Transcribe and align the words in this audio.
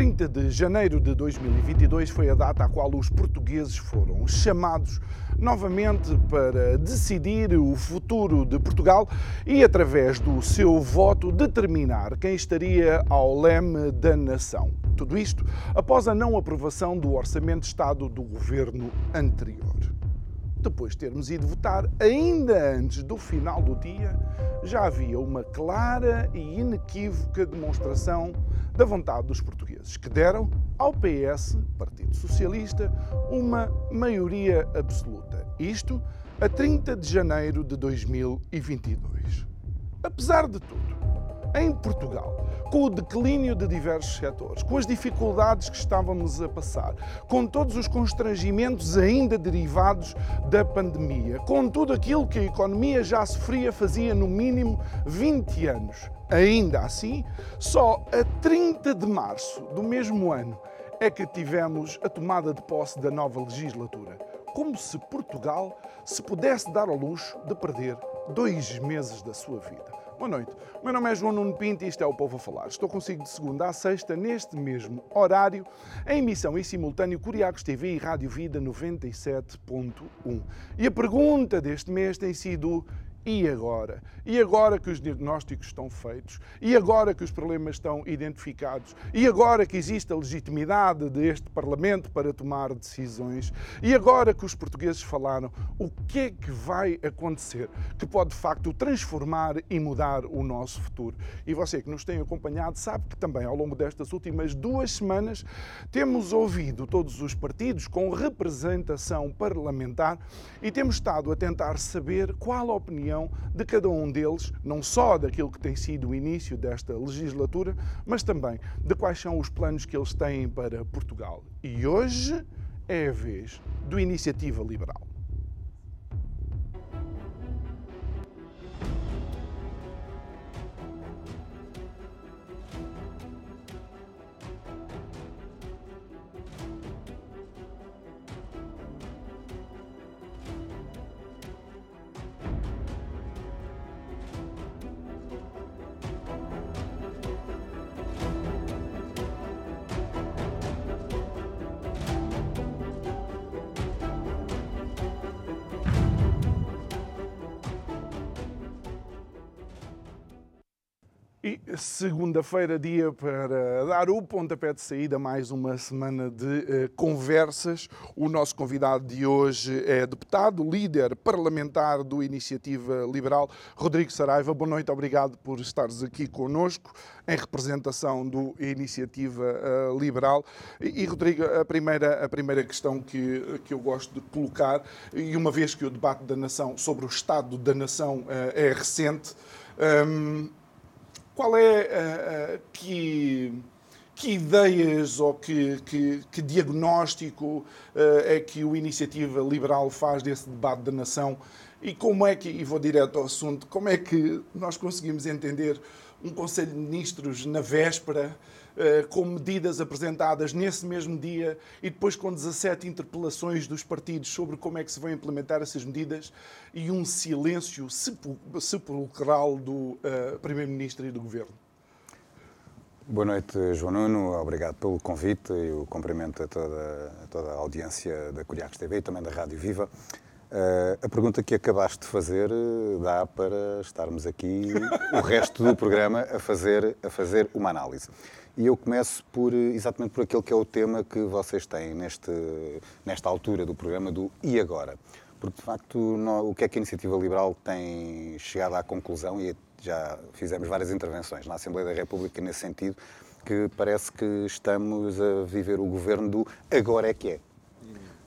30 0.00 0.28
de 0.28 0.50
janeiro 0.50 0.98
de 0.98 1.14
2022 1.14 2.08
foi 2.08 2.30
a 2.30 2.34
data 2.34 2.64
a 2.64 2.68
qual 2.70 2.90
os 2.94 3.10
portugueses 3.10 3.76
foram 3.76 4.26
chamados 4.26 4.98
novamente 5.38 6.16
para 6.26 6.78
decidir 6.78 7.54
o 7.54 7.76
futuro 7.76 8.46
de 8.46 8.58
Portugal 8.58 9.06
e, 9.44 9.62
através 9.62 10.18
do 10.18 10.40
seu 10.40 10.80
voto, 10.80 11.30
determinar 11.30 12.16
quem 12.16 12.34
estaria 12.34 13.04
ao 13.10 13.38
leme 13.38 13.92
da 13.92 14.16
nação. 14.16 14.72
Tudo 14.96 15.18
isto 15.18 15.44
após 15.74 16.08
a 16.08 16.14
não 16.14 16.34
aprovação 16.34 16.96
do 16.96 17.12
Orçamento 17.12 17.60
de 17.60 17.66
Estado 17.66 18.08
do 18.08 18.22
governo 18.22 18.90
anterior 19.12 19.76
depois 20.60 20.92
de 20.92 20.98
termos 20.98 21.30
ido 21.30 21.46
votar, 21.46 21.88
ainda 21.98 22.76
antes 22.76 23.02
do 23.02 23.16
final 23.16 23.62
do 23.62 23.74
dia, 23.76 24.14
já 24.62 24.84
havia 24.84 25.18
uma 25.18 25.42
clara 25.42 26.28
e 26.34 26.60
inequívoca 26.60 27.46
demonstração 27.46 28.32
da 28.76 28.84
vontade 28.84 29.26
dos 29.26 29.40
portugueses, 29.40 29.96
que 29.96 30.08
deram 30.08 30.50
ao 30.78 30.92
PS, 30.92 31.58
Partido 31.78 32.14
Socialista, 32.16 32.92
uma 33.30 33.70
maioria 33.90 34.68
absoluta. 34.74 35.46
Isto 35.58 36.02
a 36.40 36.48
30 36.48 36.96
de 36.96 37.08
janeiro 37.08 37.62
de 37.62 37.76
2022. 37.76 39.46
Apesar 40.02 40.48
de 40.48 40.58
tudo, 40.58 40.96
em 41.54 41.72
Portugal, 41.72 42.48
com 42.70 42.84
o 42.84 42.90
declínio 42.90 43.54
de 43.54 43.66
diversos 43.66 44.16
setores, 44.16 44.62
com 44.62 44.78
as 44.78 44.86
dificuldades 44.86 45.68
que 45.68 45.76
estávamos 45.76 46.40
a 46.40 46.48
passar, 46.48 46.94
com 47.28 47.46
todos 47.46 47.76
os 47.76 47.88
constrangimentos 47.88 48.96
ainda 48.96 49.36
derivados 49.36 50.14
da 50.48 50.64
pandemia, 50.64 51.40
com 51.40 51.68
tudo 51.68 51.92
aquilo 51.92 52.26
que 52.26 52.38
a 52.38 52.44
economia 52.44 53.02
já 53.02 53.26
sofria 53.26 53.72
fazia 53.72 54.14
no 54.14 54.28
mínimo 54.28 54.80
20 55.04 55.66
anos. 55.66 56.10
Ainda 56.30 56.82
assim, 56.82 57.24
só 57.58 58.06
a 58.12 58.22
30 58.40 58.94
de 58.94 59.04
março 59.04 59.62
do 59.74 59.82
mesmo 59.82 60.32
ano 60.32 60.56
é 61.00 61.10
que 61.10 61.26
tivemos 61.26 61.98
a 62.04 62.08
tomada 62.08 62.54
de 62.54 62.62
posse 62.62 63.00
da 63.00 63.10
nova 63.10 63.42
legislatura. 63.42 64.16
Como 64.54 64.78
se 64.78 64.96
Portugal 64.96 65.76
se 66.04 66.22
pudesse 66.22 66.72
dar 66.72 66.88
ao 66.88 66.94
luxo 66.94 67.36
de 67.48 67.54
perder 67.56 67.98
dois 68.28 68.78
meses 68.78 69.22
da 69.22 69.34
sua 69.34 69.58
vida. 69.58 70.00
Boa 70.20 70.28
noite. 70.28 70.52
O 70.80 70.84
meu 70.84 70.92
nome 70.92 71.10
é 71.10 71.14
João 71.16 71.32
Nuno 71.32 71.56
Pinto 71.56 71.82
e 71.82 71.88
isto 71.88 72.04
é 72.04 72.06
o 72.06 72.14
Povo 72.14 72.36
a 72.36 72.38
Falar. 72.38 72.68
Estou 72.68 72.88
consigo 72.88 73.24
de 73.24 73.28
segunda 73.28 73.66
a 73.66 73.72
sexta, 73.72 74.14
neste 74.14 74.54
mesmo 74.54 75.02
horário, 75.12 75.66
em 76.06 76.18
emissão 76.18 76.56
em 76.56 76.62
simultâneo 76.62 77.18
Curiacos 77.18 77.64
TV 77.64 77.94
e 77.94 77.98
Rádio 77.98 78.30
Vida 78.30 78.60
97.1. 78.60 80.42
E 80.78 80.86
a 80.86 80.90
pergunta 80.90 81.60
deste 81.60 81.90
mês 81.90 82.18
tem 82.18 82.34
sido 82.34 82.84
e 83.24 83.46
agora? 83.46 84.02
E 84.24 84.40
agora 84.40 84.78
que 84.78 84.90
os 84.90 85.00
diagnósticos 85.00 85.66
estão 85.66 85.90
feitos? 85.90 86.40
E 86.60 86.74
agora 86.74 87.14
que 87.14 87.22
os 87.22 87.30
problemas 87.30 87.76
estão 87.76 88.02
identificados? 88.06 88.96
E 89.12 89.26
agora 89.26 89.66
que 89.66 89.76
existe 89.76 90.12
a 90.12 90.16
legitimidade 90.16 91.08
deste 91.10 91.50
Parlamento 91.50 92.10
para 92.10 92.32
tomar 92.32 92.74
decisões? 92.74 93.52
E 93.82 93.94
agora 93.94 94.32
que 94.32 94.44
os 94.44 94.54
portugueses 94.54 95.02
falaram, 95.02 95.50
o 95.78 95.90
que 95.90 96.18
é 96.18 96.30
que 96.30 96.50
vai 96.50 96.98
acontecer 97.02 97.68
que 97.98 98.06
pode 98.06 98.30
de 98.30 98.36
facto 98.36 98.72
transformar 98.72 99.56
e 99.68 99.78
mudar 99.78 100.24
o 100.24 100.42
nosso 100.42 100.80
futuro? 100.80 101.16
E 101.46 101.52
você 101.52 101.82
que 101.82 101.90
nos 101.90 102.04
tem 102.04 102.20
acompanhado 102.20 102.78
sabe 102.78 103.04
que 103.08 103.16
também 103.16 103.44
ao 103.44 103.56
longo 103.56 103.74
destas 103.74 104.12
últimas 104.12 104.54
duas 104.54 104.92
semanas 104.92 105.44
temos 105.90 106.32
ouvido 106.32 106.86
todos 106.86 107.20
os 107.20 107.34
partidos 107.34 107.86
com 107.86 108.10
representação 108.10 109.30
parlamentar 109.30 110.18
e 110.62 110.70
temos 110.70 110.96
estado 110.96 111.30
a 111.32 111.36
tentar 111.36 111.78
saber 111.78 112.34
qual 112.34 112.70
a 112.70 112.74
opinião 112.74 113.09
opinião 113.10 113.30
de 113.54 113.64
cada 113.64 113.88
um 113.88 114.10
deles, 114.10 114.52
não 114.62 114.82
só 114.82 115.18
daquilo 115.18 115.50
que 115.50 115.58
tem 115.58 115.74
sido 115.74 116.08
o 116.08 116.14
início 116.14 116.56
desta 116.56 116.96
legislatura, 116.96 117.76
mas 118.06 118.22
também 118.22 118.58
de 118.78 118.94
quais 118.94 119.18
são 119.18 119.38
os 119.38 119.48
planos 119.48 119.84
que 119.84 119.96
eles 119.96 120.14
têm 120.14 120.48
para 120.48 120.84
Portugal. 120.84 121.42
E 121.62 121.86
hoje 121.86 122.44
é 122.88 123.08
a 123.08 123.12
vez 123.12 123.60
do 123.88 123.98
Iniciativa 123.98 124.62
Liberal. 124.62 125.09
E 161.42 161.58
segunda-feira, 161.78 162.78
dia 162.78 163.10
para 163.14 163.86
dar 163.86 164.10
o 164.10 164.20
pontapé 164.20 164.74
de 164.74 164.82
saída, 164.82 165.18
mais 165.18 165.50
uma 165.50 165.78
semana 165.78 166.30
de 166.30 166.44
uh, 166.44 166.90
conversas. 166.94 167.88
O 168.14 168.28
nosso 168.28 168.54
convidado 168.54 169.06
de 169.06 169.24
hoje 169.24 169.82
é 169.86 170.06
deputado, 170.06 170.62
líder 170.62 171.16
parlamentar 171.16 172.04
do 172.04 172.22
Iniciativa 172.22 173.06
Liberal, 173.10 173.48
Rodrigo 173.74 174.12
Saraiva. 174.12 174.52
Boa 174.52 174.68
noite, 174.68 174.90
obrigado 174.90 175.38
por 175.38 175.60
estares 175.60 176.02
aqui 176.02 176.26
conosco 176.26 176.92
em 177.26 177.36
representação 177.36 178.28
do 178.28 178.54
Iniciativa 178.60 179.42
uh, 179.42 179.98
Liberal. 179.98 180.44
E, 180.78 181.04
e, 181.04 181.06
Rodrigo, 181.06 181.42
a 181.42 181.64
primeira, 181.64 182.22
a 182.22 182.28
primeira 182.28 182.62
questão 182.62 183.00
que, 183.00 183.58
que 183.64 183.72
eu 183.72 183.78
gosto 183.78 184.12
de 184.12 184.20
colocar, 184.20 184.82
e 185.14 185.34
uma 185.34 185.50
vez 185.50 185.74
que 185.74 185.86
o 185.86 185.90
debate 185.90 186.22
da 186.22 186.36
nação 186.36 186.76
sobre 186.76 187.06
o 187.06 187.08
Estado 187.08 187.56
da 187.56 187.72
Nação 187.72 188.18
uh, 188.18 188.52
é 188.54 188.74
recente, 188.74 189.34
um, 190.06 190.50
qual 191.40 191.56
é 191.56 191.88
uh, 191.88 192.60
que, 192.70 193.50
que 194.14 194.32
ideias 194.32 195.20
ou 195.20 195.32
que, 195.32 195.80
que, 195.86 196.20
que 196.30 196.42
diagnóstico 196.42 197.64
uh, 197.96 198.18
é 198.26 198.38
que 198.38 198.62
o 198.62 198.76
Iniciativa 198.76 199.40
Liberal 199.40 199.88
faz 199.88 200.22
desse 200.22 200.50
debate 200.50 200.82
da 200.82 200.92
nação? 200.92 201.38
E 201.80 201.94
como 201.94 202.26
é 202.26 202.36
que, 202.36 202.50
e 202.50 202.62
vou 202.62 202.78
direto 202.78 203.18
ao 203.18 203.24
assunto, 203.24 203.66
como 203.68 203.88
é 203.88 203.96
que 203.96 204.42
nós 204.54 204.76
conseguimos 204.76 205.24
entender 205.24 205.80
um 206.22 206.28
Conselho 206.28 206.72
de 206.72 206.78
Ministros 206.78 207.46
na 207.46 207.62
véspera 207.62 208.36
com 209.10 209.24
medidas 209.24 209.80
apresentadas 209.80 210.52
nesse 210.52 210.86
mesmo 210.86 211.18
dia 211.18 211.58
e 211.82 211.90
depois 211.90 212.16
com 212.16 212.32
17 212.32 212.88
interpelações 212.88 213.66
dos 213.66 213.82
partidos 213.82 214.28
sobre 214.28 214.56
como 214.56 214.78
é 214.78 214.84
que 214.84 214.90
se 214.90 215.00
vão 215.00 215.10
implementar 215.10 215.62
essas 215.62 215.84
medidas 215.84 216.32
e 216.72 216.90
um 216.90 217.04
silêncio 217.04 217.88
sepulcral 218.60 219.56
do 219.56 219.72
uh, 219.72 220.38
Primeiro-Ministro 220.40 221.06
e 221.06 221.10
do 221.10 221.20
Governo. 221.20 221.52
Boa 223.06 223.24
noite, 223.24 223.74
João 223.74 223.92
Nuno. 223.92 224.40
Obrigado 224.40 224.76
pelo 224.76 225.00
convite 225.00 225.52
e 225.52 225.72
o 225.72 225.84
cumprimento 225.86 226.42
a 226.42 226.46
toda, 226.46 227.12
a 227.24 227.26
toda 227.26 227.50
a 227.50 227.54
audiência 227.54 228.32
da 228.32 228.44
Curiacos 228.44 228.78
TV 228.78 228.98
e 228.98 229.02
também 229.02 229.22
da 229.22 229.30
Rádio 229.30 229.58
Viva. 229.58 229.88
Uh, 230.50 230.98
a 231.00 231.08
pergunta 231.08 231.42
que 231.42 231.54
acabaste 231.54 232.00
de 232.00 232.06
fazer 232.06 232.50
dá 233.00 233.24
para 233.24 233.80
estarmos 233.82 234.26
aqui 234.26 234.72
o 235.12 235.20
resto 235.20 235.62
do 235.62 235.76
programa 235.76 236.22
a 236.22 236.38
fazer, 236.38 236.96
a 237.02 237.10
fazer 237.10 237.48
uma 237.54 237.70
análise. 237.70 238.08
E 238.56 238.66
eu 238.66 238.76
começo 238.76 239.24
por, 239.32 239.54
exatamente 239.54 240.12
por 240.12 240.24
aquele 240.24 240.42
que 240.42 240.52
é 240.52 240.56
o 240.56 240.64
tema 240.64 241.04
que 241.04 241.20
vocês 241.20 241.66
têm 241.66 241.94
neste, 241.94 242.30
nesta 243.06 243.28
altura 243.28 243.64
do 243.64 243.74
programa 243.74 244.10
do 244.10 244.30
E 244.42 244.58
Agora? 244.58 244.96
Porque, 245.38 245.56
de 245.56 245.62
facto, 245.62 245.98
o 245.98 246.54
que 246.54 246.64
é 246.64 246.68
que 246.68 246.78
a 246.78 246.80
Iniciativa 246.80 247.16
Liberal 247.16 247.56
tem 247.64 248.38
chegado 248.38 248.74
à 248.74 248.82
conclusão, 248.82 249.40
e 249.40 249.56
já 249.80 250.18
fizemos 250.34 250.68
várias 250.68 250.90
intervenções 250.90 251.46
na 251.46 251.54
Assembleia 251.54 251.88
da 251.88 251.94
República 251.94 252.42
nesse 252.42 252.60
sentido, 252.60 252.94
que 253.44 253.70
parece 253.76 254.12
que 254.12 254.44
estamos 254.46 255.18
a 255.18 255.44
viver 255.46 255.80
o 255.80 255.86
governo 255.86 256.28
do 256.28 256.46
agora 256.70 257.08
é 257.08 257.14
que 257.14 257.28
é. 257.30 257.40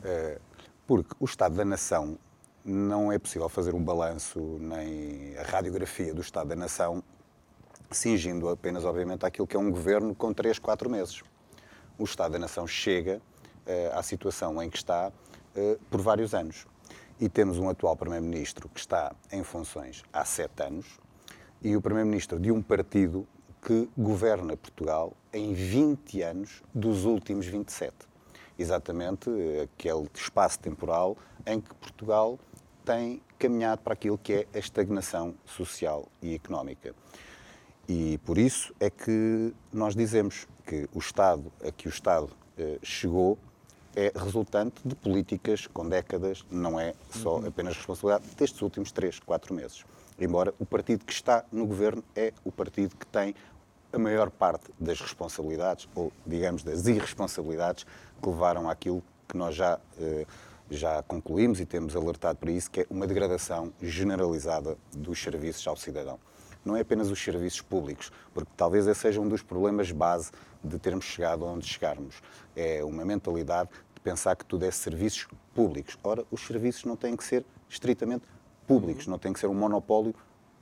Uh, 0.04 0.42
porque 0.88 1.16
o 1.20 1.26
Estado 1.26 1.56
da 1.56 1.64
Nação 1.64 2.18
não 2.66 3.12
é 3.12 3.20
possível 3.20 3.48
fazer 3.48 3.76
um 3.76 3.84
balanço 3.84 4.40
nem 4.60 5.38
a 5.38 5.44
radiografia 5.44 6.14
do 6.14 6.22
Estado 6.22 6.50
da 6.50 6.56
Nação 6.56 7.04
cingindo 7.92 8.50
apenas, 8.50 8.86
obviamente, 8.86 9.26
àquilo 9.26 9.48
que 9.48 9.56
é 9.56 9.60
um 9.60 9.72
governo 9.72 10.16
com 10.16 10.34
3, 10.34 10.60
4 10.60 10.90
meses. 10.90 11.22
O 11.98 12.04
Estado 12.04 12.34
da 12.34 12.40
Nação 12.40 12.66
chega 12.66 13.22
uh, 13.66 13.98
à 13.98 14.04
situação 14.04 14.62
em 14.62 14.70
que 14.70 14.78
está 14.78 15.12
uh, 15.56 15.80
por 15.90 16.02
vários 16.02 16.34
anos. 16.34 16.66
E 17.20 17.30
temos 17.30 17.60
um 17.60 17.70
atual 17.70 17.96
Primeiro-Ministro 17.96 18.68
que 18.68 18.80
está 18.80 19.16
em 19.32 19.44
funções 19.44 20.04
há 20.12 20.26
sete 20.26 20.64
anos 20.64 21.00
e 21.62 21.76
o 21.76 21.82
Primeiro-Ministro 21.82 22.40
de 22.40 22.52
um 22.52 22.62
partido 22.62 23.28
que 23.62 23.90
governa 23.98 24.58
Portugal 24.58 25.14
em 25.32 25.54
20 25.54 26.22
anos 26.22 26.62
dos 26.74 27.06
últimos 27.06 27.46
27. 27.46 27.96
Exatamente 28.60 29.30
eh, 29.30 29.64
aquele 29.64 30.10
espaço 30.14 30.60
temporal 30.60 31.18
em 31.46 31.62
que 31.62 31.74
Portugal 31.76 32.38
tem 32.84 33.22
caminhado 33.40 33.82
para 33.82 33.94
aquilo 33.94 34.18
que 34.18 34.34
é 34.34 34.48
a 34.54 34.60
estagnação 34.60 35.34
social 35.46 36.08
e 36.22 36.36
económica. 36.36 36.94
E 37.88 38.18
por 38.20 38.38
isso 38.38 38.74
é 38.80 38.90
que 38.90 39.54
nós 39.72 39.96
dizemos 39.96 40.48
que 40.66 40.88
o 40.94 41.00
Estado 41.00 41.52
a 41.66 41.72
que 41.72 41.88
o 41.88 41.90
Estado 41.90 42.30
eh, 42.58 42.80
chegou 42.82 43.38
é 43.96 44.12
resultante 44.16 44.82
de 44.84 44.96
políticas 44.96 45.68
com 45.68 45.88
décadas, 45.88 46.44
não 46.50 46.80
é 46.80 46.94
só 47.12 47.38
uhum. 47.38 47.48
apenas 47.48 47.76
responsabilidade 47.76 48.26
destes 48.36 48.62
últimos 48.62 48.92
três, 48.92 49.20
quatro 49.20 49.54
meses. 49.54 49.86
Embora 50.20 50.54
o 50.60 50.66
partido 50.66 51.06
que 51.06 51.14
está 51.14 51.44
no 51.52 51.66
governo 51.66 52.04
é 52.16 52.34
o 52.44 52.52
partido 52.52 52.96
que 52.96 53.06
tem 53.06 53.36
a 53.92 54.00
maior 54.00 54.32
parte 54.32 54.72
das 54.80 55.00
responsabilidades, 55.00 55.88
ou 55.94 56.12
digamos 56.26 56.64
das 56.64 56.88
irresponsabilidades, 56.88 57.86
que 58.22 58.30
levaram 58.30 58.70
àquilo 58.70 59.04
que 59.28 59.38
nós 59.38 59.56
já, 59.56 59.80
eh, 60.00 60.26
já 60.72 61.04
concluímos 61.04 61.60
e 61.60 61.66
temos 61.66 61.96
alertado 61.96 62.40
para 62.40 62.52
isso, 62.52 62.72
que 62.72 62.82
é 62.82 62.88
uma 62.90 63.06
degradação 63.06 63.72
generalizada 63.82 64.78
dos 64.96 65.22
serviços 65.22 65.68
ao 65.68 65.76
cidadão. 65.76 66.20
Não 66.64 66.76
é 66.76 66.82
apenas 66.82 67.10
os 67.10 67.22
serviços 67.22 67.62
públicos, 67.62 68.12
porque 68.34 68.52
talvez 68.56 68.88
esse 68.88 69.02
seja 69.02 69.20
um 69.20 69.28
dos 69.28 69.42
problemas 69.42 69.92
base 69.92 70.32
de 70.64 70.80
termos 70.80 71.06
chegado 71.06 71.46
onde 71.46 71.68
chegarmos. 71.68 72.22
É 72.56 72.84
uma 72.84 73.04
mentalidade 73.04 73.70
de 73.94 74.02
pensar 74.02 74.36
que 74.36 74.46
tudo 74.46 74.64
é 74.64 74.72
serviços 74.72 75.28
públicos. 75.54 75.98
Ora, 76.04 76.26
os 76.32 76.46
serviços 76.46 76.86
não 76.86 76.96
têm 76.96 77.16
que 77.16 77.24
ser 77.24 77.46
estritamente 77.70 78.26
públicos, 78.66 79.08
não 79.08 79.18
têm 79.18 79.34
que 79.34 79.40
ser 79.40 79.48
um 79.48 79.54
monopólio 79.54 80.16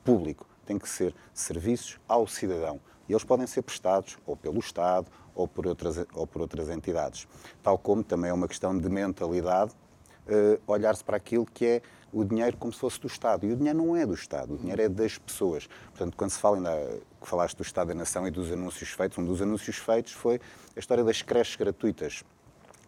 público, 0.04 0.46
têm 0.66 0.78
que 0.78 0.88
ser 0.88 1.14
serviços 1.32 1.98
ao 2.08 2.26
cidadão. 2.26 2.80
E 3.08 3.12
eles 3.12 3.24
podem 3.24 3.46
ser 3.46 3.62
prestados 3.62 4.18
ou 4.26 4.36
pelo 4.36 4.58
Estado 4.58 5.06
ou 5.34 5.46
por 5.46 5.66
outras, 5.66 6.04
ou 6.14 6.26
por 6.26 6.42
outras 6.42 6.68
entidades. 6.68 7.26
Tal 7.62 7.78
como 7.78 8.02
também 8.02 8.30
é 8.30 8.34
uma 8.34 8.48
questão 8.48 8.76
de 8.76 8.88
mentalidade, 8.88 9.72
olhar-se 10.66 11.02
para 11.02 11.16
aquilo 11.16 11.44
que 11.44 11.66
é 11.66 11.82
o 12.12 12.24
dinheiro 12.24 12.56
como 12.56 12.72
se 12.72 12.78
fosse 12.78 13.00
do 13.00 13.06
Estado. 13.06 13.46
E 13.46 13.52
o 13.52 13.56
dinheiro 13.56 13.78
não 13.78 13.96
é 13.96 14.04
do 14.04 14.14
Estado, 14.14 14.54
o 14.54 14.58
dinheiro 14.58 14.82
é 14.82 14.88
das 14.88 15.18
pessoas. 15.18 15.68
Portanto, 15.90 16.16
quando 16.16 16.30
se 16.30 16.38
fala, 16.38 16.56
ainda 16.56 17.00
que 17.20 17.28
falaste 17.28 17.56
do 17.56 17.62
Estado 17.62 17.88
da 17.88 17.94
Nação 17.94 18.26
e 18.28 18.30
dos 18.30 18.52
anúncios 18.52 18.90
feitos, 18.90 19.18
um 19.18 19.24
dos 19.24 19.40
anúncios 19.40 19.76
feitos 19.76 20.12
foi 20.12 20.40
a 20.76 20.78
história 20.78 21.02
das 21.02 21.22
creches 21.22 21.56
gratuitas 21.56 22.22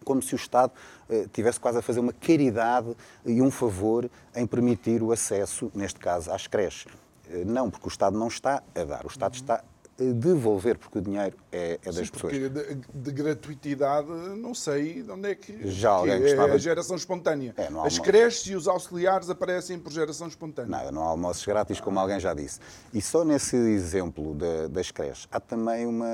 como 0.03 0.21
se 0.21 0.35
o 0.35 0.37
Estado 0.37 0.71
eh, 1.09 1.25
tivesse 1.33 1.59
quase 1.59 1.79
a 1.79 1.81
fazer 1.81 1.99
uma 1.99 2.13
caridade 2.13 2.95
e 3.25 3.41
um 3.41 3.49
favor 3.49 4.07
em 4.35 4.45
permitir 4.45 5.01
o 5.01 5.11
acesso, 5.11 5.71
neste 5.73 5.99
caso, 5.99 6.31
às 6.31 6.45
creches. 6.45 6.93
Eh, 7.27 7.43
não, 7.43 7.71
porque 7.71 7.87
o 7.87 7.89
Estado 7.89 8.15
não 8.17 8.27
está 8.27 8.61
a 8.75 8.83
dar, 8.83 9.03
o 9.03 9.07
Estado 9.07 9.33
está 9.33 9.63
devolver, 9.97 10.77
porque 10.77 10.99
o 10.99 11.01
dinheiro 11.01 11.37
é, 11.51 11.79
é 11.81 11.85
das 11.85 11.95
Sim, 11.95 12.11
pessoas. 12.11 12.33
De, 12.33 12.75
de, 12.93 13.11
gratuitidade, 13.11 14.09
não 14.37 14.53
sei 14.53 15.01
de 15.01 15.09
onde 15.09 15.29
é 15.29 15.35
que. 15.35 15.69
Já 15.71 15.91
alguém 15.91 16.17
que 16.17 16.23
gostava... 16.23 16.49
É 16.49 16.55
a 16.55 16.57
geração 16.57 16.95
espontânea. 16.97 17.53
É, 17.57 17.69
As 17.85 17.97
creches 17.97 18.45
e 18.47 18.55
os 18.55 18.67
auxiliares 18.67 19.29
aparecem 19.29 19.79
por 19.79 19.91
geração 19.91 20.27
espontânea. 20.27 20.69
Nada, 20.69 20.91
não 20.91 21.03
há 21.03 21.07
almoços 21.07 21.45
grátis, 21.45 21.79
como 21.79 21.97
alguém 21.97 22.19
já 22.19 22.33
disse. 22.33 22.59
E 22.93 23.01
só 23.01 23.23
nesse 23.23 23.55
exemplo 23.55 24.35
de, 24.35 24.67
das 24.67 24.91
creches 24.91 25.27
há 25.31 25.39
também 25.39 25.85
uma, 25.85 26.05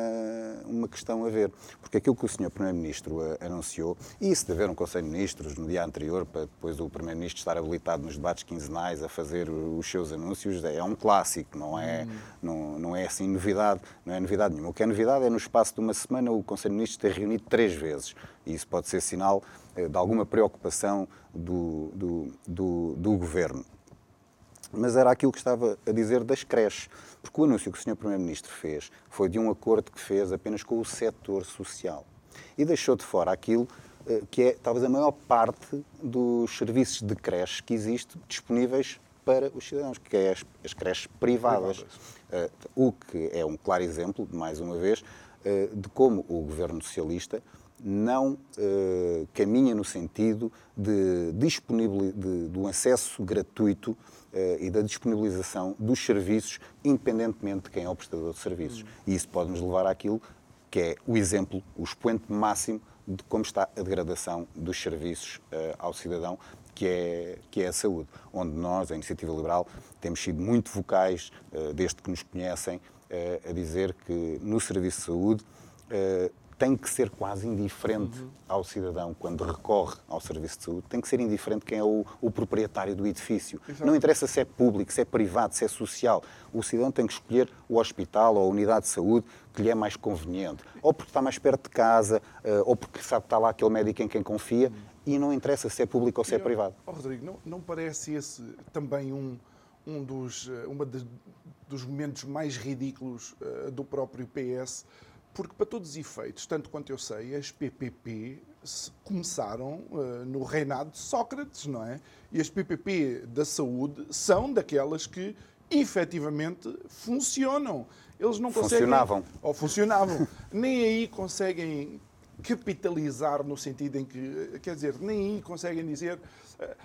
uma 0.66 0.88
questão 0.88 1.26
a 1.26 1.30
ver. 1.30 1.52
Porque 1.82 1.98
aquilo 1.98 2.16
que 2.16 2.26
o 2.26 2.28
Sr. 2.28 2.52
Primeiro-Ministro 2.52 3.20
anunciou, 3.40 3.98
e 4.20 4.32
isso 4.32 4.46
de 4.46 4.52
haver 4.52 4.70
um 4.70 4.76
Conselho 4.76 5.06
de 5.06 5.12
Ministros 5.12 5.56
no 5.56 5.68
dia 5.68 5.84
anterior, 5.84 6.26
para 6.26 6.42
depois 6.42 6.80
o 6.80 6.88
Primeiro-Ministro 6.88 7.40
estar 7.40 7.58
habilitado 7.58 8.04
nos 8.04 8.16
debates 8.16 8.44
quinzenais 8.44 9.02
a 9.02 9.10
fazer 9.10 9.50
os 9.50 9.90
seus 9.90 10.12
anúncios, 10.12 10.64
é 10.64 10.84
um 10.84 10.94
clássico, 10.94 11.58
não 11.58 11.80
é, 11.80 12.06
hum. 12.06 12.18
não, 12.42 12.80
não 12.80 12.96
é 12.96 13.06
assim 13.06 13.28
novidade 13.28 13.71
novidade, 13.72 13.82
não 14.06 14.14
é 14.14 14.20
novidade 14.20 14.54
nenhuma. 14.54 14.70
O 14.70 14.74
que 14.74 14.84
é 14.84 14.86
novidade 14.86 15.26
é 15.26 15.30
no 15.30 15.38
espaço 15.38 15.74
de 15.74 15.80
uma 15.80 15.94
semana 15.94 16.32
o 16.32 16.44
Conselho 16.44 16.72
de 16.72 16.76
Ministros 16.76 16.98
ter 16.98 17.12
reunido 17.12 17.44
três 17.50 17.74
vezes. 17.74 18.16
E 18.46 18.54
isso 18.54 18.68
pode 18.68 18.88
ser 18.88 19.02
sinal 19.02 19.44
eh, 19.76 19.88
de 19.88 19.98
alguma 19.98 20.26
preocupação 20.26 21.08
do, 21.34 21.92
do, 21.94 22.34
do, 22.48 22.96
do 22.98 23.12
Governo. 23.18 23.66
Mas 24.74 24.96
era 24.96 25.12
aquilo 25.12 25.32
que 25.32 25.38
estava 25.38 25.78
a 25.86 25.92
dizer 25.92 26.24
das 26.24 26.44
creches. 26.44 26.90
Porque 27.22 27.40
o 27.40 27.44
anúncio 27.44 27.72
que 27.72 27.78
o 27.78 27.82
Sr. 27.82 27.96
Primeiro-Ministro 27.96 28.52
fez 28.52 28.92
foi 29.10 29.30
de 29.30 29.38
um 29.38 29.50
acordo 29.50 29.92
que 29.92 30.00
fez 30.00 30.32
apenas 30.32 30.64
com 30.64 30.80
o 30.80 30.86
setor 30.86 31.46
social. 31.46 32.06
E 32.58 32.64
deixou 32.64 32.96
de 32.96 33.04
fora 33.04 33.32
aquilo 33.32 33.68
eh, 34.08 34.22
que 34.32 34.44
é 34.44 34.58
talvez 34.62 34.86
a 34.86 34.90
maior 34.90 35.12
parte 35.12 35.84
dos 36.02 36.58
serviços 36.58 37.02
de 37.02 37.16
creche 37.16 37.62
que 37.62 37.74
existe 37.74 38.18
disponíveis 38.28 39.00
para 39.24 39.52
os 39.56 39.68
cidadãos, 39.68 39.98
que 39.98 40.16
é 40.16 40.32
as, 40.32 40.44
as 40.64 40.74
creches 40.74 41.08
privadas. 41.20 41.84
privadas. 41.84 42.52
Uh, 42.76 42.88
o 42.88 42.92
que 42.92 43.30
é 43.34 43.46
um 43.46 43.58
claro 43.58 43.84
exemplo, 43.84 44.28
mais 44.32 44.60
uma 44.60 44.78
vez, 44.78 45.02
uh, 45.02 45.76
de 45.76 45.90
como 45.90 46.26
o 46.28 46.42
governo 46.42 46.82
socialista 46.82 47.42
não 47.84 48.34
uh, 48.34 49.28
caminha 49.34 49.74
no 49.74 49.84
sentido 49.84 50.52
de, 50.78 51.32
de, 51.34 52.48
do 52.48 52.68
acesso 52.68 53.24
gratuito 53.24 53.98
e 54.62 54.70
da 54.70 54.82
disponibilização 54.82 55.76
dos 55.78 56.00
serviços, 56.00 56.58
independentemente 56.86 57.64
de 57.64 57.70
quem 57.70 57.84
é 57.84 57.90
o 57.90 57.96
prestador 57.96 58.32
de 58.32 58.40
serviços. 58.40 58.82
Hum. 58.82 58.86
E 59.08 59.14
isso 59.14 59.28
pode 59.28 59.50
nos 59.50 59.60
levar 59.60 59.86
àquilo 59.86 60.22
que 60.70 60.80
é 60.80 60.96
o 61.06 61.18
exemplo, 61.18 61.62
o 61.76 61.84
expoente 61.84 62.32
máximo 62.32 62.82
de 63.06 63.22
como 63.24 63.44
está 63.44 63.64
a 63.64 63.82
degradação 63.82 64.48
dos 64.56 64.82
serviços 64.82 65.42
ao 65.78 65.94
cidadão 65.94 66.40
que 66.74 66.88
é, 66.88 67.38
que 67.50 67.62
é 67.62 67.68
a 67.68 67.74
saúde, 67.74 68.10
onde 68.34 68.56
nós, 68.56 68.92
a 68.92 68.96
Iniciativa 68.96 69.32
Liberal, 69.32 69.68
temos 70.00 70.22
sido 70.22 70.42
muito 70.42 70.72
vocais, 70.72 71.32
uh, 71.54 71.74
desde 71.74 72.02
que 72.02 72.10
nos 72.10 72.24
conhecem, 72.24 72.78
uh, 72.78 73.50
a 73.50 73.54
dizer 73.54 73.96
que 74.06 74.40
no 74.42 74.60
serviço 74.60 75.00
de 75.00 75.06
saúde 75.06 75.44
uh, 75.44 76.32
tem 76.58 76.78
que 76.78 76.88
ser 76.88 77.10
quase 77.10 77.48
indiferente 77.48 78.20
uhum. 78.20 78.30
ao 78.48 78.64
cidadão 78.64 79.16
quando 79.18 79.44
recorre 79.44 79.98
ao 80.08 80.22
serviço 80.22 80.60
de 80.60 80.66
saúde, 80.66 80.84
tem 80.88 81.02
que 81.02 81.08
ser 81.08 81.20
indiferente 81.20 81.66
quem 81.66 81.80
é 81.80 81.84
o, 81.84 82.06
o 82.22 82.30
proprietário 82.30 82.96
do 82.96 83.08
edifício. 83.08 83.60
Exato. 83.68 83.84
Não 83.84 83.96
interessa 83.96 84.28
se 84.28 84.40
é 84.40 84.46
público, 84.46 84.94
se 84.94 85.02
é 85.02 85.06
privado, 85.06 85.56
se 85.56 85.66
é 85.66 85.68
social. 85.68 86.22
O 86.54 86.62
cidadão 86.62 86.92
tem 86.92 87.08
que 87.08 87.14
escolher 87.14 87.50
o 87.68 87.80
hospital 87.80 88.36
ou 88.36 88.44
a 88.44 88.48
unidade 88.48 88.86
de 88.86 88.92
saúde 88.92 89.26
que 89.56 89.64
lhe 89.64 89.72
é 89.72 89.76
mais 89.76 89.96
conveniente. 89.96 90.64
Ou 90.84 90.94
porque 90.94 91.10
está 91.10 91.20
mais 91.20 91.40
perto 91.40 91.64
de 91.64 91.70
casa, 91.72 92.22
ou 92.64 92.76
porque 92.76 93.02
sabe 93.02 93.24
que 93.24 93.26
está 93.26 93.40
lá 93.40 93.50
aquele 93.50 93.72
médico 93.72 94.04
em 94.04 94.08
quem 94.08 94.22
confia. 94.22 94.70
Uhum 94.70 94.91
e 95.06 95.18
não 95.18 95.34
interessa 95.34 95.70
se 95.70 95.82
é 95.82 95.86
público 95.86 96.22
ou 96.22 96.26
se 96.26 96.36
é 96.36 96.40
privado. 96.40 96.76
Oh, 96.86 96.92
Rodrigo, 96.92 97.26
não, 97.26 97.38
não 97.46 97.62
parece 97.62 98.14
esse 98.14 98.42
também 98.72 99.12
um, 99.12 99.38
um 99.86 100.04
dos, 100.04 100.50
eh, 100.50 100.68
uma 100.68 100.86
de, 100.86 101.06
dos 101.68 101.84
momentos 101.86 102.24
mais 102.24 102.56
ridículos 102.56 103.36
uh, 103.42 103.72
do 103.72 103.84
próprio 103.84 104.28
PS? 104.28 104.86
Porque, 105.34 105.54
para 105.56 105.66
todos 105.66 105.92
os 105.92 105.98
efeitos, 105.98 106.46
tanto 106.46 106.70
quanto 106.70 106.92
eu 106.92 106.98
sei, 106.98 107.36
as 107.36 107.52
PPP 107.52 108.44
começaram 109.04 109.82
uh, 109.92 110.26
no 110.26 110.44
reinado 110.44 110.92
de 110.92 110.98
Sócrates, 110.98 111.66
não 111.66 111.84
é? 111.86 112.00
E 112.32 112.40
as 112.40 112.50
PPP 112.50 113.26
da 113.28 113.46
saúde 113.46 114.06
são 114.12 114.52
daquelas 114.54 115.08
que 115.08 115.36
efetivamente 115.70 116.78
funcionam. 116.88 117.88
Eles 118.20 118.38
não 118.40 118.52
conseguem. 118.52 118.80
Funcionavam. 118.80 119.24
Ou 119.42 119.54
funcionavam. 119.54 120.28
Nem 120.52 120.84
aí 120.84 121.08
conseguem 121.08 122.00
capitalizar 122.44 123.44
no 123.44 123.56
sentido 123.56 123.98
em 123.98 124.06
que, 124.06 124.60
quer 124.62 124.76
dizer, 124.76 124.96
nem 125.00 125.36
aí 125.36 125.42
conseguem 125.42 125.86
dizer 125.86 126.20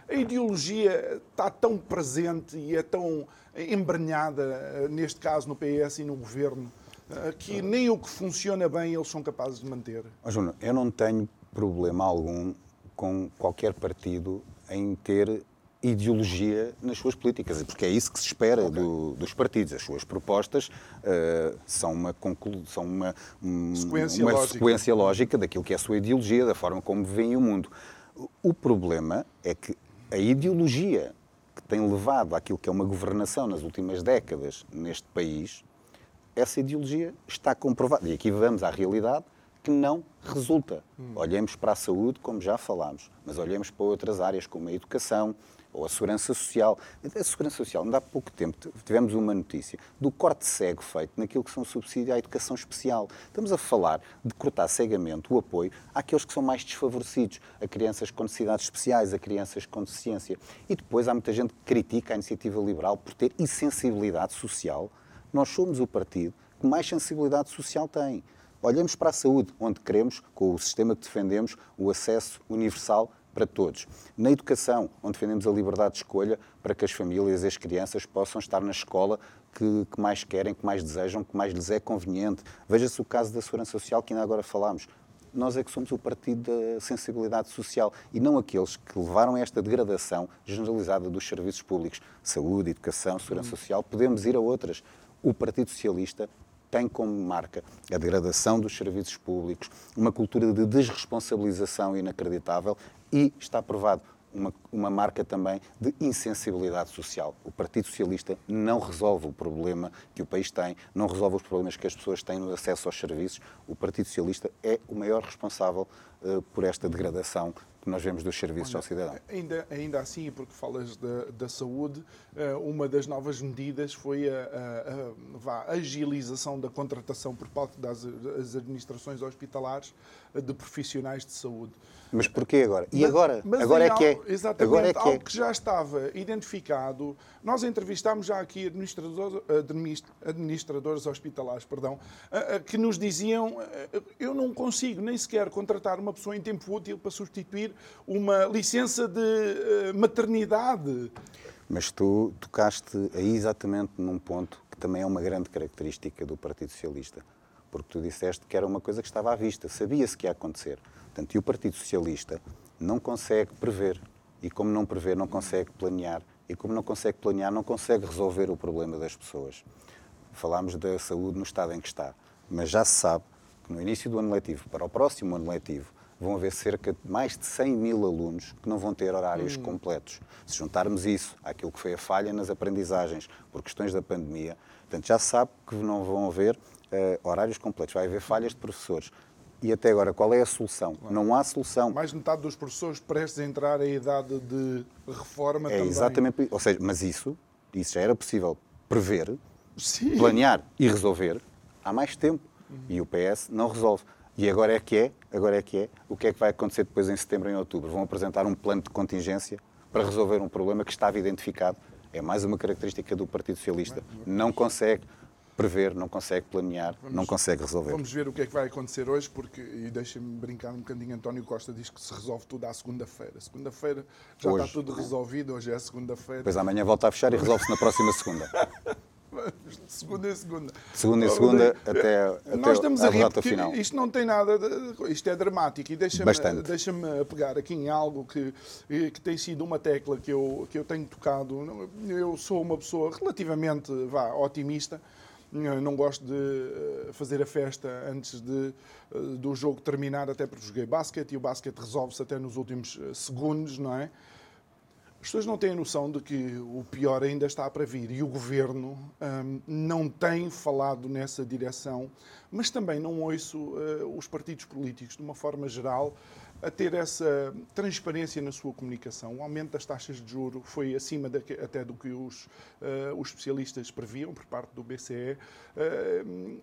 a 0.08 0.14
ideologia 0.14 1.20
está 1.30 1.50
tão 1.50 1.76
presente 1.76 2.56
e 2.56 2.74
é 2.74 2.82
tão 2.82 3.26
embrenhada, 3.56 4.88
neste 4.88 5.20
caso 5.20 5.48
no 5.48 5.56
PS 5.56 5.98
e 5.98 6.04
no 6.04 6.16
governo, 6.16 6.70
que 7.38 7.60
nem 7.60 7.90
o 7.90 7.98
que 7.98 8.08
funciona 8.08 8.68
bem 8.68 8.94
eles 8.94 9.08
são 9.08 9.22
capazes 9.22 9.60
de 9.60 9.66
manter. 9.66 10.04
Oh, 10.24 10.30
Júnior, 10.30 10.54
eu 10.60 10.72
não 10.72 10.90
tenho 10.90 11.28
problema 11.52 12.04
algum 12.04 12.54
com 12.94 13.30
qualquer 13.38 13.74
partido 13.74 14.42
em 14.70 14.94
ter 14.94 15.42
ideologia 15.90 16.72
nas 16.82 16.98
suas 16.98 17.14
políticas, 17.14 17.62
porque 17.62 17.84
é 17.84 17.88
isso 17.88 18.12
que 18.12 18.18
se 18.18 18.26
espera 18.26 18.66
okay. 18.66 18.82
do, 18.82 19.12
dos 19.12 19.32
partidos. 19.32 19.72
As 19.72 19.82
suas 19.82 20.04
propostas 20.04 20.68
uh, 20.68 21.58
são, 21.66 21.92
uma, 21.92 22.14
são 22.66 22.84
uma, 22.84 23.14
um, 23.42 23.74
sequência, 23.74 24.24
uma 24.24 24.32
lógica. 24.32 24.52
sequência 24.52 24.94
lógica 24.94 25.38
daquilo 25.38 25.64
que 25.64 25.72
é 25.72 25.76
a 25.76 25.78
sua 25.78 25.96
ideologia, 25.96 26.44
da 26.44 26.54
forma 26.54 26.82
como 26.82 27.04
veem 27.04 27.36
o 27.36 27.40
mundo. 27.40 27.70
O 28.42 28.52
problema 28.52 29.26
é 29.44 29.54
que 29.54 29.76
a 30.10 30.16
ideologia 30.16 31.14
que 31.54 31.62
tem 31.62 31.80
levado 31.80 32.34
àquilo 32.34 32.58
que 32.58 32.68
é 32.68 32.72
uma 32.72 32.84
governação 32.84 33.46
nas 33.46 33.62
últimas 33.62 34.02
décadas 34.02 34.66
neste 34.72 35.08
país, 35.14 35.64
essa 36.34 36.60
ideologia 36.60 37.14
está 37.26 37.54
comprovada. 37.54 38.08
E 38.08 38.12
aqui 38.12 38.30
vamos 38.30 38.62
à 38.62 38.70
realidade 38.70 39.24
que 39.62 39.70
não 39.70 40.04
resulta. 40.22 40.84
Hum. 40.98 41.12
Olhemos 41.16 41.56
para 41.56 41.72
a 41.72 41.74
saúde, 41.74 42.20
como 42.20 42.40
já 42.40 42.56
falámos, 42.56 43.10
mas 43.24 43.36
olhemos 43.36 43.70
para 43.70 43.84
outras 43.84 44.20
áreas, 44.20 44.46
como 44.46 44.68
a 44.68 44.72
educação, 44.72 45.34
ou 45.76 45.84
a 45.84 45.88
segurança 45.88 46.32
social. 46.32 46.78
A 47.04 47.22
segurança 47.22 47.56
social, 47.56 47.84
ainda 47.84 47.98
há 47.98 48.00
pouco 48.00 48.32
tempo 48.32 48.56
tivemos 48.84 49.12
uma 49.14 49.34
notícia 49.34 49.78
do 50.00 50.10
corte 50.10 50.46
cego 50.46 50.82
feito 50.82 51.12
naquilo 51.16 51.44
que 51.44 51.50
são 51.50 51.64
subsídios 51.64 52.16
à 52.16 52.18
educação 52.18 52.54
especial. 52.54 53.08
Estamos 53.26 53.52
a 53.52 53.58
falar 53.58 54.00
de 54.24 54.32
cortar 54.34 54.66
cegamente 54.68 55.32
o 55.32 55.38
apoio 55.38 55.70
àqueles 55.94 56.24
que 56.24 56.32
são 56.32 56.42
mais 56.42 56.64
desfavorecidos, 56.64 57.40
a 57.60 57.68
crianças 57.68 58.10
com 58.10 58.22
necessidades 58.22 58.64
especiais, 58.64 59.12
a 59.12 59.18
crianças 59.18 59.66
com 59.66 59.84
deficiência. 59.84 60.38
E 60.68 60.74
depois 60.74 61.06
há 61.06 61.12
muita 61.12 61.32
gente 61.32 61.52
que 61.52 61.60
critica 61.64 62.14
a 62.14 62.16
iniciativa 62.16 62.58
liberal 62.60 62.96
por 62.96 63.12
ter 63.12 63.32
insensibilidade 63.38 64.32
social. 64.32 64.90
Nós 65.32 65.50
somos 65.50 65.78
o 65.78 65.86
partido 65.86 66.32
que 66.58 66.66
mais 66.66 66.88
sensibilidade 66.88 67.50
social 67.50 67.86
tem. 67.86 68.24
Olhamos 68.62 68.96
para 68.96 69.10
a 69.10 69.12
saúde, 69.12 69.52
onde 69.60 69.78
queremos, 69.80 70.22
com 70.34 70.54
o 70.54 70.58
sistema 70.58 70.96
que 70.96 71.02
defendemos, 71.02 71.56
o 71.76 71.90
acesso 71.90 72.40
universal 72.48 73.12
para 73.36 73.46
todos. 73.46 73.86
Na 74.16 74.30
educação, 74.30 74.88
onde 75.02 75.12
defendemos 75.12 75.46
a 75.46 75.50
liberdade 75.50 75.92
de 75.92 75.98
escolha 75.98 76.40
para 76.62 76.74
que 76.74 76.86
as 76.86 76.90
famílias 76.90 77.44
e 77.44 77.46
as 77.46 77.58
crianças 77.58 78.06
possam 78.06 78.38
estar 78.38 78.62
na 78.62 78.70
escola 78.70 79.20
que, 79.52 79.86
que 79.90 80.00
mais 80.00 80.24
querem, 80.24 80.54
que 80.54 80.64
mais 80.64 80.82
desejam, 80.82 81.22
que 81.22 81.36
mais 81.36 81.52
lhes 81.52 81.70
é 81.70 81.78
conveniente. 81.78 82.42
Veja-se 82.66 82.98
o 82.98 83.04
caso 83.04 83.34
da 83.34 83.42
Segurança 83.42 83.72
Social, 83.72 84.02
que 84.02 84.14
ainda 84.14 84.22
agora 84.22 84.42
falámos 84.42 84.88
nós 85.34 85.54
é 85.54 85.62
que 85.62 85.70
somos 85.70 85.92
o 85.92 85.98
partido 85.98 86.50
da 86.50 86.80
sensibilidade 86.80 87.50
social 87.50 87.92
e 88.10 88.18
não 88.18 88.38
aqueles 88.38 88.76
que 88.76 88.98
levaram 88.98 89.34
a 89.34 89.40
esta 89.40 89.60
degradação 89.60 90.30
generalizada 90.46 91.10
dos 91.10 91.28
serviços 91.28 91.60
públicos, 91.60 92.00
saúde, 92.22 92.70
educação, 92.70 93.18
segurança 93.18 93.50
social. 93.50 93.82
Podemos 93.82 94.24
ir 94.24 94.34
a 94.34 94.40
outras. 94.40 94.82
O 95.22 95.34
Partido 95.34 95.68
Socialista 95.68 96.26
tem 96.76 96.86
como 96.86 97.10
marca 97.10 97.64
a 97.90 97.96
degradação 97.96 98.60
dos 98.60 98.76
serviços 98.76 99.16
públicos, 99.16 99.70
uma 99.96 100.12
cultura 100.12 100.52
de 100.52 100.66
desresponsabilização 100.66 101.96
inacreditável 101.96 102.76
e 103.10 103.32
está 103.40 103.62
provado 103.62 104.02
uma, 104.34 104.52
uma, 104.70 104.90
marca 104.90 105.24
também 105.24 105.58
de 105.80 105.94
insensibilidade 105.98 106.90
social. 106.90 107.34
O 107.42 107.50
Partido 107.50 107.86
Socialista 107.86 108.36
não 108.46 108.78
resolve 108.78 109.26
o 109.26 109.32
problema 109.32 109.90
que 110.14 110.20
o 110.20 110.26
país 110.26 110.50
tem, 110.50 110.76
não 110.94 111.06
resolve 111.06 111.36
os 111.36 111.42
problemas 111.42 111.78
que 111.78 111.86
as 111.86 111.96
pessoas 111.96 112.22
têm 112.22 112.38
no 112.38 112.52
acesso 112.52 112.86
aos 112.86 113.00
serviços. 113.00 113.40
O 113.66 113.74
Partido 113.74 114.04
Socialista 114.04 114.50
é 114.62 114.78
o 114.86 114.94
maior 114.94 115.22
responsável 115.22 115.88
uh, 116.20 116.42
por 116.42 116.62
esta 116.62 116.90
degradação 116.90 117.54
que 117.86 117.90
nós 117.90 118.02
vemos 118.02 118.24
dos 118.24 118.36
serviços 118.36 118.74
Olha, 118.74 118.78
ao 118.78 118.82
cidadão. 118.82 119.18
Ainda, 119.28 119.64
ainda 119.70 120.00
assim, 120.00 120.28
porque 120.32 120.52
falas 120.52 120.96
da, 120.96 121.26
da 121.26 121.48
saúde, 121.48 122.04
eh, 122.34 122.52
uma 122.56 122.88
das 122.88 123.06
novas 123.06 123.40
medidas 123.40 123.94
foi 123.94 124.28
a, 124.28 125.12
a, 125.46 125.50
a, 125.50 125.52
a 125.52 125.70
agilização 125.70 126.58
da 126.58 126.68
contratação 126.68 127.32
por 127.32 127.46
parte 127.46 127.78
das 127.78 128.04
administrações 128.56 129.22
hospitalares 129.22 129.94
de 130.40 130.54
profissionais 130.54 131.24
de 131.24 131.32
saúde. 131.32 131.72
Mas 132.12 132.28
porquê 132.28 132.62
agora? 132.64 132.86
E 132.92 133.00
mas, 133.00 133.10
agora? 133.10 133.42
Mas 133.44 133.60
agora 133.60 133.84
é 133.84 133.90
que 133.90 134.04
é. 134.04 134.20
Exatamente, 134.28 134.62
agora 134.62 134.88
é 134.88 134.92
que 134.92 134.98
é. 134.98 135.02
algo 135.02 135.24
que 135.24 135.36
já 135.36 135.50
estava 135.50 136.10
identificado. 136.14 137.16
Nós 137.42 137.64
entrevistámos 137.64 138.26
já 138.26 138.40
aqui 138.40 138.66
administradores, 138.66 139.42
administradores 140.24 141.06
hospitalares, 141.06 141.64
perdão, 141.64 141.98
que 142.64 142.78
nos 142.78 142.98
diziam 142.98 143.56
eu 144.18 144.34
não 144.34 144.52
consigo 144.52 145.00
nem 145.00 145.16
sequer 145.16 145.50
contratar 145.50 145.98
uma 145.98 146.12
pessoa 146.12 146.36
em 146.36 146.40
tempo 146.40 146.74
útil 146.74 146.98
para 146.98 147.10
substituir 147.10 147.74
uma 148.06 148.44
licença 148.46 149.08
de 149.08 149.20
eh, 149.20 149.92
maternidade. 149.92 151.10
Mas 151.68 151.90
tu 151.90 152.32
tocaste 152.40 153.10
aí 153.14 153.34
exatamente 153.34 153.92
num 153.98 154.18
ponto 154.18 154.62
que 154.70 154.76
também 154.76 155.02
é 155.02 155.06
uma 155.06 155.20
grande 155.20 155.50
característica 155.50 156.24
do 156.24 156.36
Partido 156.36 156.70
Socialista. 156.70 157.24
Porque 157.76 157.92
tu 157.92 158.00
disseste 158.00 158.46
que 158.46 158.56
era 158.56 158.66
uma 158.66 158.80
coisa 158.80 159.02
que 159.02 159.08
estava 159.08 159.30
à 159.30 159.36
vista, 159.36 159.68
sabia-se 159.68 160.16
que 160.16 160.26
ia 160.26 160.30
acontecer. 160.30 160.78
Portanto, 161.04 161.34
e 161.34 161.38
o 161.38 161.42
Partido 161.42 161.76
Socialista 161.76 162.40
não 162.80 162.98
consegue 162.98 163.52
prever. 163.54 164.00
E 164.42 164.50
como 164.50 164.70
não 164.70 164.86
prevê, 164.86 165.14
não 165.14 165.26
consegue 165.26 165.70
planear. 165.72 166.22
E 166.48 166.56
como 166.56 166.72
não 166.72 166.82
consegue 166.82 167.18
planear, 167.18 167.52
não 167.52 167.62
consegue 167.62 168.06
resolver 168.06 168.50
o 168.50 168.56
problema 168.56 168.98
das 168.98 169.14
pessoas. 169.14 169.62
Falámos 170.32 170.74
da 170.76 170.98
saúde 170.98 171.36
no 171.36 171.42
estado 171.42 171.74
em 171.74 171.80
que 171.80 171.88
está. 171.88 172.14
Mas 172.48 172.70
já 172.70 172.82
se 172.82 172.92
sabe 172.92 173.24
que 173.64 173.72
no 173.72 173.80
início 173.80 174.10
do 174.10 174.18
ano 174.18 174.32
letivo, 174.32 174.68
para 174.70 174.82
o 174.82 174.88
próximo 174.88 175.36
ano 175.36 175.50
letivo, 175.50 175.92
vão 176.18 176.34
haver 176.34 176.52
cerca 176.52 176.92
de 176.92 177.10
mais 177.10 177.36
de 177.36 177.44
100 177.44 177.76
mil 177.76 178.04
alunos 178.06 178.54
que 178.62 178.68
não 178.68 178.78
vão 178.78 178.94
ter 178.94 179.14
horários 179.14 179.56
hum. 179.56 179.62
completos. 179.62 180.20
Se 180.46 180.56
juntarmos 180.56 181.04
isso 181.04 181.36
àquilo 181.44 181.70
que 181.70 181.78
foi 181.78 181.92
a 181.92 181.98
falha 181.98 182.32
nas 182.32 182.48
aprendizagens 182.48 183.28
por 183.52 183.62
questões 183.62 183.92
da 183.92 184.00
pandemia, 184.00 184.56
portanto, 184.82 185.06
já 185.06 185.18
se 185.18 185.26
sabe 185.26 185.50
que 185.66 185.74
não 185.74 186.04
vão 186.04 186.26
haver 186.26 186.58
uh, 186.92 187.28
horários 187.28 187.58
completos, 187.58 187.94
vai 187.94 188.06
haver 188.06 188.20
falhas 188.20 188.52
de 188.52 188.58
professores. 188.58 189.10
E 189.62 189.72
até 189.72 189.90
agora, 189.90 190.12
qual 190.12 190.32
é 190.34 190.40
a 190.40 190.46
solução? 190.46 190.94
Claro. 190.94 191.14
Não 191.14 191.34
há 191.34 191.42
solução. 191.42 191.90
Mais 191.90 192.10
de 192.10 192.16
metade 192.16 192.42
dos 192.42 192.54
professores 192.54 193.00
prestes 193.00 193.38
a 193.38 193.44
entrar 193.44 193.80
em 193.80 193.94
idade 193.94 194.38
de 194.40 194.84
reforma 195.06 195.70
é 195.70 195.78
também. 195.78 195.88
Exatamente, 195.88 196.48
ou 196.50 196.58
seja, 196.58 196.78
mas 196.80 197.02
isso, 197.02 197.36
isso 197.72 197.94
já 197.94 198.00
era 198.00 198.14
possível 198.14 198.56
prever, 198.88 199.34
Sim. 199.76 200.16
planear 200.18 200.62
e 200.78 200.86
resolver 200.86 201.40
há 201.84 201.92
mais 201.92 202.16
tempo. 202.16 202.42
Uhum. 202.68 202.78
E 202.88 203.00
o 203.00 203.06
PS 203.06 203.48
não 203.50 203.68
resolve. 203.68 204.04
E 204.36 204.50
agora 204.50 204.74
é 204.74 204.80
que 204.80 204.96
é, 204.96 205.12
agora 205.32 205.56
é 205.56 205.62
que 205.62 205.78
é. 205.78 205.88
O 206.08 206.16
que 206.16 206.26
é 206.26 206.32
que 206.32 206.38
vai 206.38 206.50
acontecer 206.50 206.84
depois 206.84 207.08
em 207.08 207.16
setembro 207.16 207.48
e 207.48 207.52
em 207.52 207.56
outubro? 207.56 207.90
Vão 207.90 208.02
apresentar 208.02 208.44
um 208.44 208.54
plano 208.54 208.82
de 208.82 208.90
contingência 208.90 209.58
para 209.90 210.04
resolver 210.04 210.42
um 210.42 210.48
problema 210.48 210.84
que 210.84 210.90
estava 210.90 211.18
identificado. 211.18 211.78
É 212.12 212.20
mais 212.20 212.44
uma 212.44 212.58
característica 212.58 213.16
do 213.16 213.26
Partido 213.26 213.56
Socialista. 213.56 214.02
Não 214.26 214.52
consegue 214.52 215.04
prever, 215.56 215.94
não 215.94 216.08
consegue 216.08 216.46
planear, 216.50 216.94
vamos, 217.00 217.16
não 217.16 217.24
consegue 217.24 217.62
resolver. 217.62 217.92
Vamos 217.92 218.12
ver 218.12 218.28
o 218.28 218.32
que 218.32 218.42
é 218.42 218.46
que 218.46 218.52
vai 218.52 218.66
acontecer 218.66 219.08
hoje, 219.08 219.28
porque, 219.30 219.60
e 219.60 219.90
deixem-me 219.90 220.36
brincar 220.36 220.72
um 220.72 220.78
bocadinho, 220.78 221.14
António 221.14 221.42
Costa 221.44 221.72
diz 221.72 221.88
que 221.88 222.00
se 222.00 222.12
resolve 222.12 222.46
tudo 222.46 222.66
à 222.66 222.74
segunda-feira. 222.74 223.40
Segunda-feira 223.40 224.06
já 224.38 224.50
hoje. 224.50 224.64
está 224.64 224.72
tudo 224.74 224.92
resolvido, 224.92 225.54
hoje 225.54 225.72
é 225.72 225.78
segunda-feira. 225.78 226.42
Depois 226.42 226.56
amanhã 226.56 226.84
volta 226.84 227.08
a 227.08 227.12
fechar 227.12 227.32
e 227.32 227.36
resolve-se 227.36 227.70
na 227.70 227.76
próxima 227.76 228.12
segunda. 228.12 228.50
segunda 229.86 230.28
em 230.28 230.34
segunda. 230.34 230.72
Segunda 230.92 231.26
em 231.26 231.30
segunda 231.30 231.76
até, 231.84 232.26
até 232.26 232.56
Nós 232.56 232.74
estamos 232.74 233.00
a, 233.02 233.08
a 233.08 233.10
rir 233.10 233.42
final. 233.42 233.74
Isto 233.74 233.96
não 233.96 234.08
tem 234.08 234.24
nada, 234.24 234.58
de, 234.58 235.12
isto 235.12 235.28
é 235.28 235.36
dramático 235.36 235.92
e 235.92 235.96
deixa-me 235.96 236.62
deixa 236.62 236.92
pegar 237.28 237.56
aqui 237.58 237.74
em 237.74 237.88
algo 237.88 238.24
que, 238.24 238.52
que 238.88 239.20
tem 239.20 239.36
sido 239.36 239.64
uma 239.64 239.78
tecla 239.78 240.16
que 240.16 240.32
eu, 240.32 240.66
que 240.70 240.78
eu 240.78 240.84
tenho 240.84 241.06
tocado. 241.06 241.88
Eu 242.08 242.36
sou 242.36 242.60
uma 242.62 242.76
pessoa 242.76 243.16
relativamente 243.16 243.92
vá, 244.06 244.34
otimista. 244.34 245.00
Não 245.56 245.96
gosto 245.96 246.24
de 246.24 246.34
eh, 246.34 247.12
fazer 247.12 247.42
a 247.42 247.46
festa 247.46 247.88
antes 248.10 248.40
de, 248.40 248.74
eh, 249.14 249.18
do 249.38 249.54
jogo 249.54 249.80
terminar, 249.80 250.28
até 250.28 250.46
porque 250.46 250.66
joguei 250.66 250.86
basquete 250.86 251.32
e 251.32 251.36
o 251.36 251.40
basquete 251.40 251.78
resolve-se 251.78 252.22
até 252.22 252.38
nos 252.38 252.56
últimos 252.56 252.98
eh, 253.00 253.14
segundos, 253.14 253.78
não 253.78 253.94
é? 253.94 254.10
As 255.26 255.28
pessoas 255.28 255.46
não 255.46 255.58
têm 255.58 255.74
noção 255.74 256.08
de 256.08 256.20
que 256.20 256.56
o 256.56 256.84
pior 256.88 257.24
ainda 257.24 257.46
está 257.46 257.68
para 257.68 257.84
vir 257.84 258.12
e 258.12 258.22
o 258.22 258.28
governo 258.28 258.96
hum, 259.20 259.60
não 259.66 260.08
tem 260.08 260.48
falado 260.50 261.08
nessa 261.08 261.44
direção, 261.44 262.08
mas 262.48 262.70
também 262.70 263.00
não 263.00 263.20
ouço 263.22 263.58
uh, 263.58 264.16
os 264.16 264.28
partidos 264.28 264.66
políticos, 264.66 265.16
de 265.16 265.22
uma 265.24 265.34
forma 265.34 265.68
geral, 265.68 266.14
a 266.66 266.70
ter 266.70 266.94
essa 266.94 267.54
transparência 267.76 268.42
na 268.42 268.50
sua 268.50 268.72
comunicação. 268.72 269.36
O 269.36 269.42
aumento 269.42 269.70
das 269.72 269.86
taxas 269.86 270.16
de 270.16 270.32
juro 270.32 270.60
foi 270.64 270.96
acima 270.96 271.28
de, 271.30 271.38
até 271.62 271.84
do 271.84 271.94
que 271.94 272.08
os, 272.08 272.46
uh, 272.82 273.14
os 273.16 273.28
especialistas 273.28 273.88
previam 273.92 274.34
por 274.34 274.44
parte 274.46 274.74
do 274.74 274.82
BCE. 274.82 275.38
Uh, 275.76 276.60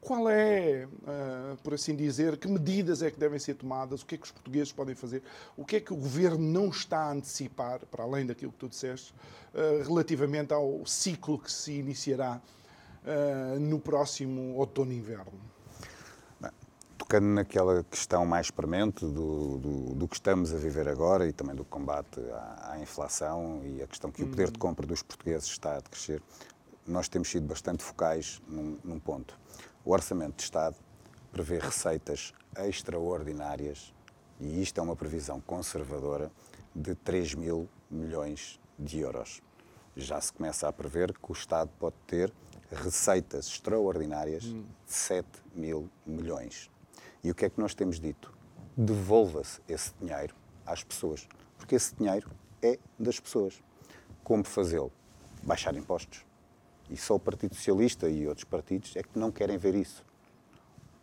qual 0.00 0.30
é, 0.30 0.86
uh, 0.86 1.56
por 1.62 1.74
assim 1.74 1.94
dizer, 1.94 2.38
que 2.38 2.48
medidas 2.48 3.02
é 3.02 3.10
que 3.10 3.20
devem 3.20 3.38
ser 3.38 3.54
tomadas, 3.54 4.00
o 4.00 4.06
que 4.06 4.14
é 4.14 4.18
que 4.18 4.24
os 4.24 4.32
portugueses 4.32 4.72
podem 4.72 4.94
fazer, 4.94 5.22
o 5.58 5.64
que 5.64 5.76
é 5.76 5.80
que 5.80 5.92
o 5.92 5.96
governo 5.96 6.38
não 6.38 6.70
está 6.70 7.00
a 7.00 7.12
antecipar, 7.12 7.80
para 7.84 8.02
além 8.02 8.24
daquilo 8.24 8.50
que 8.50 8.58
tu 8.58 8.68
disseste, 8.68 9.12
uh, 9.52 9.86
relativamente 9.86 10.54
ao 10.54 10.86
ciclo 10.86 11.38
que 11.38 11.52
se 11.52 11.72
iniciará 11.72 12.40
uh, 13.04 13.60
no 13.60 13.78
próximo 13.78 14.54
outono 14.54 14.90
e 14.90 14.96
inverno? 14.96 15.59
Tocando 17.00 17.26
naquela 17.26 17.82
questão 17.84 18.24
mais 18.24 18.50
premente 18.50 19.00
do, 19.00 19.58
do, 19.58 19.94
do, 19.94 20.08
que 20.08 20.14
estamos 20.14 20.54
a 20.54 20.58
viver 20.58 20.86
agora 20.86 21.26
e 21.26 21.32
também 21.32 21.56
do 21.56 21.64
combate 21.64 22.20
à, 22.30 22.72
à 22.72 22.80
inflação 22.80 23.62
e 23.64 23.82
a 23.82 23.86
questão 23.86 24.12
que 24.12 24.22
hum. 24.22 24.26
o 24.26 24.28
poder 24.28 24.50
de 24.50 24.52
uhum. 24.52 24.60
compra 24.60 24.86
dos 24.86 25.02
portugueses 25.02 25.48
está 25.48 25.78
a 25.78 25.80
crescer, 25.80 26.22
nós 26.86 27.08
temos 27.08 27.28
sido 27.28 27.46
bastante 27.46 27.82
focais 27.82 28.40
num, 28.46 28.78
num 28.84 29.00
ponto 29.00 29.40
o 29.84 29.92
Orçamento 29.92 30.36
de 30.36 30.42
Estado 30.42 30.76
prevê 31.32 31.58
receitas 31.58 32.34
extraordinárias, 32.58 33.94
e 34.38 34.60
isto 34.60 34.78
é 34.78 34.82
uma 34.82 34.96
previsão 34.96 35.40
conservadora, 35.40 36.30
de 36.74 36.94
3 36.94 37.34
mil 37.34 37.68
milhões 37.90 38.60
de 38.78 39.00
euros. 39.00 39.40
Já 39.96 40.20
se 40.20 40.32
começa 40.32 40.68
a 40.68 40.72
prever 40.72 41.12
que 41.12 41.30
o 41.30 41.32
Estado 41.32 41.70
pode 41.78 41.96
ter 42.06 42.32
receitas 42.70 43.46
extraordinárias 43.46 44.42
de 44.42 44.64
7 44.86 45.26
mil 45.54 45.90
milhões. 46.06 46.70
E 47.22 47.30
o 47.30 47.34
que 47.34 47.44
é 47.44 47.50
que 47.50 47.60
nós 47.60 47.74
temos 47.74 48.00
dito? 48.00 48.32
Devolva-se 48.76 49.60
esse 49.68 49.92
dinheiro 50.00 50.34
às 50.64 50.82
pessoas, 50.82 51.26
porque 51.58 51.74
esse 51.74 51.94
dinheiro 51.94 52.30
é 52.62 52.78
das 52.98 53.20
pessoas. 53.20 53.62
Como 54.22 54.44
fazê-lo? 54.44 54.92
Baixar 55.42 55.74
impostos 55.74 56.24
e 56.90 56.96
só 56.96 57.14
o 57.14 57.20
Partido 57.20 57.54
Socialista 57.54 58.08
e 58.08 58.26
outros 58.26 58.44
partidos 58.44 58.96
é 58.96 59.02
que 59.02 59.18
não 59.18 59.30
querem 59.30 59.56
ver 59.56 59.74
isso. 59.74 60.04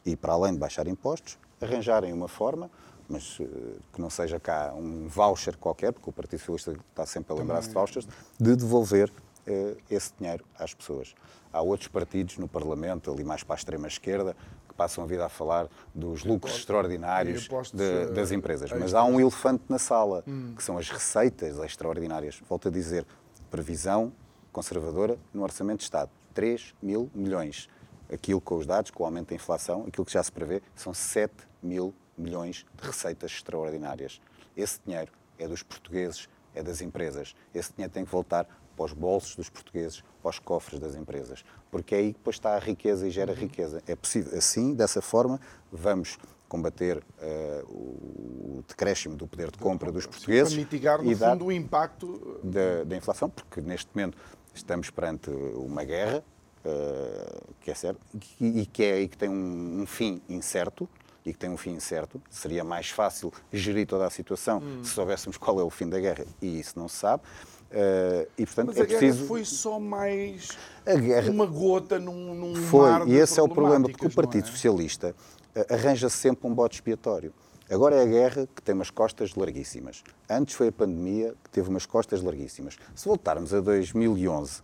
E 0.05 0.15
para 0.15 0.33
além 0.33 0.53
de 0.53 0.59
baixar 0.59 0.85
impostos, 0.87 1.37
arranjarem 1.61 2.13
uma 2.13 2.27
forma 2.27 2.69
mas 3.09 3.39
uh, 3.39 3.45
que 3.93 4.01
não 4.01 4.09
seja 4.09 4.39
cá 4.39 4.73
um 4.75 5.07
voucher 5.07 5.55
qualquer, 5.57 5.93
porque 5.93 6.09
o 6.09 6.13
Partido 6.13 6.39
Socialista 6.39 6.85
está 6.89 7.05
sempre 7.05 7.33
a 7.33 7.35
lembrar-se 7.35 7.69
de 7.69 7.73
vouchers, 7.73 8.07
de 8.37 8.55
devolver 8.55 9.09
uh, 9.09 9.77
esse 9.89 10.11
dinheiro 10.19 10.43
às 10.59 10.73
pessoas. 10.73 11.15
Há 11.53 11.61
outros 11.61 11.87
partidos 11.87 12.37
no 12.37 12.47
Parlamento, 12.47 13.11
ali 13.11 13.23
mais 13.23 13.43
para 13.43 13.55
a 13.55 13.57
extrema-esquerda, 13.57 14.35
que 14.66 14.66
passam 14.77 15.03
a 15.03 15.07
vida 15.07 15.25
a 15.25 15.29
falar 15.29 15.67
dos 15.93 16.23
lucros 16.23 16.51
aposto, 16.51 16.59
extraordinários 16.59 17.49
de, 17.73 18.05
das 18.13 18.31
empresas. 18.31 18.71
Mas 18.71 18.93
há 18.93 19.03
um 19.03 19.19
elefante 19.19 19.63
na 19.67 19.79
sala, 19.79 20.23
hum. 20.27 20.53
que 20.55 20.63
são 20.63 20.77
as 20.77 20.89
receitas 20.89 21.57
extraordinárias. 21.57 22.39
Volto 22.47 22.67
a 22.67 22.71
dizer, 22.71 23.05
previsão 23.49 24.13
conservadora 24.51 25.17
no 25.33 25.43
Orçamento 25.43 25.79
de 25.79 25.83
Estado, 25.85 26.11
3 26.33 26.73
mil 26.81 27.09
milhões. 27.13 27.67
Aquilo 28.11 28.39
com 28.39 28.55
os 28.55 28.65
dados, 28.65 28.91
com 28.91 29.03
o 29.03 29.05
aumento 29.05 29.29
da 29.29 29.35
inflação, 29.35 29.85
aquilo 29.87 30.05
que 30.05 30.13
já 30.13 30.23
se 30.23 30.31
prevê, 30.31 30.61
são 30.75 30.93
7 30.93 31.33
mil 31.61 31.93
milhões 32.17 32.65
de 32.75 32.87
receitas 32.87 33.31
extraordinárias. 33.31 34.21
Esse 34.55 34.79
dinheiro 34.85 35.11
é 35.37 35.47
dos 35.47 35.61
portugueses, 35.61 36.29
é 36.55 36.63
das 36.63 36.81
empresas. 36.81 37.35
Esse 37.53 37.73
dinheiro 37.73 37.93
tem 37.93 38.05
que 38.05 38.11
voltar 38.11 38.47
para 38.77 38.85
os 38.85 38.93
bolsos 38.93 39.35
dos 39.35 39.49
portugueses, 39.49 40.03
para 40.21 40.29
os 40.29 40.39
cofres 40.39 40.79
das 40.79 40.95
empresas. 40.95 41.43
Porque 41.71 41.95
é 41.95 41.97
aí 41.97 42.13
que 42.13 42.19
depois 42.19 42.35
está 42.35 42.55
a 42.55 42.59
riqueza 42.59 43.07
e 43.07 43.11
gera 43.11 43.33
riqueza. 43.33 43.81
É 43.87 43.95
possível, 43.95 44.37
assim, 44.37 44.75
dessa 44.75 45.01
forma, 45.01 45.41
vamos 45.71 46.17
combater 46.47 46.97
uh, 46.97 47.65
o 47.69 48.63
decréscimo 48.67 49.17
do 49.17 49.27
poder 49.27 49.51
de 49.51 49.57
compra 49.57 49.91
dos 49.91 50.05
portugueses. 50.05 50.53
Para 50.53 50.61
mitigar, 50.61 51.01
no 51.01 51.11
e 51.11 51.15
fundo, 51.15 51.45
o 51.45 51.51
impacto 51.51 52.39
da, 52.43 52.83
da, 52.85 52.95
inflação, 52.95 53.29
porque 53.29 53.59
neste 53.59 53.89
momento 53.93 54.17
estamos 54.53 54.89
perante 54.89 55.29
uma 55.29 55.83
guerra, 55.83 56.23
uh, 56.63 57.53
que 57.59 57.71
é 57.71 57.75
certo, 57.75 57.99
e, 58.39 58.61
e 58.61 58.65
que, 58.65 58.83
é, 58.83 59.01
e 59.01 59.07
que 59.09 59.17
tem 59.17 59.27
um, 59.27 59.81
um 59.81 59.85
fim 59.85 60.21
incerto, 60.29 60.87
e 61.25 61.33
que 61.33 61.39
tem 61.39 61.49
um 61.49 61.57
fim 61.57 61.71
incerto. 61.71 62.21
Seria 62.29 62.63
mais 62.63 62.89
fácil 62.89 63.33
gerir 63.51 63.85
toda 63.85 64.05
a 64.05 64.09
situação 64.09 64.59
hum. 64.59 64.81
se 64.81 64.91
soubéssemos 64.91 65.35
qual 65.35 65.59
é 65.59 65.63
o 65.63 65.69
fim 65.69 65.89
da 65.89 65.99
guerra 65.99 66.25
e 66.41 66.57
isso 66.57 66.79
não 66.79 66.87
se 66.87 66.95
sabe. 66.95 67.23
Uh, 67.69 68.27
e, 68.37 68.45
portanto, 68.45 68.67
Mas 68.67 68.77
é 68.77 68.81
a 68.81 68.85
preciso... 68.85 69.25
foi 69.25 69.43
só 69.43 69.77
mais 69.77 70.57
guerra... 70.85 71.29
uma 71.29 71.45
gota 71.45 71.99
num, 71.99 72.33
num 72.33 72.55
foi, 72.55 72.89
mar 72.89 73.07
e 73.07 73.15
esse 73.15 73.37
é 73.37 73.43
o 73.43 73.49
problema, 73.49 73.89
porque 73.89 74.05
o 74.05 74.09
Partido 74.09 74.47
é? 74.47 74.51
Socialista 74.51 75.13
uh, 75.53 75.73
arranja 75.73 76.07
sempre 76.07 76.47
um 76.47 76.53
bote 76.53 76.75
expiatório. 76.75 77.33
Agora 77.69 77.97
é 77.97 78.01
a 78.01 78.05
guerra 78.05 78.47
que 78.55 78.61
tem 78.61 78.73
umas 78.73 78.89
costas 78.89 79.35
larguíssimas. 79.35 80.01
Antes 80.29 80.55
foi 80.55 80.69
a 80.69 80.71
pandemia 80.71 81.35
que 81.43 81.49
teve 81.49 81.67
umas 81.67 81.85
costas 81.85 82.21
larguíssimas. 82.21 82.77
Se 82.95 83.05
voltarmos 83.05 83.53
a 83.53 83.59
2011, 83.59 84.61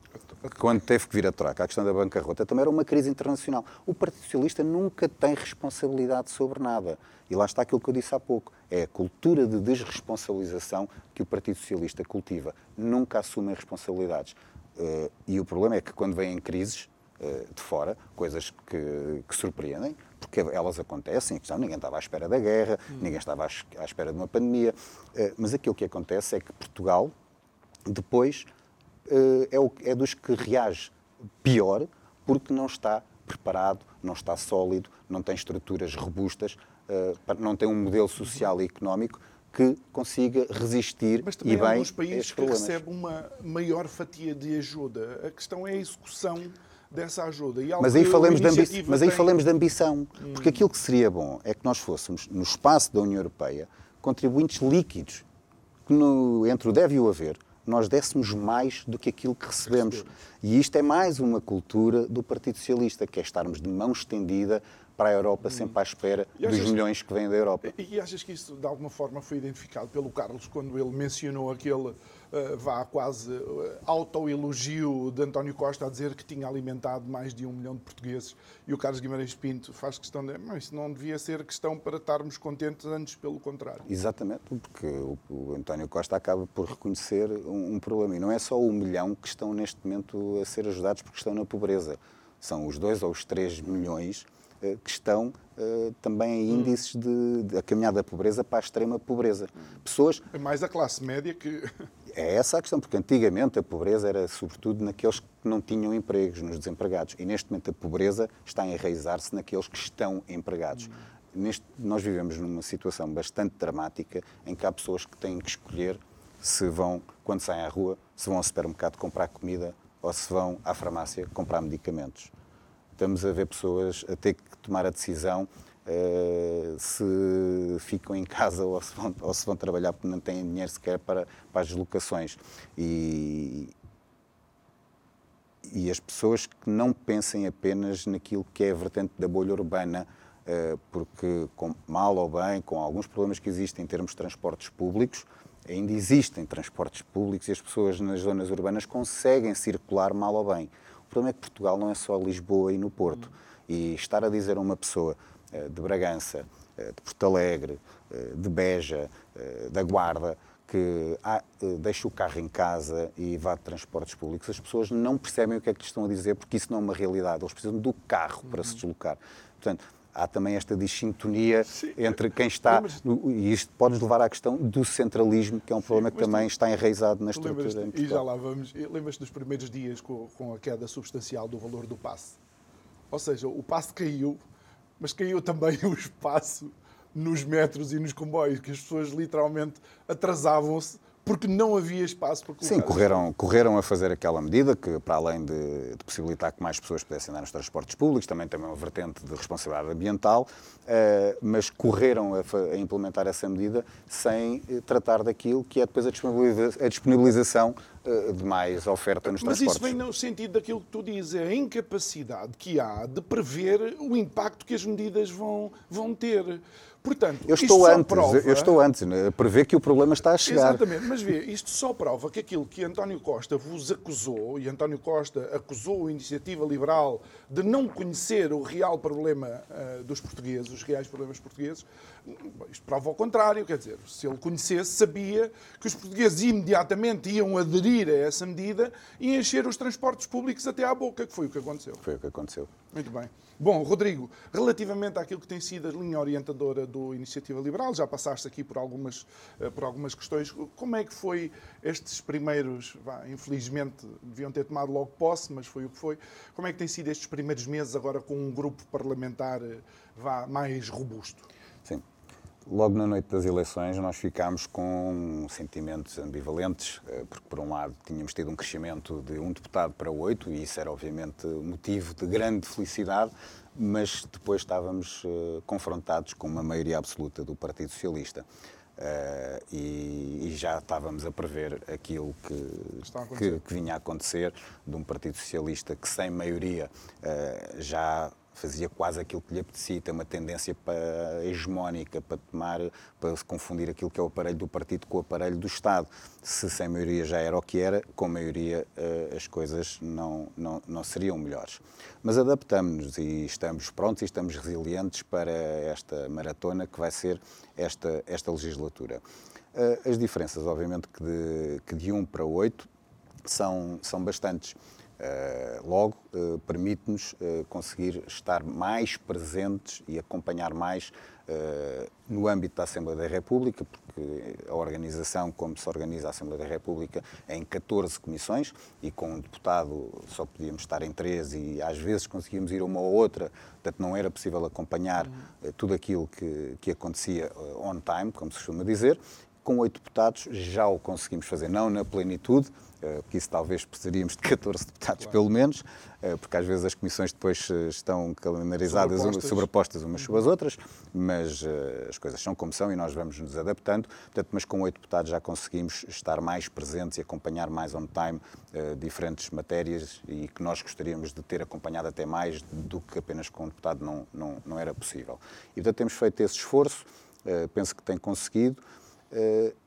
quando 0.57 0.79
teve 0.79 1.05
que 1.05 1.13
vir 1.13 1.27
a 1.27 1.31
troca, 1.31 1.65
a 1.65 1.67
questão 1.67 1.83
da 1.83 1.91
bancarrota 1.91 2.45
também 2.45 2.62
era 2.62 2.69
uma 2.69 2.86
crise 2.86 3.10
internacional. 3.10 3.65
O 3.86 3.93
Partido 3.93 4.24
Socialista 4.24 4.63
nunca 4.63 5.10
tem 5.10 5.33
responsabilidade 5.33 6.31
sobre 6.31 6.63
nada. 6.63 6.98
E 7.29 7.36
lá 7.36 7.43
está 7.43 7.63
aquilo 7.63 7.81
que 7.81 7.89
eu 7.89 7.93
disse 7.93 8.15
há 8.15 8.19
pouco. 8.22 8.53
É 8.72 8.83
a 8.83 8.88
cultura 8.88 9.45
de 9.45 9.60
desresponsabilização 9.60 10.88
que 11.13 11.22
o 11.22 11.25
Partido 11.25 11.57
Socialista 11.57 12.05
cultiva. 12.05 12.55
Nunca 12.77 13.19
assume 13.19 13.53
responsabilidades. 13.53 14.33
Uh, 14.77 15.12
e 15.27 15.41
o 15.41 15.45
problema 15.45 15.75
é 15.75 15.81
que 15.81 15.91
quando 15.91 16.15
vêm 16.15 16.39
crises 16.39 16.89
uh, 17.19 17.53
de 17.53 17.62
fora, 17.62 17.98
coisas 18.15 18.51
que, 18.65 19.24
que, 19.27 19.36
surpreendem, 19.36 19.93
porque 20.25 20.39
elas 20.39 20.80
acontecem, 20.80 21.38
questão, 21.38 21.58
ninguém 21.58 21.75
estava 21.75 21.96
à 21.96 22.00
espera 22.00 22.27
da 22.27 22.39
guerra, 22.39 22.80
hum. 22.89 22.98
ninguém 23.01 23.18
estava 23.18 23.46
à 23.46 23.86
espera 23.86 24.12
de 24.12 24.18
uma 24.18 24.27
pandemia, 24.27 24.74
uh, 24.74 25.34
mas 25.38 25.53
aquilo 25.53 25.75
que 25.75 25.86
acontece 25.86 26.36
é 26.36 26.39
que 26.39 26.51
Portugal, 26.53 27.12
depois, 27.86 28.46
é, 29.51 29.60
o, 29.60 29.70
é 29.84 29.94
dos 29.94 30.13
que 30.13 30.34
reage 30.34 30.89
pior 31.44 31.86
porque 32.25 32.53
não 32.53 32.65
está 32.65 33.03
preparado, 33.25 33.86
não 34.01 34.13
está 34.13 34.36
sólido, 34.36 34.89
não 35.10 35.22
tem 35.22 35.36
estruturas 35.36 35.96
robustas, 35.96 36.56
uh, 36.89 37.34
não 37.39 37.56
tem 37.56 37.68
um 37.68 37.75
modelo 37.75 38.08
social 38.08 38.62
e 38.62 38.65
económico 38.65 39.20
que 39.51 39.77
consiga 39.92 40.48
resistir 40.50 41.22
Mas 41.24 41.36
também 41.36 41.53
e 41.53 41.58
bem 41.58 41.65
há 41.65 41.72
alguns 41.72 41.92
países 41.92 42.32
que 42.32 42.44
recebem 42.44 42.94
uma 42.94 43.32
maior 43.39 43.88
fatia 43.88 44.34
de 44.34 44.58
ajuda. 44.58 45.22
A 45.27 45.30
questão 45.30 45.68
é 45.68 45.74
a 45.74 45.75
execução 45.75 46.42
dessa 46.94 47.24
ajuda. 47.24 47.62
mas 47.82 47.96
aí, 47.96 48.06
falamos 48.06 48.40
de, 48.40 48.48
ambi 48.48 48.86
mas 48.88 49.02
aí 49.02 49.10
tem... 49.10 49.18
falamos 49.18 49.44
de 49.44 49.50
ambição, 49.50 50.08
hum. 50.22 50.34
porque 50.34 50.50
aquilo 50.50 50.70
que 50.70 50.78
seria 50.78 51.10
bom 51.10 51.40
é 51.44 51.54
que 51.54 51.66
nós 51.66 51.80
fôssemos, 51.80 52.27
no 52.29 52.44
espaço 52.44 52.94
da 52.94 53.01
União 53.01 53.18
Europeia, 53.18 53.68
contribuintes 54.01 54.62
líquidos, 54.62 55.25
que 55.86 55.94
no, 55.94 56.46
entre 56.48 56.70
o 56.70 56.72
deve 56.72 56.96
e 56.96 57.00
o 57.00 57.10
haver, 57.10 57.38
nós 57.66 57.88
dessemos 57.88 58.34
mais 58.34 58.84
do 58.86 59.00
que 59.00 59.10
aquilo 59.10 59.34
que 59.34 59.46
recebemos. 59.46 60.03
E 60.42 60.60
isto 60.60 60.75
é 60.77 60.82
mais 60.82 61.20
uma 61.20 61.40
cultura 61.40 62.06
do 62.08 62.22
Partido 62.22 62.58
Socialista, 62.58 63.08
que 63.08 63.20
é 63.20 63.24
estarmos 63.24 63.62
de 63.62 63.70
mão 63.70 63.92
estendida 63.92 64.62
para 64.98 65.10
a 65.10 65.14
Europa, 65.14 65.50
sempre 65.50 65.79
à 65.79 65.84
espera 65.84 66.27
dos 66.38 66.60
milhões 66.60 67.01
que 67.01 67.14
vêm 67.14 67.27
da 67.27 67.36
Europa. 67.36 67.74
E 67.77 68.00
achas 68.00 68.22
que 68.22 68.32
isso, 68.32 68.56
de 68.56 68.66
alguma 68.68 68.90
forma, 68.90 69.22
foi 69.22 69.38
identificado 69.38 69.88
pelo 69.88 70.10
Carlos 70.10 70.48
quando 70.48 70.77
ele 70.77 70.96
mencionou 70.96 71.51
aquele 71.51 71.94
uh, 72.33 72.57
vá 72.57 72.83
quase 72.83 73.31
uh, 73.31 73.77
autoelogio 73.85 75.11
de 75.11 75.22
António 75.22 75.53
Costa 75.53 75.85
a 75.85 75.89
dizer 75.89 76.15
que 76.15 76.25
tinha 76.25 76.48
alimentado 76.48 77.07
mais 77.07 77.33
de 77.33 77.46
um 77.46 77.53
milhão 77.53 77.75
de 77.75 77.81
portugueses 77.81 78.35
e 78.67 78.74
o 78.74 78.77
Carlos 78.77 79.00
Guimarães 79.00 79.35
Pinto 79.35 79.72
faz 79.72 79.98
questão 79.98 80.25
de 80.25 80.37
mas 80.37 80.65
isso 80.65 80.75
não 80.75 80.91
devia 80.91 81.19
ser 81.19 81.46
questão 81.46 81.77
para 81.77 81.98
estarmos 81.98 82.37
contentes, 82.37 82.85
antes 82.85 83.15
pelo 83.15 83.39
contrário. 83.39 83.83
Exatamente, 83.87 84.41
porque 84.48 84.87
o, 84.87 85.17
o 85.29 85.53
António 85.55 85.87
Costa 85.87 86.15
acaba 86.15 86.48
por 86.48 86.67
reconhecer 86.67 87.29
um, 87.29 87.75
um 87.75 87.79
problema 87.79 88.15
e 88.15 88.19
não 88.19 88.31
é 88.31 88.39
só 88.39 88.59
o 88.59 88.74
milhão 88.74 89.13
que 89.15 89.27
estão 89.27 89.53
neste 89.53 89.79
momento 89.85 90.39
a 90.41 90.46
ser 90.46 90.67
ajudados 90.67 91.01
porque 91.01 91.17
estão 91.17 91.33
na 91.33 91.46
pobreza. 91.46 92.00
São 92.39 92.67
os 92.67 92.77
dois 92.77 93.03
ou 93.03 93.11
os 93.11 93.24
três 93.24 93.61
milhões 93.61 94.25
eh, 94.63 94.77
que 94.81 94.89
estão 94.89 95.33
uh, 95.57 95.93
também 96.01 96.41
em 96.41 96.51
índices 96.53 96.96
de, 96.96 97.43
de, 97.43 97.57
a 97.57 97.61
caminhar 97.61 97.91
da 97.91 98.01
pobreza 98.01 98.46
para 98.46 98.59
a 98.59 98.61
extrema 98.61 98.98
pobreza. 98.98 99.50
Pessoas... 99.83 100.24
É 100.31 100.37
mais 100.37 100.63
a 100.63 100.69
classe 100.69 101.03
média 101.03 101.33
que... 101.33 101.61
É 102.16 102.36
essa 102.36 102.60
a 102.60 102.62
questão, 102.62 102.80
porque 102.80 102.96
antigamente 102.96 103.58
a 103.58 103.64
pobreza 103.64 104.08
era 104.08 104.28
sobretudo 104.28 104.84
naqueles 104.84 105.20
que 105.20 105.28
não 105.44 105.60
tinham 105.60 105.92
empregos, 105.94 106.44
nos 106.44 106.60
desempregados. 106.60 107.16
E 107.18 107.26
neste 107.26 107.50
momento 107.50 107.72
a 107.72 107.74
pobreza 107.74 108.30
está 108.46 108.62
a 108.62 108.68
enraizar-se 108.68 109.34
naqueles 109.34 109.68
que 109.68 109.78
estão 109.78 110.24
empregados. 110.30 110.90
Neste, 111.34 111.66
nós 111.78 112.04
vivemos 112.04 112.38
numa 112.38 112.62
situação 112.62 113.12
bastante 113.12 113.56
dramática 113.58 114.22
em 114.46 114.54
que 114.54 114.64
há 114.64 114.72
pessoas 114.72 115.08
que 115.08 115.18
têm 115.18 115.40
que 115.40 115.50
escolher 115.50 116.00
se 116.40 116.70
vão, 116.70 117.02
quando 117.24 117.40
saem 117.40 117.62
à 117.62 117.70
rua, 117.70 117.98
se 118.16 118.28
vão 118.28 118.38
ao 118.38 118.44
supermercado 118.44 118.98
comprar 118.98 119.28
comida 119.30 119.74
ou 120.00 120.14
se 120.14 120.32
vão 120.32 120.60
à 120.64 120.76
farmácia 120.76 121.28
comprar 121.34 121.62
medicamentos. 121.62 122.32
Estamos 122.92 123.26
a 123.26 123.32
ver 123.32 123.48
pessoas 123.48 124.06
a 124.08 124.16
ter 124.16 124.36
que 124.36 124.58
tomar 124.62 124.86
a 124.86 124.92
decisão 124.92 125.48
Uh, 125.85 126.79
se 126.79 127.03
ficam 127.79 128.15
em 128.15 128.24
casa 128.24 128.63
ou 128.65 128.81
se, 128.81 128.96
vão, 128.96 129.13
ou 129.19 129.33
se 129.33 129.46
vão 129.46 129.55
trabalhar 129.55 129.91
porque 129.91 130.07
não 130.07 130.19
têm 130.19 130.41
dinheiro 130.41 130.72
sequer 130.72 130.98
para, 130.98 131.27
para 131.51 131.61
as 131.61 131.67
deslocações. 131.67 132.37
E, 132.77 133.69
e 135.74 135.91
as 135.91 136.00
pessoas 136.00 136.46
que 136.46 136.69
não 136.69 136.93
pensem 136.93 137.48
apenas 137.48 138.05
naquilo 138.05 138.46
que 138.53 138.63
é 138.63 138.72
a 138.72 138.75
vertente 138.75 139.11
da 139.19 139.27
bolha 139.27 139.53
urbana, 139.53 140.07
uh, 140.48 140.79
porque 140.91 141.50
com, 141.55 141.75
mal 141.87 142.15
ou 142.15 142.29
bem, 142.29 142.61
com 142.61 142.79
alguns 142.79 143.07
problemas 143.07 143.39
que 143.39 143.50
existem 143.50 143.83
em 143.83 143.87
termos 143.87 144.11
de 144.11 144.17
transportes 144.17 144.69
públicos, 144.69 145.25
ainda 145.67 145.91
existem 145.93 146.46
transportes 146.46 147.01
públicos 147.01 147.48
e 147.48 147.51
as 147.51 147.61
pessoas 147.61 148.00
nas 148.00 148.22
zonas 148.22 148.50
urbanas 148.50 148.85
conseguem 148.85 149.53
circular 149.53 150.13
mal 150.13 150.33
ou 150.33 150.53
bem. 150.53 150.69
O 151.00 151.09
problema 151.09 151.29
é 151.29 151.33
que 151.33 151.39
Portugal 151.39 151.77
não 151.77 151.89
é 151.89 151.96
só 151.96 152.17
Lisboa 152.17 152.74
e 152.74 152.77
no 152.77 152.89
Porto. 152.89 153.31
E 153.67 153.93
estar 153.93 154.24
a 154.24 154.29
dizer 154.29 154.57
a 154.57 154.59
uma 154.59 154.75
pessoa 154.75 155.15
eh, 155.43 155.43
de 155.70 155.81
Bragança, 155.81 156.46
eh, 156.77 156.87
de 156.87 157.01
Porto 157.01 157.25
Alegre, 157.25 157.79
eh, 158.11 158.31
de 158.35 158.50
Beja, 158.50 159.09
da 159.72 159.81
Guarda, 159.81 160.37
que 160.68 161.18
ah, 161.24 161.44
deixe 161.79 162.05
o 162.05 162.11
carro 162.11 162.39
em 162.39 162.48
casa 162.48 163.11
e 163.18 163.35
vá 163.35 163.55
de 163.55 163.61
transportes 163.61 164.13
públicos, 164.13 164.48
as 164.48 164.59
pessoas 164.59 164.92
não 164.92 165.18
percebem 165.18 165.57
o 165.57 165.61
que 165.61 165.70
é 165.70 165.74
que 165.74 165.79
lhes 165.79 165.87
estão 165.87 166.05
a 166.05 166.07
dizer, 166.07 166.35
porque 166.35 166.57
isso 166.57 166.68
não 166.72 166.77
é 166.77 166.81
uma 166.81 166.94
realidade. 166.94 167.44
Eles 167.44 167.51
precisam 167.51 167.79
do 167.79 167.94
carro 168.07 168.44
para 168.50 168.63
se 168.63 168.75
deslocar. 168.75 169.18
Portanto, 169.55 169.83
há 170.13 170.27
também 170.27 170.55
esta 170.55 170.75
dissintonia 170.75 171.63
Sim. 171.63 171.94
entre 171.98 172.29
quem 172.29 172.48
está. 172.48 172.81
Mas... 172.81 173.01
E 173.25 173.51
isto 173.51 173.74
pode 173.77 173.94
nos 173.94 174.01
levar 174.01 174.22
à 174.22 174.29
questão 174.29 174.55
do 174.55 174.85
centralismo, 174.85 175.59
que 175.59 175.74
é 175.74 175.75
um 175.75 175.81
Sim, 175.81 175.87
problema 175.87 176.11
que 176.11 176.18
também 176.18 176.48
tu... 176.48 176.51
está 176.51 176.72
enraizado 176.72 177.24
na 177.24 177.31
estrutura. 177.31 177.89
E 177.96 178.05
já 178.05 178.22
lá 178.22 178.35
vamos. 178.35 178.74
Lembras-te 178.74 179.20
dos 179.20 179.29
primeiros 179.29 179.70
dias 179.70 180.00
com, 180.00 180.27
com 180.37 180.53
a 180.53 180.59
queda 180.59 180.87
substancial 180.87 181.48
do 181.48 181.57
valor 181.57 181.87
do 181.87 181.98
passe? 181.98 182.35
Ou 183.09 183.20
seja, 183.20 183.48
o 183.48 183.61
passe 183.63 183.94
caiu 183.94 184.37
mas 185.03 185.11
caiu 185.11 185.42
também 185.42 185.77
o 185.83 185.94
espaço 185.94 186.72
nos 187.13 187.44
metros 187.44 187.92
e 187.92 188.00
nos 188.00 188.13
comboios, 188.13 188.61
que 188.61 188.72
as 188.72 188.79
pessoas 188.79 189.09
literalmente 189.09 189.81
atrasavam-se 190.07 190.98
porque 191.25 191.48
não 191.48 191.77
havia 191.77 192.03
espaço 192.03 192.44
para 192.44 192.53
colocar. 192.53 192.75
Sim, 192.75 192.81
correram, 192.81 193.33
correram 193.33 193.77
a 193.77 193.83
fazer 193.83 194.12
aquela 194.12 194.42
medida 194.42 194.75
que, 194.75 195.00
para 195.00 195.16
além 195.16 195.46
de, 195.46 195.92
de, 195.92 196.03
possibilitar 196.05 196.51
que 196.51 196.62
mais 196.62 196.79
pessoas 196.79 197.03
pudessem 197.03 197.31
andar 197.31 197.42
nos 197.42 197.51
transportes 197.51 197.96
públicos, 197.96 198.27
também 198.27 198.48
tem 198.48 198.59
uma 198.59 198.75
vertente 198.75 199.24
de 199.24 199.33
responsabilidade 199.33 199.92
ambiental, 199.92 200.48
uh, 200.83 201.38
mas 201.42 201.70
correram 201.70 202.33
a, 202.36 202.40
a, 202.74 202.77
implementar 202.77 203.25
essa 203.25 203.48
medida 203.48 203.86
sem 204.07 204.62
uh, 204.70 204.81
tratar 204.81 205.24
daquilo 205.24 205.64
que 205.64 205.79
é 205.79 205.86
depois 205.86 206.05
a 206.05 206.12
disponibilização, 206.12 206.86
a 206.86 206.90
disponibilização 206.90 207.75
uh, 208.05 208.33
de 208.33 208.44
mais 208.44 208.86
oferta 208.86 209.31
nos 209.31 209.42
Mas 209.44 209.59
transportes. 209.59 209.81
Mas 209.81 209.92
isso 209.92 209.98
vem 209.98 210.07
no 210.07 210.14
sentido 210.14 210.51
daquilo 210.53 210.81
que 210.81 210.88
tu 210.88 211.01
dizes, 211.01 211.36
é 211.36 211.44
a 211.44 211.55
incapacidade 211.55 212.51
que 212.57 212.81
há 212.81 213.05
de 213.05 213.22
prever 213.22 213.96
o 213.98 214.18
impacto 214.18 214.66
que 214.66 214.74
as 214.74 214.86
medidas 214.86 215.29
vão, 215.29 215.72
vão 215.90 216.14
ter. 216.14 216.62
Portanto, 217.03 217.44
eu 217.46 217.55
estou 217.55 217.85
antes, 217.85 218.07
prova... 218.07 218.37
eu 218.37 218.53
estou 218.53 218.79
antes, 218.79 219.01
né, 219.01 219.27
a 219.27 219.31
prever 219.31 219.66
que 219.66 219.75
o 219.75 219.79
problema 219.79 220.13
está 220.13 220.31
a 220.31 220.37
chegar. 220.37 220.70
Exatamente, 220.70 221.05
mas 221.05 221.22
vê, 221.22 221.42
isto 221.44 221.70
só 221.70 221.94
prova 221.94 222.31
que 222.31 222.39
aquilo 222.39 222.66
que 222.66 222.81
António 222.81 223.20
Costa 223.20 223.57
vos 223.57 223.92
acusou, 223.92 224.57
e 224.57 224.70
António 224.70 224.98
Costa 224.98 225.50
acusou 225.53 226.07
a 226.07 226.11
Iniciativa 226.11 226.66
Liberal 226.66 227.22
de 227.50 227.61
não 227.61 227.89
conhecer 227.89 228.53
o 228.53 228.61
real 228.61 228.98
problema 228.98 229.61
uh, 229.70 230.03
dos 230.05 230.22
portugueses, 230.22 230.72
os 230.72 230.81
reais 230.83 231.05
problemas 231.05 231.42
portugueses, 231.42 231.85
isto 232.72 232.85
prova 232.85 233.09
ao 233.09 233.16
contrário, 233.16 233.66
quer 233.66 233.77
dizer, 233.77 233.98
se 234.07 234.25
ele 234.25 234.37
conhecesse, 234.37 234.92
sabia 234.92 235.51
que 235.81 235.87
os 235.87 235.94
portugueses 235.94 236.42
imediatamente 236.42 237.29
iam 237.29 237.57
aderir 237.57 238.07
a 238.07 238.13
essa 238.13 238.46
medida 238.46 238.94
e 239.20 239.35
encher 239.35 239.68
os 239.68 239.75
transportes 239.75 240.25
públicos 240.25 240.66
até 240.66 240.85
à 240.85 240.96
boca, 240.96 241.27
que 241.27 241.33
foi 241.33 241.48
o 241.48 241.50
que 241.50 241.57
aconteceu. 241.57 241.96
Foi 242.01 242.16
o 242.16 242.20
que 242.20 242.27
aconteceu. 242.27 242.66
Muito 242.94 243.11
bem. 243.11 243.29
Bom, 243.64 243.82
Rodrigo, 243.82 244.30
relativamente 244.54 245.18
àquilo 245.18 245.40
que 245.40 245.48
tem 245.48 245.62
sido 245.62 245.88
a 245.88 245.92
linha 245.92 246.20
orientadora 246.20 246.86
do 246.86 247.16
Iniciativa 247.16 247.62
Liberal, 247.62 247.96
já 247.96 248.06
passaste 248.06 248.46
aqui 248.46 248.62
por 248.62 248.78
algumas, 248.78 249.26
eh, 249.58 249.70
por 249.70 249.86
algumas 249.86 250.14
questões. 250.14 250.52
Como 250.76 250.98
é 250.98 251.06
que 251.06 251.14
foi 251.14 251.50
estes 251.82 252.20
primeiros, 252.20 252.98
vá, 253.06 253.26
infelizmente 253.26 254.06
deviam 254.22 254.52
ter 254.52 254.66
tomado 254.66 254.92
logo 254.92 255.12
posse, 255.18 255.54
mas 255.54 255.66
foi 255.66 255.86
o 255.86 255.90
que 255.90 255.98
foi. 255.98 256.18
Como 256.54 256.68
é 256.68 256.74
que 256.74 256.78
tem 256.78 256.90
sido 256.90 257.08
estes 257.08 257.26
primeiros 257.26 257.66
meses 257.66 257.96
agora 257.96 258.20
com 258.20 258.36
um 258.36 258.52
grupo 258.52 258.84
parlamentar 258.88 259.62
eh, 259.64 259.78
vá, 260.18 260.46
mais 260.46 260.90
robusto? 260.90 261.48
Logo 262.66 262.98
na 262.98 263.06
noite 263.06 263.28
das 263.30 263.44
eleições, 263.44 263.98
nós 263.98 264.16
ficámos 264.16 264.66
com 264.66 265.46
sentimentos 265.50 266.18
ambivalentes, 266.18 267.02
eh, 267.08 267.26
porque, 267.30 267.46
por 267.50 267.60
um 267.60 267.70
lado, 267.70 267.94
tínhamos 268.06 268.34
tido 268.34 268.50
um 268.50 268.56
crescimento 268.56 269.22
de 269.22 269.38
um 269.38 269.52
deputado 269.52 269.94
para 269.94 270.10
oito, 270.10 270.50
e 270.50 270.64
isso 270.64 270.80
era, 270.80 270.90
obviamente, 270.90 271.46
motivo 271.46 272.14
de 272.14 272.26
grande 272.26 272.66
felicidade, 272.68 273.32
mas 273.76 274.26
depois 274.32 274.62
estávamos 274.62 275.24
uh, 275.26 275.62
confrontados 275.66 276.34
com 276.34 276.48
uma 276.48 276.64
maioria 276.64 276.98
absoluta 276.98 277.44
do 277.44 277.56
Partido 277.56 277.90
Socialista. 277.90 278.46
Uh, 278.96 279.66
e, 279.72 280.50
e, 280.50 280.56
já 280.56 280.78
estávamos 280.78 281.26
a 281.26 281.32
prever 281.32 281.82
aquilo 281.92 282.36
que, 282.44 283.38
que, 283.38 283.60
que, 283.60 283.74
vinha 283.74 283.96
a 283.96 283.98
acontecer 283.98 284.54
de 284.86 284.96
um 284.96 285.04
Partido 285.04 285.36
Socialista 285.36 285.96
que, 285.96 286.08
sem 286.08 286.30
maioria, 286.30 286.92
uh, 287.18 287.82
já 287.82 288.32
fazia 288.53 288.89
quase 288.89 289.20
aquilo 289.20 289.42
que 289.42 289.53
lhe 289.53 289.59
apetecia, 289.59 290.00
tem 290.01 290.13
uma 290.13 290.25
tendência 290.25 290.75
para, 290.75 291.44
hegemónica 291.44 292.22
para 292.22 292.37
tomar, 292.37 292.79
para 293.20 293.35
se 293.35 293.44
confundir 293.44 293.89
aquilo 293.89 294.09
que 294.09 294.20
é 294.20 294.24
o 294.24 294.27
aparelho 294.27 294.57
do 294.57 294.68
partido 294.68 295.07
com 295.07 295.18
o 295.18 295.22
aparelho 295.22 295.57
do 295.57 295.68
Estado. 295.68 296.07
Se 296.42 296.70
sem 296.70 296.87
maioria 296.87 297.25
já 297.25 297.39
era 297.39 297.57
o 297.57 297.61
que 297.61 297.79
era, 297.79 298.01
com 298.16 298.27
maioria 298.27 298.87
uh, 298.98 299.35
as 299.35 299.48
coisas 299.48 299.98
não, 300.01 300.48
não, 300.55 300.81
não 300.87 301.03
seriam 301.03 301.37
melhores. 301.37 301.79
Mas 302.22 302.37
adaptamos-nos 302.37 303.18
e 303.18 303.46
estamos 303.46 303.89
prontos 303.89 304.22
e 304.22 304.25
estamos 304.25 304.55
resilientes 304.55 305.22
para 305.24 305.51
esta 305.51 306.29
maratona 306.29 306.87
que 306.87 307.00
vai 307.00 307.11
ser 307.11 307.42
esta, 307.75 308.24
esta 308.27 308.51
legislatura. 308.51 309.22
Uh, 309.74 310.09
as 310.09 310.18
diferenças, 310.18 310.66
obviamente, 310.66 311.07
que 311.07 311.24
de, 311.24 311.81
que 311.85 311.96
de 311.96 312.11
1 312.11 312.25
para 312.25 312.46
8 312.46 312.87
são, 313.46 314.00
são 314.01 314.24
bastantes. 314.24 314.75
Uh, 315.20 315.88
logo, 315.88 316.18
uh, 316.34 316.60
permite-nos 316.60 317.34
uh, 317.34 317.64
conseguir 317.70 318.24
estar 318.28 318.64
mais 318.64 319.16
presentes 319.16 320.02
e 320.08 320.18
acompanhar 320.18 320.74
mais 320.74 321.12
no 322.30 322.48
âmbito 322.48 322.78
da 322.78 322.84
Assembleia 322.84 323.20
da 323.20 323.28
República, 323.28 323.84
porque 323.84 324.56
a 324.66 324.74
organização, 324.74 325.52
como 325.52 325.78
se 325.78 325.90
organiza 325.90 326.28
a 326.28 326.30
Assembleia 326.30 326.64
da 326.64 326.70
República, 326.70 327.22
é 327.50 327.58
em 327.58 327.66
14 327.66 328.18
comissões 328.18 328.74
e 329.02 329.12
com 329.12 329.30
um 329.30 329.40
deputado 329.42 330.10
só 330.30 330.46
podíamos 330.46 330.84
estar 330.84 331.02
em 331.02 331.12
13 331.12 331.58
e 331.60 331.82
às 331.82 331.98
vezes 331.98 332.28
conseguíamos 332.28 332.72
ir 332.72 332.82
uma 332.82 333.02
ou 333.02 333.14
outra, 333.14 333.52
portanto 333.74 334.00
não 334.00 334.16
era 334.16 334.32
possível 334.32 334.64
acompanhar 334.64 335.28
tudo 335.76 335.94
aquilo 335.94 336.28
que, 336.28 336.78
que 336.80 336.92
acontecia 336.92 337.52
on 337.76 338.00
time, 338.00 338.32
como 338.32 338.50
se 338.50 338.60
costuma 338.60 338.86
dizer. 338.86 339.20
Com 339.64 339.78
oito 339.78 340.00
deputados 340.00 340.48
já 340.52 340.88
o 340.88 341.00
conseguimos 341.00 341.46
fazer, 341.46 341.70
não 341.70 341.90
na 341.90 342.04
plenitude, 342.04 342.70
eh, 343.04 343.22
porque 343.22 343.38
isso 343.38 343.50
talvez 343.50 343.84
precisaríamos 343.84 344.34
de 344.34 344.40
14 344.40 344.86
deputados, 344.86 345.26
claro. 345.26 345.32
pelo 345.32 345.50
menos, 345.50 345.84
eh, 346.22 346.38
porque 346.38 346.56
às 346.56 346.66
vezes 346.66 346.86
as 346.86 346.96
comissões 346.96 347.34
depois 347.34 347.70
eh, 347.70 347.90
estão 347.90 348.34
calendarizadas, 348.34 349.20
sobrepostas, 349.20 349.50
sobrepostas 349.50 350.04
umas 350.04 350.22
sobre 350.22 350.40
as 350.40 350.48
outras, 350.48 350.78
mas 351.14 351.66
as 352.08 352.18
coisas 352.18 352.42
são 352.42 352.56
como 352.56 352.72
são 352.72 352.94
e 352.94 352.96
nós 352.96 353.14
vamos 353.14 353.38
nos 353.40 353.58
adaptando. 353.58 354.08
Portanto, 354.08 354.48
mas 354.54 354.64
com 354.64 354.82
oito 354.82 354.96
deputados 354.96 355.30
já 355.30 355.42
conseguimos 355.42 356.06
estar 356.08 356.40
mais 356.40 356.70
presentes 356.70 357.18
e 357.18 357.22
acompanhar 357.22 357.70
mais 357.70 357.94
on 357.94 358.08
time 358.08 358.40
diferentes 358.98 359.50
matérias 359.50 360.22
e 360.28 360.48
que 360.48 360.64
nós 360.64 360.82
gostaríamos 360.82 361.34
de 361.34 361.44
ter 361.44 361.62
acompanhado 361.62 362.08
até 362.08 362.26
mais 362.26 362.62
do 362.62 363.02
que 363.02 363.20
apenas 363.20 363.50
com 363.50 363.66
um 363.66 363.68
deputado 363.68 364.04
não, 364.04 364.26
não, 364.34 364.58
não 364.66 364.80
era 364.80 364.94
possível. 364.94 365.38
E 365.72 365.76
portanto 365.76 365.98
temos 365.98 366.14
feito 366.14 366.42
esse 366.42 366.56
esforço, 366.56 367.06
penso 367.74 367.96
que 367.96 368.02
tem 368.02 368.18
conseguido, 368.18 368.82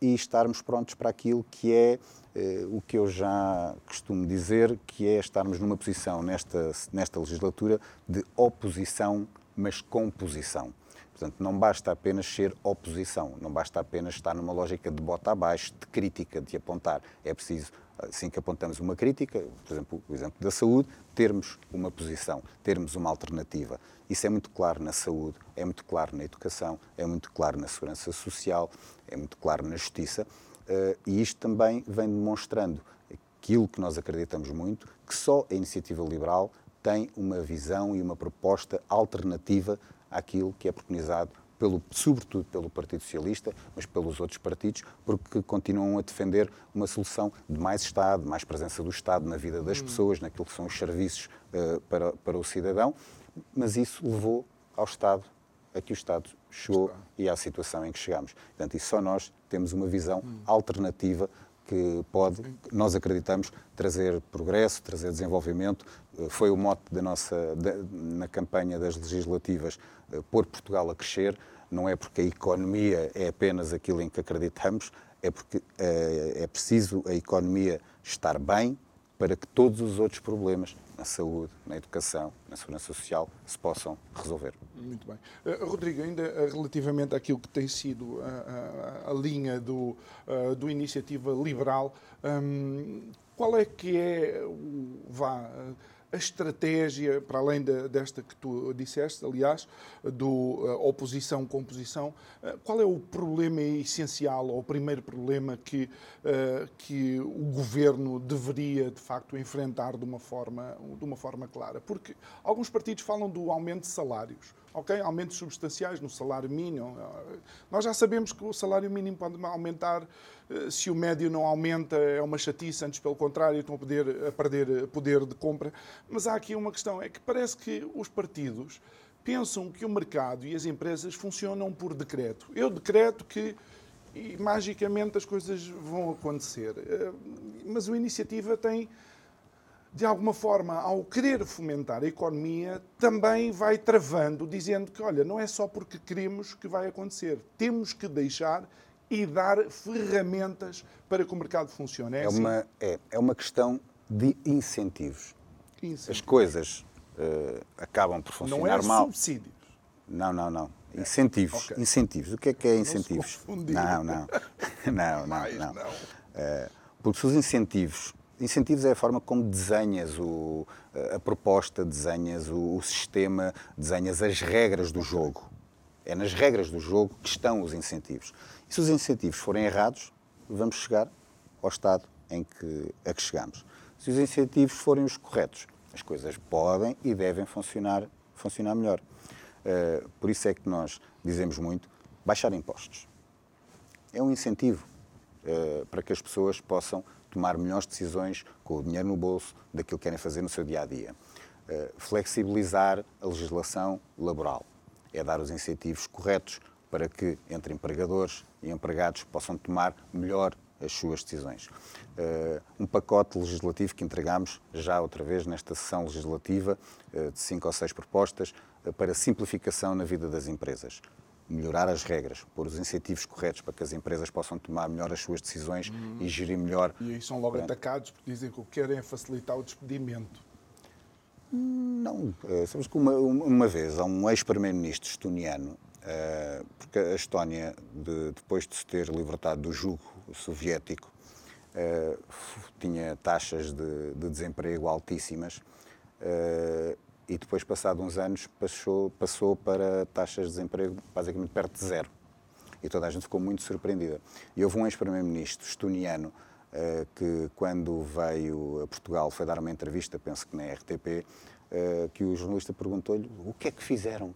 e 0.01 0.15
estarmos 0.15 0.63
prontos 0.63 0.95
para 0.95 1.11
aquilo 1.11 1.45
que 1.51 1.73
é 1.73 1.99
eh, 2.35 2.67
o 2.71 2.83
que 2.83 2.99
eu 2.99 3.09
já 3.09 3.75
costumo 3.87 4.27
dizer, 4.27 4.79
que 4.87 5.07
é 5.09 5.19
estarmos 5.19 5.59
numa 5.59 5.77
posição 5.77 6.23
nesta, 6.23 6.71
nesta 6.93 7.19
legislatura 7.19 7.81
de 8.07 8.23
oposição, 8.37 9.27
mas 9.57 9.81
com 9.81 10.11
posição. 10.11 10.75
Portanto, 11.13 11.43
não 11.43 11.59
basta 11.59 11.91
apenas 11.91 12.27
ser 12.27 12.55
oposição, 12.63 13.33
não 13.41 13.51
basta 13.51 13.81
apenas 13.81 14.17
estar 14.17 14.35
numa 14.35 14.53
lógica 14.53 14.91
de 14.91 15.03
bota 15.03 15.31
abaixo, 15.31 15.73
de 15.81 15.87
crítica, 15.87 16.43
de 16.43 16.55
apontar. 16.59 17.01
É 17.25 17.33
preciso, 17.33 17.73
assim 17.99 18.29
que 18.29 18.39
apontamos 18.39 18.79
uma 18.81 18.95
crítica, 18.95 19.45
por 19.65 19.73
exemplo, 19.73 20.03
o 20.09 20.15
exemplo 20.15 20.37
da 20.41 20.51
saúde, 20.51 20.89
termos 21.15 21.59
uma 21.73 21.91
posição, 21.91 22.43
termos 22.63 22.95
uma 22.95 23.11
alternativa. 23.11 23.81
Isso 24.09 24.27
é 24.27 24.31
muito 24.31 24.51
claro 24.51 24.83
na 24.83 24.93
saúde, 24.93 25.37
é 25.55 25.65
muito 25.65 25.85
claro 25.85 26.17
na 26.17 26.25
educação, 26.25 26.79
é 26.97 27.07
muito 27.07 27.33
claro 27.33 27.59
na 27.59 27.67
segurança 27.67 28.13
social, 28.13 28.71
é 29.09 29.17
muito 29.17 29.37
claro 29.37 29.67
na 29.67 29.77
justiça. 29.77 30.27
Uh, 30.69 30.99
e 31.07 31.21
isto 31.21 31.39
também 31.39 31.85
vem 31.87 32.09
demonstrando 32.09 32.81
aquilo 33.13 33.69
que 33.69 33.81
nós 33.81 33.97
acreditamos 33.97 34.51
muito, 34.51 34.89
que 35.07 35.15
só 35.15 35.47
a 35.51 35.55
iniciativa 35.55 36.03
liberal 36.05 36.51
tem 36.83 37.11
uma 37.17 37.41
visão 37.41 37.97
e 37.97 38.03
uma 38.03 38.15
proposta 38.15 38.81
alternativa 38.89 39.79
àquilo 40.11 40.55
que 40.59 40.69
é 40.69 40.73
preconizado 40.73 41.31
pelo, 41.59 41.83
sobretudo 41.91 42.45
pelo 42.45 42.69
Partido 42.71 43.03
Socialista, 43.03 43.53
mas 43.75 43.87
pelos 43.87 44.21
outros 44.21 44.39
partidos, 44.39 44.83
porque 45.05 45.43
continuam 45.43 45.99
a 45.99 46.03
defender 46.03 46.51
uma 46.75 46.87
solução 46.87 47.33
de 47.49 47.59
mais 47.61 47.83
Estado, 47.83 48.29
mais 48.29 48.45
presença 48.45 48.83
do 48.83 48.91
Estado 48.91 49.29
na 49.29 49.37
vida 49.37 49.63
das 49.63 49.81
hum. 49.81 49.85
pessoas, 49.85 50.21
naquilo 50.21 50.45
que 50.45 50.53
são 50.53 50.67
os 50.67 50.77
serviços 50.77 51.29
uh, 51.53 51.81
para, 51.83 52.13
para 52.13 52.39
o 52.39 52.45
cidadão, 52.45 52.95
mas 53.55 53.77
isso 53.77 54.07
levou 54.07 54.45
ao 54.77 54.85
Estado 54.85 55.25
a 55.75 55.81
que 55.81 55.93
o 55.93 55.95
Estado 55.95 56.31
chegou 56.51 56.87
Está. 56.87 56.99
e 57.19 57.29
à 57.29 57.37
situação 57.37 57.85
em 57.85 57.93
que 57.93 57.99
chegamos. 57.99 58.33
Portanto, 58.33 58.75
e 58.75 58.81
só 58.81 59.01
nós 59.01 59.33
temos 59.49 59.73
uma 59.73 59.87
visão 59.87 60.23
hum. 60.25 60.41
alternativa 60.47 61.29
que 61.67 62.05
pode, 62.13 62.43
nós 62.73 62.95
acreditamos, 62.95 63.53
trazer 63.75 64.21
progresso, 64.33 64.83
trazer 64.83 65.11
desenvolvimento. 65.11 65.85
Eh, 66.19 66.29
foi 66.29 66.51
o 66.51 66.57
mote 66.57 66.83
da 66.91 67.03
nossa, 67.03 67.55
da, 67.57 67.75
na 67.91 68.29
campanha 68.29 68.79
das 68.79 68.97
legislativas, 68.97 69.79
uh, 70.13 70.23
pôr 70.25 70.47
Portugal 70.47 70.89
a 70.91 70.95
crescer. 70.95 71.37
Não 71.71 71.89
é 71.89 71.97
porque 71.97 72.21
a 72.21 72.25
economia 72.25 73.11
é 73.15 73.29
apenas 73.29 73.73
aquilo 73.73 74.01
em 74.01 74.09
que 74.09 74.21
acreditamos, 74.21 74.93
é 75.23 75.31
porque 75.31 75.59
uh, 75.59 75.63
é 75.79 76.47
preciso 76.47 77.03
a 77.07 77.15
economia 77.15 77.81
estar 78.03 78.39
bem 78.39 78.79
para 79.19 79.37
que 79.37 79.47
todos 79.47 79.81
os 79.81 79.99
outros 79.99 80.21
problemas 80.21 80.77
na 80.97 81.05
saúde, 81.05 81.53
na 81.67 81.77
educação, 81.77 82.33
na 82.49 82.57
segurança 82.57 82.87
social, 82.87 83.29
se 83.45 83.59
possam 83.59 83.97
resolver. 84.15 84.53
Muito 84.75 85.07
bem. 85.07 85.19
Uh, 85.45 85.65
Rodrigo, 85.65 86.03
ainda 86.03 86.23
uh, 86.23 86.53
relativamente 86.53 87.15
àquilo 87.15 87.39
que 87.39 87.49
tem 87.49 87.69
sido 87.69 88.21
a, 88.23 89.07
a, 89.07 89.11
a 89.11 89.15
linha 89.15 89.61
do, 89.61 89.97
uh, 90.27 90.55
do 90.57 90.71
Iniciativa 90.71 91.33
Liberal, 91.33 91.95
um, 92.25 93.11
qual 93.37 93.57
é 93.57 93.65
que 93.65 93.97
é 93.97 94.43
o, 94.45 95.01
vá, 95.09 95.51
a 96.17 96.19
estratégia, 96.19 97.21
para 97.21 97.39
além 97.39 97.63
de, 97.63 97.89
desta 97.89 98.23
que 98.23 98.35
tu 98.37 98.73
disseste, 98.73 99.25
aliás, 99.25 99.69
do 100.03 100.27
uh, 100.27 100.89
oposição-composição, 100.89 102.15
uh, 102.43 102.59
qual 102.65 102.81
é 102.81 102.85
o 102.85 102.99
problema 102.99 103.61
essencial, 103.61 104.49
ou 104.49 104.59
o 104.59 104.63
primeiro 104.63 105.03
problema 105.03 105.59
que, 105.59 105.85
uh, 106.25 106.69
que 106.79 107.21
o 107.21 107.53
governo 107.53 108.19
deveria, 108.19 108.91
de 108.91 109.01
facto, 109.01 109.37
enfrentar 109.37 109.97
de 109.97 110.05
uma, 110.05 110.19
forma, 110.19 110.77
de 110.99 111.05
uma 111.05 111.17
forma 111.17 111.47
clara? 111.47 111.81
Porque 111.81 112.17
alguns 112.43 112.71
partidos 112.71 113.05
falam 113.05 113.29
do 113.29 113.51
aumento 113.51 113.83
de 113.83 113.89
salários 113.89 114.55
ok? 114.77 115.01
Aumentos 115.01 115.37
substanciais 115.37 116.01
no 116.01 116.09
salário 116.09 116.49
mínimo. 116.51 116.97
Nós 117.71 117.85
já 117.85 117.95
sabemos 117.95 118.33
que 118.33 118.45
o 118.45 118.53
salário 118.53 118.91
mínimo 118.91 119.17
pode 119.17 119.43
aumentar 119.45 120.07
eh, 120.51 120.71
se 120.71 120.91
o 120.91 120.95
médio 120.95 121.31
não 121.31 121.47
aumenta, 121.47 121.97
é 121.97 122.21
uma 122.21 122.37
chatice, 122.37 122.85
antes 122.85 123.01
pelo 123.01 123.17
contrário, 123.17 123.59
estão 123.59 123.75
a, 123.75 123.79
poder, 123.79 124.27
a 124.27 124.33
perder 124.33 124.87
poder 124.89 125.25
de 125.25 125.35
compra. 125.35 125.73
Mas 126.09 126.27
há 126.27 126.35
aqui 126.35 126.55
uma 126.55 126.71
questão, 126.71 127.01
é 127.01 127.09
que 127.09 127.19
parece 127.21 127.57
que 127.57 127.91
os 127.95 128.09
partidos 128.09 128.81
pensam 129.25 129.73
que 129.73 129.85
o 129.85 129.89
mercado 129.89 130.47
e 130.47 130.55
as 130.55 130.67
empresas 130.67 131.15
funcionam 131.15 131.73
por 131.73 131.95
decreto. 131.95 132.47
Eu 132.55 132.71
decreto 132.71 133.25
que 133.25 133.57
e 134.15 134.35
magicamente 134.39 135.19
as 135.19 135.25
coisas 135.27 135.67
vão 135.67 136.11
acontecer. 136.11 136.75
Eh, 136.79 137.13
mas 137.65 137.89
a 137.89 137.97
iniciativa 137.97 138.57
tem, 138.57 138.89
de 139.97 140.05
alguma 140.05 140.35
forma, 140.35 140.75
ao 140.75 141.03
querer 141.03 141.43
fomentar 141.47 142.05
a 142.05 142.07
economia, 142.07 142.83
também 142.99 143.51
vai 143.51 143.79
travando, 143.79 144.47
dizendo 144.47 144.93
que, 144.93 145.03
olha, 145.03 145.25
não 145.25 145.41
é 145.41 145.47
só 145.47 145.67
porque 145.67 145.99
queremos 145.99 146.53
que 146.53 146.69
vai 146.69 146.87
acontecer. 146.87 147.39
Temos 147.57 147.95
que 147.95 148.07
deixar 148.07 148.69
e 149.11 149.25
dar 149.25 149.57
ferramentas 149.71 150.85
para 151.09 151.25
que 151.25 151.33
o 151.33 151.37
mercado 151.37 151.71
funcione. 151.71 152.15
É, 152.15 152.25
é 152.25 152.27
assim? 152.27 152.41
uma, 152.41 152.67
é, 152.79 152.99
é 153.11 153.19
uma 153.19 153.35
questão 153.35 153.81
de 154.09 154.37
incentivos. 154.45 155.35
Incentivos. 155.83 156.11
As 156.11 156.21
coisas 156.21 156.85
uh, 157.17 157.65
acabam 157.79 158.21
por 158.21 158.35
funcionar 158.35 158.61
não 158.61 158.67
é 158.67 158.83
mal. 158.83 159.07
subsídios. 159.07 159.55
Não, 160.07 160.31
não, 160.31 160.51
não. 160.51 160.71
É. 160.95 161.01
Incentivos. 161.01 161.71
Okay. 161.71 161.83
Incentivos. 161.83 162.33
O 162.35 162.37
que 162.37 162.51
é 162.51 162.53
que 162.53 162.69
é 162.69 162.77
incentivos? 162.77 163.41
Não, 163.49 164.05
não. 164.05 164.27
Não, 164.93 165.27
não, 165.27 165.53
não. 165.53 165.75
não. 165.75 165.83
Uh, 165.83 166.71
porque 167.03 167.19
se 167.19 167.27
os 167.27 167.33
incentivos. 167.33 168.15
Incentivos 168.39 168.85
é 168.85 168.93
a 168.93 168.95
forma 168.95 169.19
como 169.19 169.43
desenhas 169.43 170.19
o, 170.19 170.67
a 171.15 171.19
proposta, 171.19 171.85
desenhas 171.85 172.49
o, 172.49 172.77
o 172.77 172.83
sistema, 172.83 173.55
desenhas 173.79 174.23
as 174.23 174.41
regras 174.43 174.93
do 174.93 175.01
jogo. 175.01 175.51
É 176.05 176.15
nas 176.15 176.35
regras 176.35 176.71
do 176.71 176.79
jogo 176.79 177.17
que 177.23 177.31
estão 177.31 177.63
os 177.63 177.73
incentivos. 177.73 178.35
E 178.69 178.75
se 178.75 178.81
os 178.81 178.91
incentivos 178.91 179.39
forem 179.39 179.65
errados, 179.65 180.13
vamos 180.49 180.77
chegar 180.77 181.09
ao 181.63 181.69
estado 181.71 182.07
em 182.31 182.45
que, 182.45 182.95
a 183.07 183.15
que 183.15 183.23
chegamos. 183.23 183.65
Se 183.99 184.11
os 184.11 184.19
incentivos 184.19 184.77
forem 184.77 185.03
os 185.03 185.17
corretos, 185.17 185.67
as 185.95 186.03
coisas 186.03 186.37
podem 186.37 186.95
e 187.03 187.15
devem 187.15 187.47
funcionar, 187.47 188.07
funcionar 188.35 188.75
melhor. 188.75 189.01
Uh, 189.01 190.09
por 190.21 190.29
isso 190.29 190.47
é 190.47 190.53
que 190.53 190.69
nós 190.69 191.01
dizemos 191.25 191.59
muito 191.59 191.89
baixar 192.25 192.53
impostos. 192.53 193.09
É 194.13 194.23
um 194.23 194.31
incentivo 194.31 194.87
uh, 195.43 195.87
para 195.87 196.03
que 196.03 196.13
as 196.13 196.21
pessoas 196.21 196.61
possam 196.61 197.03
tomar 197.37 197.59
melhores 197.59 197.87
decisões 197.87 198.45
com 198.65 198.79
o 198.79 198.83
dinheiro 198.83 199.09
no 199.09 199.17
bolso 199.17 199.55
daquilo 199.73 199.99
que 199.99 200.05
querem 200.05 200.19
fazer 200.19 200.41
no 200.41 200.49
seu 200.49 200.65
dia 200.65 200.81
a 200.83 200.87
dia. 200.87 201.15
Flexibilizar 201.99 203.05
a 203.21 203.27
legislação 203.27 204.01
laboral 204.17 204.65
é 205.13 205.23
dar 205.23 205.41
os 205.41 205.51
incentivos 205.51 206.07
corretos 206.07 206.61
para 206.91 207.09
que 207.09 207.39
entre 207.51 207.75
empregadores 207.75 208.45
e 208.63 208.71
empregados 208.71 209.25
possam 209.25 209.57
tomar 209.59 209.95
melhor 210.13 210.57
as 210.81 210.93
suas 210.93 211.23
decisões. 211.23 211.67
Uh, 211.67 212.61
um 212.79 212.87
pacote 212.87 213.39
legislativo 213.39 213.95
que 213.95 214.05
entregámos 214.05 214.61
já 214.73 215.01
outra 215.01 215.25
vez 215.25 215.47
nesta 215.47 215.75
sessão 215.75 216.05
legislativa, 216.05 216.79
uh, 217.13 217.33
de 217.33 217.39
cinco 217.39 217.67
ou 217.67 217.73
seis 217.73 217.93
propostas, 217.93 218.55
uh, 218.85 218.93
para 218.93 219.15
simplificação 219.15 219.95
na 219.95 220.05
vida 220.05 220.29
das 220.29 220.49
empresas. 220.49 221.01
Melhorar 221.49 221.89
as 221.89 222.03
regras, 222.03 222.45
pôr 222.55 222.67
os 222.67 222.79
incentivos 222.79 223.25
corretos 223.25 223.61
para 223.61 223.73
que 223.73 223.83
as 223.83 223.93
empresas 223.93 224.31
possam 224.31 224.59
tomar 224.59 224.89
melhor 224.89 225.13
as 225.13 225.21
suas 225.21 225.41
decisões 225.41 225.89
uhum. 225.89 226.19
e 226.21 226.29
gerir 226.29 226.59
melhor. 226.59 226.93
E 227.01 227.15
aí 227.15 227.23
são 227.23 227.41
logo 227.41 227.59
atacados 227.59 228.11
porque 228.11 228.31
dizem 228.31 228.51
que 228.51 228.61
o 228.61 228.65
que 228.65 228.81
querem 228.81 228.99
é 228.99 229.03
facilitar 229.03 229.57
o 229.57 229.63
despedimento. 229.63 230.45
Não. 231.53 232.35
Sabes 232.67 232.89
que 232.89 232.97
uma, 232.97 233.13
uma 233.13 233.69
vez, 233.69 233.99
há 234.01 234.05
um 234.05 234.29
ex-primeiro-ministro 234.29 235.09
estoniano, 235.09 235.79
porque 236.79 236.99
a 236.99 237.15
Estónia, 237.15 237.75
de, 237.95 238.33
depois 238.33 238.67
de 238.67 238.77
se 238.77 238.87
ter 238.87 239.09
libertado 239.09 239.63
do 239.63 239.73
jugo 239.73 240.03
soviético 240.33 241.11
uh, 241.77 242.23
tinha 242.79 243.17
taxas 243.17 243.73
de, 243.73 244.15
de 244.15 244.29
desemprego 244.31 244.89
altíssimas 244.89 245.59
uh, 246.21 246.97
e 247.29 247.39
depois, 247.39 247.65
passado 247.65 248.03
uns 248.03 248.19
anos, 248.19 248.47
passou, 248.59 249.11
passou 249.11 249.57
para 249.57 250.07
taxas 250.07 250.47
de 250.47 250.51
desemprego 250.53 250.97
basicamente 251.15 251.51
perto 251.51 251.73
de 251.73 251.85
zero. 251.85 252.11
E 252.83 252.89
toda 252.89 253.07
a 253.07 253.11
gente 253.11 253.23
ficou 253.23 253.41
muito 253.41 253.63
surpreendida. 253.63 254.21
E 254.57 254.65
houve 254.65 254.79
um 254.79 254.87
ex-primeiro-ministro 254.87 255.67
estoniano 255.67 256.29
uh, 256.29 257.07
que, 257.15 257.51
quando 257.57 258.03
veio 258.03 258.83
a 258.83 258.87
Portugal, 258.87 259.31
foi 259.31 259.45
dar 259.45 259.59
uma 259.59 259.71
entrevista, 259.71 260.19
penso 260.19 260.47
que 260.47 260.57
na 260.57 260.65
RTP, 260.73 261.27
que 262.15 262.23
o 262.23 262.37
jornalista 262.37 262.73
perguntou-lhe 262.73 263.29
o 263.45 263.53
que 263.53 263.67
é 263.67 263.71
que 263.73 263.83
fizeram 263.83 264.33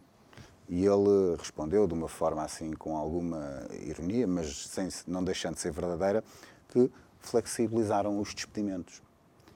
e 0.70 0.86
ele 0.86 1.36
respondeu 1.36 1.84
de 1.88 1.94
uma 1.94 2.08
forma 2.08 2.44
assim, 2.44 2.72
com 2.72 2.96
alguma 2.96 3.66
ironia, 3.82 4.24
mas 4.24 4.68
sem, 4.68 4.88
não 5.04 5.22
deixando 5.22 5.54
de 5.54 5.60
ser 5.60 5.72
verdadeira, 5.72 6.22
que 6.68 6.88
flexibilizaram 7.18 8.20
os 8.20 8.32
despedimentos. 8.32 9.02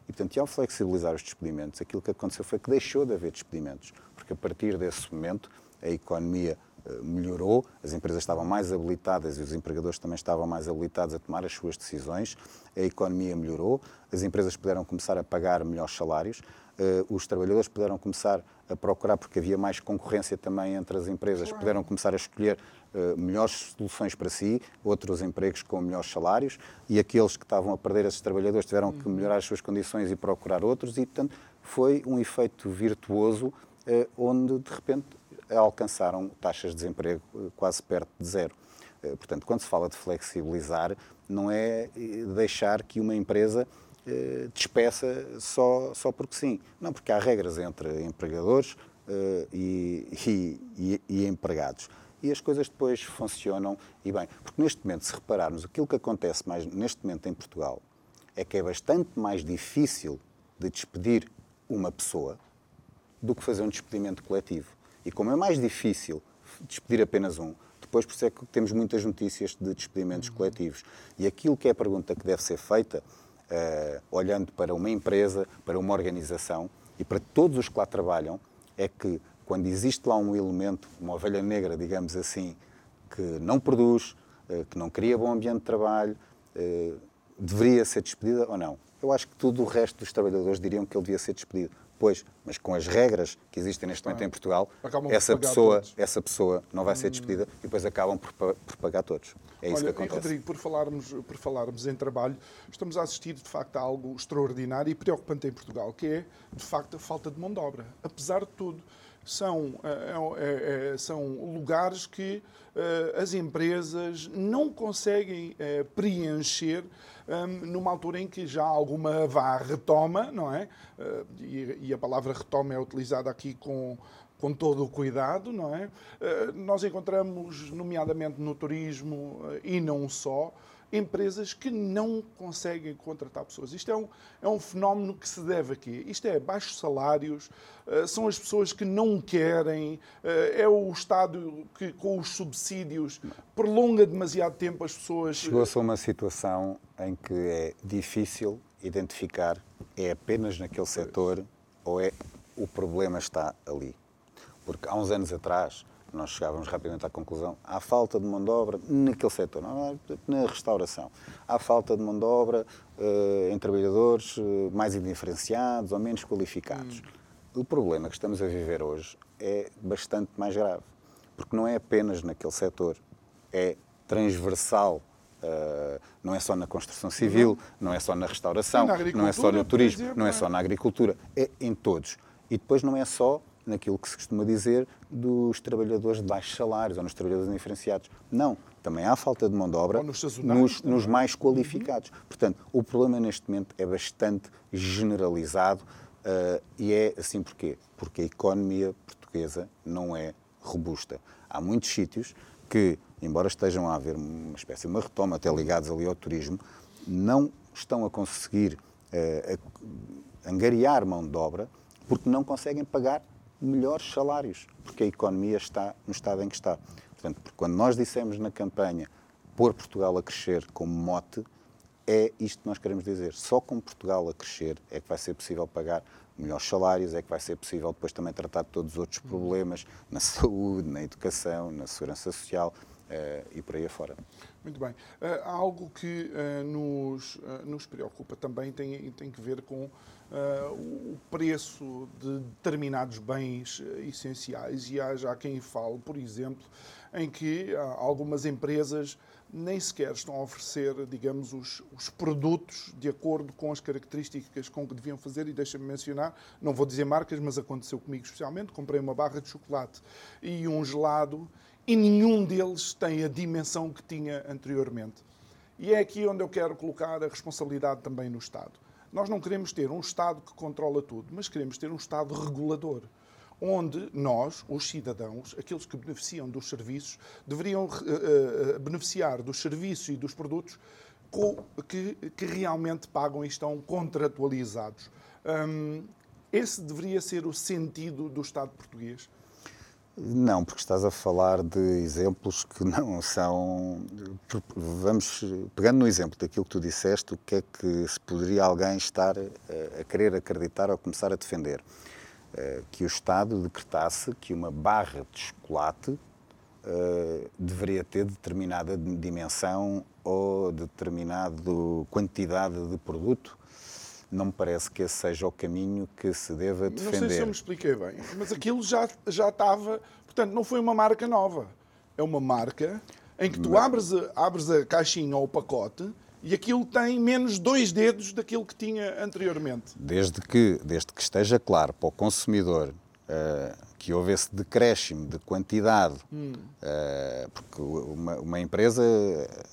E, 0.08 0.12
portanto, 0.12 0.38
ao 0.38 0.46
flexibilizar 0.46 1.14
os 1.14 1.22
despedimentos, 1.22 1.80
aquilo 1.80 2.02
que 2.02 2.10
aconteceu 2.10 2.44
foi 2.44 2.58
que 2.58 2.70
deixou 2.70 3.06
de 3.06 3.14
haver 3.14 3.32
despedimentos, 3.32 3.92
porque 4.14 4.32
a 4.32 4.36
partir 4.36 4.76
desse 4.76 5.12
momento 5.12 5.50
a 5.82 5.88
economia 5.88 6.58
eh, 6.86 7.00
melhorou, 7.02 7.64
as 7.82 7.92
empresas 7.92 8.22
estavam 8.22 8.44
mais 8.44 8.70
habilitadas 8.70 9.38
e 9.38 9.42
os 9.42 9.52
empregadores 9.52 9.98
também 9.98 10.16
estavam 10.16 10.46
mais 10.46 10.68
habilitados 10.68 11.14
a 11.14 11.18
tomar 11.18 11.44
as 11.44 11.52
suas 11.52 11.76
decisões, 11.76 12.36
a 12.76 12.80
economia 12.80 13.34
melhorou, 13.34 13.80
as 14.12 14.22
empresas 14.22 14.56
puderam 14.56 14.84
começar 14.84 15.16
a 15.16 15.24
pagar 15.24 15.64
melhores 15.64 15.96
salários, 15.96 16.42
eh, 16.78 17.04
os 17.08 17.26
trabalhadores 17.26 17.68
puderam 17.68 17.96
começar 17.96 18.44
a 18.68 18.76
procurar, 18.76 19.16
porque 19.16 19.38
havia 19.38 19.58
mais 19.58 19.80
concorrência 19.80 20.36
também 20.36 20.74
entre 20.74 20.96
as 20.96 21.08
empresas, 21.08 21.48
claro. 21.48 21.58
puderam 21.58 21.84
começar 21.84 22.12
a 22.12 22.16
escolher 22.16 22.58
uh, 22.94 23.18
melhores 23.18 23.74
soluções 23.76 24.14
para 24.14 24.30
si, 24.30 24.60
outros 24.82 25.20
empregos 25.20 25.62
com 25.62 25.80
melhores 25.80 26.10
salários, 26.10 26.58
e 26.88 26.98
aqueles 26.98 27.36
que 27.36 27.44
estavam 27.44 27.72
a 27.72 27.78
perder 27.78 28.06
esses 28.06 28.20
trabalhadores 28.20 28.66
tiveram 28.66 28.88
uhum. 28.88 28.98
que 28.98 29.08
melhorar 29.08 29.36
as 29.36 29.44
suas 29.44 29.60
condições 29.60 30.10
e 30.10 30.16
procurar 30.16 30.64
outros, 30.64 30.96
e 30.96 31.06
portanto 31.06 31.36
foi 31.60 32.02
um 32.06 32.18
efeito 32.18 32.68
virtuoso 32.70 33.46
uh, 33.48 34.08
onde 34.16 34.58
de 34.58 34.70
repente 34.70 35.06
alcançaram 35.50 36.28
taxas 36.40 36.70
de 36.70 36.76
desemprego 36.76 37.22
uh, 37.34 37.52
quase 37.56 37.82
perto 37.82 38.08
de 38.18 38.26
zero. 38.26 38.54
Portanto, 39.18 39.44
quando 39.44 39.60
se 39.60 39.66
fala 39.66 39.86
de 39.86 39.96
flexibilizar, 39.96 40.96
não 41.28 41.50
é 41.50 41.90
deixar 42.34 42.82
que 42.82 43.00
uma 43.00 43.14
empresa 43.14 43.68
eh, 44.06 44.48
despeça 44.52 45.40
só, 45.40 45.92
só 45.94 46.12
porque 46.12 46.34
sim. 46.34 46.60
Não, 46.80 46.92
porque 46.92 47.10
há 47.10 47.18
regras 47.18 47.58
entre 47.58 48.02
empregadores 48.02 48.72
uh, 49.08 49.48
e, 49.52 50.06
e, 50.76 51.00
e, 51.08 51.26
empregados. 51.26 51.88
E 52.22 52.30
as 52.30 52.40
coisas 52.40 52.68
depois 52.68 53.02
funcionam 53.02 53.78
e 54.04 54.12
bem. 54.12 54.28
Porque 54.42 54.60
neste 54.60 54.84
momento, 54.84 55.04
se 55.04 55.14
repararmos, 55.14 55.64
aquilo 55.64 55.86
que 55.86 55.96
acontece 55.96 56.46
mais 56.48 56.66
neste 56.66 57.04
momento 57.04 57.28
em 57.28 57.34
Portugal 57.34 57.80
é 58.36 58.44
que 58.44 58.56
é 58.56 58.62
bastante 58.62 59.10
mais 59.16 59.44
difícil 59.44 60.20
de 60.58 60.68
despedir 60.68 61.30
uma 61.68 61.90
pessoa 61.90 62.38
do 63.22 63.34
que 63.34 63.42
fazer 63.42 63.62
um 63.62 63.68
despedimento 63.68 64.22
coletivo. 64.22 64.68
E 65.04 65.12
como 65.12 65.30
é 65.30 65.36
mais 65.36 65.58
difícil 65.58 66.22
despedir 66.62 67.00
apenas 67.00 67.38
um, 67.38 67.54
depois 67.80 68.04
por 68.04 68.12
isso 68.12 68.24
é 68.24 68.30
que 68.30 68.44
temos 68.46 68.72
muitas 68.72 69.04
notícias 69.04 69.56
de 69.58 69.74
despedimentos 69.74 70.28
coletivos. 70.28 70.82
E 71.18 71.26
aquilo 71.26 71.56
que 71.56 71.68
é 71.68 71.70
a 71.70 71.74
pergunta 71.74 72.14
que 72.14 72.26
deve 72.26 72.42
ser 72.42 72.58
feita 72.58 73.02
uh, 73.54 74.02
olhando 74.10 74.52
para 74.52 74.74
uma 74.74 74.90
empresa, 74.90 75.46
para 75.64 75.78
uma 75.78 75.94
organização 75.94 76.68
e 76.98 77.04
para 77.04 77.18
todos 77.18 77.58
os 77.58 77.68
que 77.68 77.78
lá 77.78 77.86
trabalham, 77.86 78.38
é 78.76 78.88
que 78.88 79.20
quando 79.46 79.66
existe 79.66 80.08
lá 80.08 80.16
um 80.16 80.34
elemento, 80.34 80.88
uma 81.00 81.14
ovelha 81.14 81.42
negra, 81.42 81.76
digamos 81.76 82.16
assim, 82.16 82.56
que 83.10 83.22
não 83.22 83.60
produz, 83.60 84.16
uh, 84.48 84.64
que 84.66 84.78
não 84.78 84.90
cria 84.90 85.16
bom 85.16 85.32
ambiente 85.32 85.58
de 85.58 85.64
trabalho, 85.64 86.16
uh, 86.56 86.98
deveria 87.38 87.84
ser 87.84 88.02
despedida 88.02 88.46
ou 88.48 88.56
não? 88.56 88.78
Eu 89.02 89.12
acho 89.12 89.28
que 89.28 89.36
todo 89.36 89.62
o 89.62 89.66
resto 89.66 89.98
dos 89.98 90.12
trabalhadores 90.12 90.58
diriam 90.58 90.86
que 90.86 90.96
ele 90.96 91.04
devia 91.04 91.18
ser 91.18 91.34
despedido. 91.34 91.74
Pois, 92.04 92.22
mas 92.44 92.58
com 92.58 92.74
as 92.74 92.86
regras 92.86 93.38
que 93.50 93.58
existem 93.58 93.88
neste 93.88 94.06
momento 94.06 94.22
em 94.22 94.28
Portugal, 94.28 94.68
essa 95.08 95.34
pessoa, 95.38 95.82
essa 95.96 96.20
pessoa 96.20 96.62
não 96.70 96.84
vai 96.84 96.94
ser 96.94 97.08
despedida 97.08 97.48
e 97.60 97.62
depois 97.62 97.82
acabam 97.86 98.18
por, 98.18 98.30
por 98.34 98.76
pagar 98.76 99.02
todos. 99.02 99.34
É 99.62 99.68
isso 99.68 99.76
Olha, 99.76 99.84
que 99.84 100.02
acontece. 100.02 100.16
Rodrigo, 100.16 100.42
por 100.42 100.56
falarmos, 100.56 101.14
por 101.26 101.36
falarmos 101.38 101.86
em 101.86 101.94
trabalho, 101.94 102.36
estamos 102.70 102.98
a 102.98 103.02
assistir 103.04 103.32
de 103.32 103.48
facto 103.48 103.76
a 103.76 103.80
algo 103.80 104.14
extraordinário 104.14 104.90
e 104.90 104.94
preocupante 104.94 105.46
em 105.46 105.50
Portugal, 105.50 105.94
que 105.94 106.06
é 106.06 106.24
de 106.52 106.62
facto 106.62 106.96
a 106.96 106.98
falta 106.98 107.30
de 107.30 107.40
mão 107.40 107.50
de 107.50 107.58
obra. 107.58 107.86
Apesar 108.02 108.40
de 108.40 108.50
tudo, 108.54 108.82
são, 109.24 109.80
é, 110.36 110.92
é, 110.92 110.98
são 110.98 111.26
lugares 111.54 112.06
que 112.06 112.42
uh, 112.74 113.20
as 113.20 113.34
empresas 113.34 114.28
não 114.28 114.70
conseguem 114.70 115.56
preencher 115.94 116.84
um, 117.26 117.46
numa 117.66 117.90
altura 117.90 118.20
em 118.20 118.26
que 118.26 118.46
já 118.46 118.64
alguma 118.64 119.26
vá 119.26 119.56
retoma, 119.56 120.30
não 120.30 120.54
é? 120.54 120.68
E, 121.40 121.78
e, 121.80 121.94
a 121.94 121.98
palavra 121.98 122.32
retoma 122.32 122.74
é 122.74 122.78
utilizada 122.78 123.30
aqui 123.30 123.54
com, 123.54 123.96
com 124.38 124.52
todo 124.52 124.84
o 124.84 124.88
cuidado, 124.88 125.50
não 125.50 125.74
é? 125.74 125.88
nós 126.54 126.84
encontramos, 126.84 127.70
nomeadamente 127.70 128.40
no 128.40 128.54
turismo 128.54 129.40
e 129.62 129.80
não 129.80 130.06
só, 130.08 130.52
empresas 130.96 131.52
que 131.52 131.70
não 131.70 132.22
conseguem 132.38 132.94
contratar 132.94 133.44
pessoas. 133.44 133.72
Isto 133.72 133.90
é 133.90 133.96
um, 133.96 134.08
é 134.42 134.48
um 134.48 134.58
fenómeno 134.60 135.14
que 135.14 135.28
se 135.28 135.40
deve 135.40 135.72
aqui. 135.72 136.04
Isto 136.06 136.28
é 136.28 136.38
baixos 136.38 136.78
salários, 136.78 137.50
uh, 137.86 138.06
são 138.06 138.28
as 138.28 138.38
pessoas 138.38 138.72
que 138.72 138.84
não 138.84 139.20
querem, 139.20 139.94
uh, 140.22 140.28
é 140.56 140.68
o 140.68 140.90
Estado 140.92 141.66
que, 141.76 141.92
com 141.92 142.18
os 142.18 142.28
subsídios, 142.28 143.20
prolonga 143.54 144.06
demasiado 144.06 144.56
tempo 144.56 144.84
as 144.84 144.94
pessoas. 144.94 145.36
Chegou-se 145.36 145.76
a 145.76 145.80
uma 145.80 145.96
situação 145.96 146.78
em 146.98 147.14
que 147.14 147.34
é 147.34 147.74
difícil 147.82 148.60
identificar 148.82 149.60
é 149.96 150.10
apenas 150.10 150.58
naquele 150.58 150.86
setor 150.86 151.44
ou 151.84 152.00
é 152.00 152.12
o 152.56 152.66
problema 152.66 153.18
está 153.18 153.54
ali. 153.66 153.94
Porque 154.64 154.88
há 154.88 154.94
uns 154.94 155.10
anos 155.10 155.32
atrás 155.32 155.84
nós 156.14 156.30
chegávamos 156.30 156.68
rapidamente 156.68 157.04
à 157.04 157.10
conclusão, 157.10 157.56
há 157.64 157.80
falta 157.80 158.18
de 158.18 158.26
mão 158.26 158.42
de 158.42 158.50
obra 158.50 158.78
naquele 158.88 159.30
setor, 159.30 159.62
não, 159.62 159.98
na 160.26 160.46
restauração. 160.46 161.10
Há 161.46 161.58
falta 161.58 161.96
de 161.96 162.02
mão 162.02 162.18
de 162.18 162.24
obra 162.24 162.66
uh, 162.98 163.52
em 163.52 163.58
trabalhadores 163.58 164.36
uh, 164.36 164.70
mais 164.72 164.94
indiferenciados 164.94 165.92
ou 165.92 165.98
menos 165.98 166.24
qualificados. 166.24 167.00
Hum. 167.00 167.60
O 167.60 167.64
problema 167.64 168.08
que 168.08 168.14
estamos 168.14 168.40
a 168.42 168.46
viver 168.46 168.82
hoje 168.82 169.18
é 169.38 169.70
bastante 169.80 170.30
mais 170.36 170.56
grave, 170.56 170.82
porque 171.36 171.54
não 171.54 171.66
é 171.66 171.76
apenas 171.76 172.22
naquele 172.22 172.52
setor, 172.52 172.96
é 173.52 173.76
transversal 174.06 175.02
Uh, 175.44 176.00
não 176.22 176.34
é 176.34 176.40
só 176.40 176.56
na 176.56 176.66
construção 176.66 177.10
civil, 177.10 177.58
não, 177.78 177.90
não 177.90 177.94
é 177.94 178.00
só 178.00 178.14
na 178.14 178.24
restauração, 178.24 178.86
não 179.14 179.28
é 179.28 179.32
só 179.32 179.52
no 179.52 179.62
turismo, 179.62 180.00
exemplo, 180.00 180.18
não 180.18 180.26
é 180.26 180.32
só 180.32 180.48
na 180.48 180.58
agricultura, 180.58 181.18
é 181.36 181.50
em 181.60 181.74
todos. 181.74 182.16
E 182.50 182.56
depois 182.56 182.82
não 182.82 182.96
é 182.96 183.04
só 183.04 183.42
naquilo 183.66 183.98
que 183.98 184.08
se 184.08 184.16
costuma 184.16 184.44
dizer 184.44 184.86
dos 185.10 185.60
trabalhadores 185.60 186.20
de 186.20 186.26
baixos 186.26 186.54
salários 186.56 186.98
ou 186.98 187.04
nos 187.04 187.14
trabalhadores 187.14 187.50
indiferenciados. 187.50 188.10
Não, 188.30 188.56
também 188.82 189.04
há 189.04 189.16
falta 189.16 189.48
de 189.48 189.54
mão 189.54 189.68
de 189.68 189.76
obra 189.76 190.02
nos, 190.02 190.38
nos, 190.38 190.82
nos, 190.82 191.06
mais 191.06 191.34
qualificados. 191.34 192.10
Uhum. 192.10 192.16
Portanto, 192.28 192.66
o 192.72 192.82
problema 192.82 193.18
neste 193.20 193.50
momento 193.50 193.74
é 193.78 193.86
bastante 193.86 194.50
generalizado 194.72 195.82
uh, 195.82 196.62
e 196.78 196.92
é 196.92 197.14
assim 197.16 197.42
porquê? 197.42 197.78
Porque 197.96 198.22
a 198.22 198.24
economia 198.24 198.94
portuguesa 199.06 199.68
não 199.84 200.16
é 200.16 200.34
robusta. 200.60 201.20
Há 201.48 201.60
muitos 201.60 201.90
sítios 201.90 202.34
que, 202.68 202.98
embora 203.22 203.48
estejam 203.48 203.88
a 203.88 203.94
haver 203.94 204.16
uma 204.16 204.56
espécie 204.56 204.82
de 204.82 204.88
uma 204.88 205.00
retoma, 205.00 205.36
até 205.36 205.50
ligados 205.52 205.90
ali 205.90 206.04
ao 206.04 206.14
turismo, 206.14 206.58
não 207.06 207.50
estão 207.72 208.04
a 208.04 208.10
conseguir 208.10 208.74
uh, 209.12 209.58
a 210.44 210.50
angariar 210.50 211.06
mão 211.06 211.26
de 211.26 211.36
obra 211.36 211.68
porque 212.06 212.28
não 212.28 212.44
conseguem 212.44 212.84
pagar 212.84 213.22
melhores 213.64 214.12
salários, 214.12 214.66
porque 214.82 215.04
a 215.04 215.06
economia 215.06 215.56
está 215.56 215.94
no 216.06 216.12
estado 216.12 216.42
em 216.42 216.48
que 216.48 216.54
está. 216.54 216.78
Portanto, 217.10 217.52
quando 217.56 217.74
nós 217.74 217.96
dissemos 217.96 218.38
na 218.38 218.50
campanha 218.50 219.08
pôr 219.56 219.72
Portugal 219.72 220.16
a 220.18 220.22
crescer 220.22 220.66
como 220.72 220.92
mote, 220.92 221.44
é 222.06 222.32
isto 222.38 222.62
que 222.62 222.68
nós 222.68 222.78
queremos 222.78 223.04
dizer. 223.04 223.32
Só 223.32 223.60
com 223.60 223.80
Portugal 223.80 224.28
a 224.28 224.34
crescer 224.34 224.78
é 224.90 225.00
que 225.00 225.08
vai 225.08 225.18
ser 225.18 225.34
possível 225.34 225.66
pagar 225.66 226.04
melhores 226.36 226.66
salários, 226.66 227.14
é 227.14 227.22
que 227.22 227.30
vai 227.30 227.40
ser 227.40 227.56
possível 227.56 227.92
depois 227.92 228.12
também 228.12 228.32
tratar 228.32 228.62
de 228.62 228.68
todos 228.68 228.92
os 228.92 228.98
outros 228.98 229.20
problemas 229.20 229.86
na 230.10 230.20
saúde, 230.20 230.88
na 230.88 231.02
educação, 231.02 231.70
na 231.70 231.86
segurança 231.86 232.30
social 232.30 232.74
uh, 233.08 233.48
e 233.54 233.62
por 233.62 233.76
aí 233.76 233.86
afora. 233.86 234.16
Muito 234.62 234.78
bem. 234.78 234.90
Uh, 234.90 235.44
algo 235.44 235.90
que 235.90 236.30
uh, 236.30 236.64
nos, 236.64 237.40
nos 237.64 237.86
preocupa 237.86 238.36
também 238.36 238.72
tem, 238.72 239.10
tem 239.12 239.30
que 239.30 239.40
ver 239.40 239.62
com 239.62 239.88
o 240.72 241.16
preço 241.30 242.08
de 242.18 242.38
determinados 242.38 243.18
bens 243.18 243.82
essenciais 243.98 244.90
e 244.90 245.00
há 245.00 245.14
já 245.14 245.36
quem 245.36 245.60
fale, 245.60 245.98
por 245.98 246.16
exemplo, 246.16 246.64
em 247.12 247.30
que 247.30 247.74
algumas 247.76 248.44
empresas 248.44 249.16
nem 249.52 249.78
sequer 249.78 250.10
estão 250.12 250.34
a 250.34 250.42
oferecer, 250.42 251.06
digamos, 251.06 251.52
os, 251.52 251.80
os, 251.96 252.10
produtos 252.10 252.92
de 252.98 253.08
acordo 253.08 253.52
com 253.52 253.70
as 253.70 253.78
características 253.78 254.68
com 254.68 254.84
que 254.84 254.94
deviam 254.94 255.16
fazer. 255.16 255.46
E 255.46 255.52
deixa-me 255.52 255.84
mencionar, 255.84 256.34
não 256.60 256.74
vou 256.74 256.84
dizer 256.84 257.04
marcas, 257.04 257.38
mas 257.38 257.56
aconteceu 257.56 258.00
comigo 258.00 258.24
especialmente. 258.24 258.72
Comprei 258.72 258.98
uma 258.98 259.14
barra 259.14 259.40
de 259.40 259.48
chocolate 259.48 260.02
e 260.42 260.66
um 260.66 260.84
gelado 260.84 261.48
e 261.86 261.94
nenhum 261.94 262.44
deles 262.44 262.94
tem 262.94 263.22
a 263.22 263.28
dimensão 263.28 263.92
que 263.92 264.02
tinha 264.02 264.44
anteriormente. 264.48 265.24
E 265.78 265.94
é 265.94 266.00
aqui 266.00 266.26
onde 266.26 266.42
eu 266.42 266.48
quero 266.48 266.74
colocar 266.74 267.22
a 267.22 267.28
responsabilidade 267.28 268.00
também 268.00 268.28
no 268.28 268.38
Estado. 268.38 268.72
Nós 269.14 269.28
não 269.28 269.40
queremos 269.40 269.72
ter 269.72 269.92
um 269.92 270.00
Estado 270.00 270.42
que 270.42 270.52
controla 270.54 271.00
tudo, 271.00 271.32
mas 271.32 271.48
queremos 271.48 271.78
ter 271.78 271.88
um 271.88 271.94
Estado 271.94 272.34
regulador 272.34 273.02
onde 273.60 274.10
nós, 274.12 274.64
os 274.68 274.88
cidadãos, 274.88 275.54
aqueles 275.56 275.86
que 275.86 275.96
beneficiam 275.96 276.50
dos 276.50 276.68
serviços, 276.68 277.16
deveriam 277.46 277.84
uh, 277.84 278.78
beneficiar 278.80 279.40
dos 279.40 279.62
serviços 279.62 280.08
e 280.08 280.16
dos 280.16 280.34
produtos 280.34 280.80
que, 281.88 282.14
que 282.36 282.44
realmente 282.44 283.06
pagam 283.06 283.44
e 283.44 283.48
estão 283.48 283.80
contratualizados. 283.80 285.08
Um, 285.44 286.04
esse 286.52 286.80
deveria 286.80 287.20
ser 287.20 287.46
o 287.46 287.52
sentido 287.52 288.28
do 288.28 288.40
Estado 288.40 288.70
português? 288.70 289.30
Não, 290.16 290.64
porque 290.64 290.80
estás 290.80 291.04
a 291.04 291.10
falar 291.10 291.62
de 291.62 291.78
exemplos 291.78 292.64
que 292.64 292.84
não 292.84 293.20
são. 293.20 294.06
Vamos, 294.76 295.44
pegando 295.74 295.98
no 295.98 296.06
exemplo 296.06 296.38
daquilo 296.38 296.64
que 296.64 296.70
tu 296.70 296.80
disseste, 296.80 297.34
o 297.34 297.38
que 297.38 297.56
é 297.56 297.62
que 297.62 298.08
se 298.08 298.20
poderia 298.20 298.64
alguém 298.64 298.96
estar 298.96 299.34
a 299.38 300.04
querer 300.04 300.34
acreditar 300.34 300.88
ou 300.90 300.96
começar 300.96 301.32
a 301.32 301.36
defender? 301.36 301.82
Eh, 302.56 302.82
que 302.92 303.02
o 303.02 303.06
Estado 303.06 303.60
decretasse 303.60 304.32
que 304.40 304.54
uma 304.54 304.70
barra 304.70 305.26
de 305.32 305.40
chocolate 305.40 306.12
uh, 306.12 307.50
deveria 307.58 308.04
ter 308.04 308.24
determinada 308.24 308.96
dimensão 308.96 310.04
ou 310.22 310.70
determinada 310.70 311.56
quantidade 312.10 312.86
de 312.86 312.96
produto. 312.98 313.58
Não 314.34 314.46
me 314.46 314.52
parece 314.52 314.90
que 314.90 315.02
esse 315.02 315.14
seja 315.14 315.46
o 315.46 315.52
caminho 315.52 316.08
que 316.16 316.34
se 316.34 316.52
deva 316.54 316.90
defender. 316.90 317.20
Não 317.20 317.28
sei 317.28 317.36
se 317.36 317.42
eu 317.42 317.46
me 317.46 317.52
expliquei 317.52 317.94
bem, 317.94 318.16
mas 318.36 318.50
aquilo 318.50 318.82
já, 318.82 319.08
já 319.28 319.48
estava. 319.48 320.00
Portanto, 320.24 320.52
não 320.52 320.64
foi 320.64 320.80
uma 320.80 320.92
marca 320.92 321.28
nova. 321.28 321.68
É 322.18 322.22
uma 322.22 322.40
marca 322.40 323.00
em 323.38 323.48
que 323.48 323.60
tu 323.60 323.76
abres 323.76 324.12
a, 324.12 324.32
abres 324.34 324.68
a 324.68 324.84
caixinha 324.84 325.36
ou 325.36 325.44
o 325.44 325.48
pacote 325.48 326.12
e 326.42 326.52
aquilo 326.52 326.84
tem 326.84 327.18
menos 327.20 327.60
dois 327.60 327.92
dedos 327.92 328.32
daquilo 328.32 328.66
que 328.66 328.74
tinha 328.74 329.22
anteriormente. 329.22 329.92
Desde 329.96 330.40
que, 330.40 330.80
desde 330.84 331.12
que 331.12 331.22
esteja 331.22 331.58
claro 331.60 331.92
para 331.92 332.08
o 332.08 332.12
consumidor 332.12 332.88
uh, 332.88 333.86
que 333.96 334.12
houve 334.12 334.32
esse 334.32 334.54
decréscimo 334.54 335.26
de 335.26 335.38
quantidade, 335.38 336.16
hum. 336.32 336.52
uh, 336.82 337.50
porque 337.50 337.80
uma, 337.80 338.40
uma, 338.40 338.60
empresa 338.60 339.02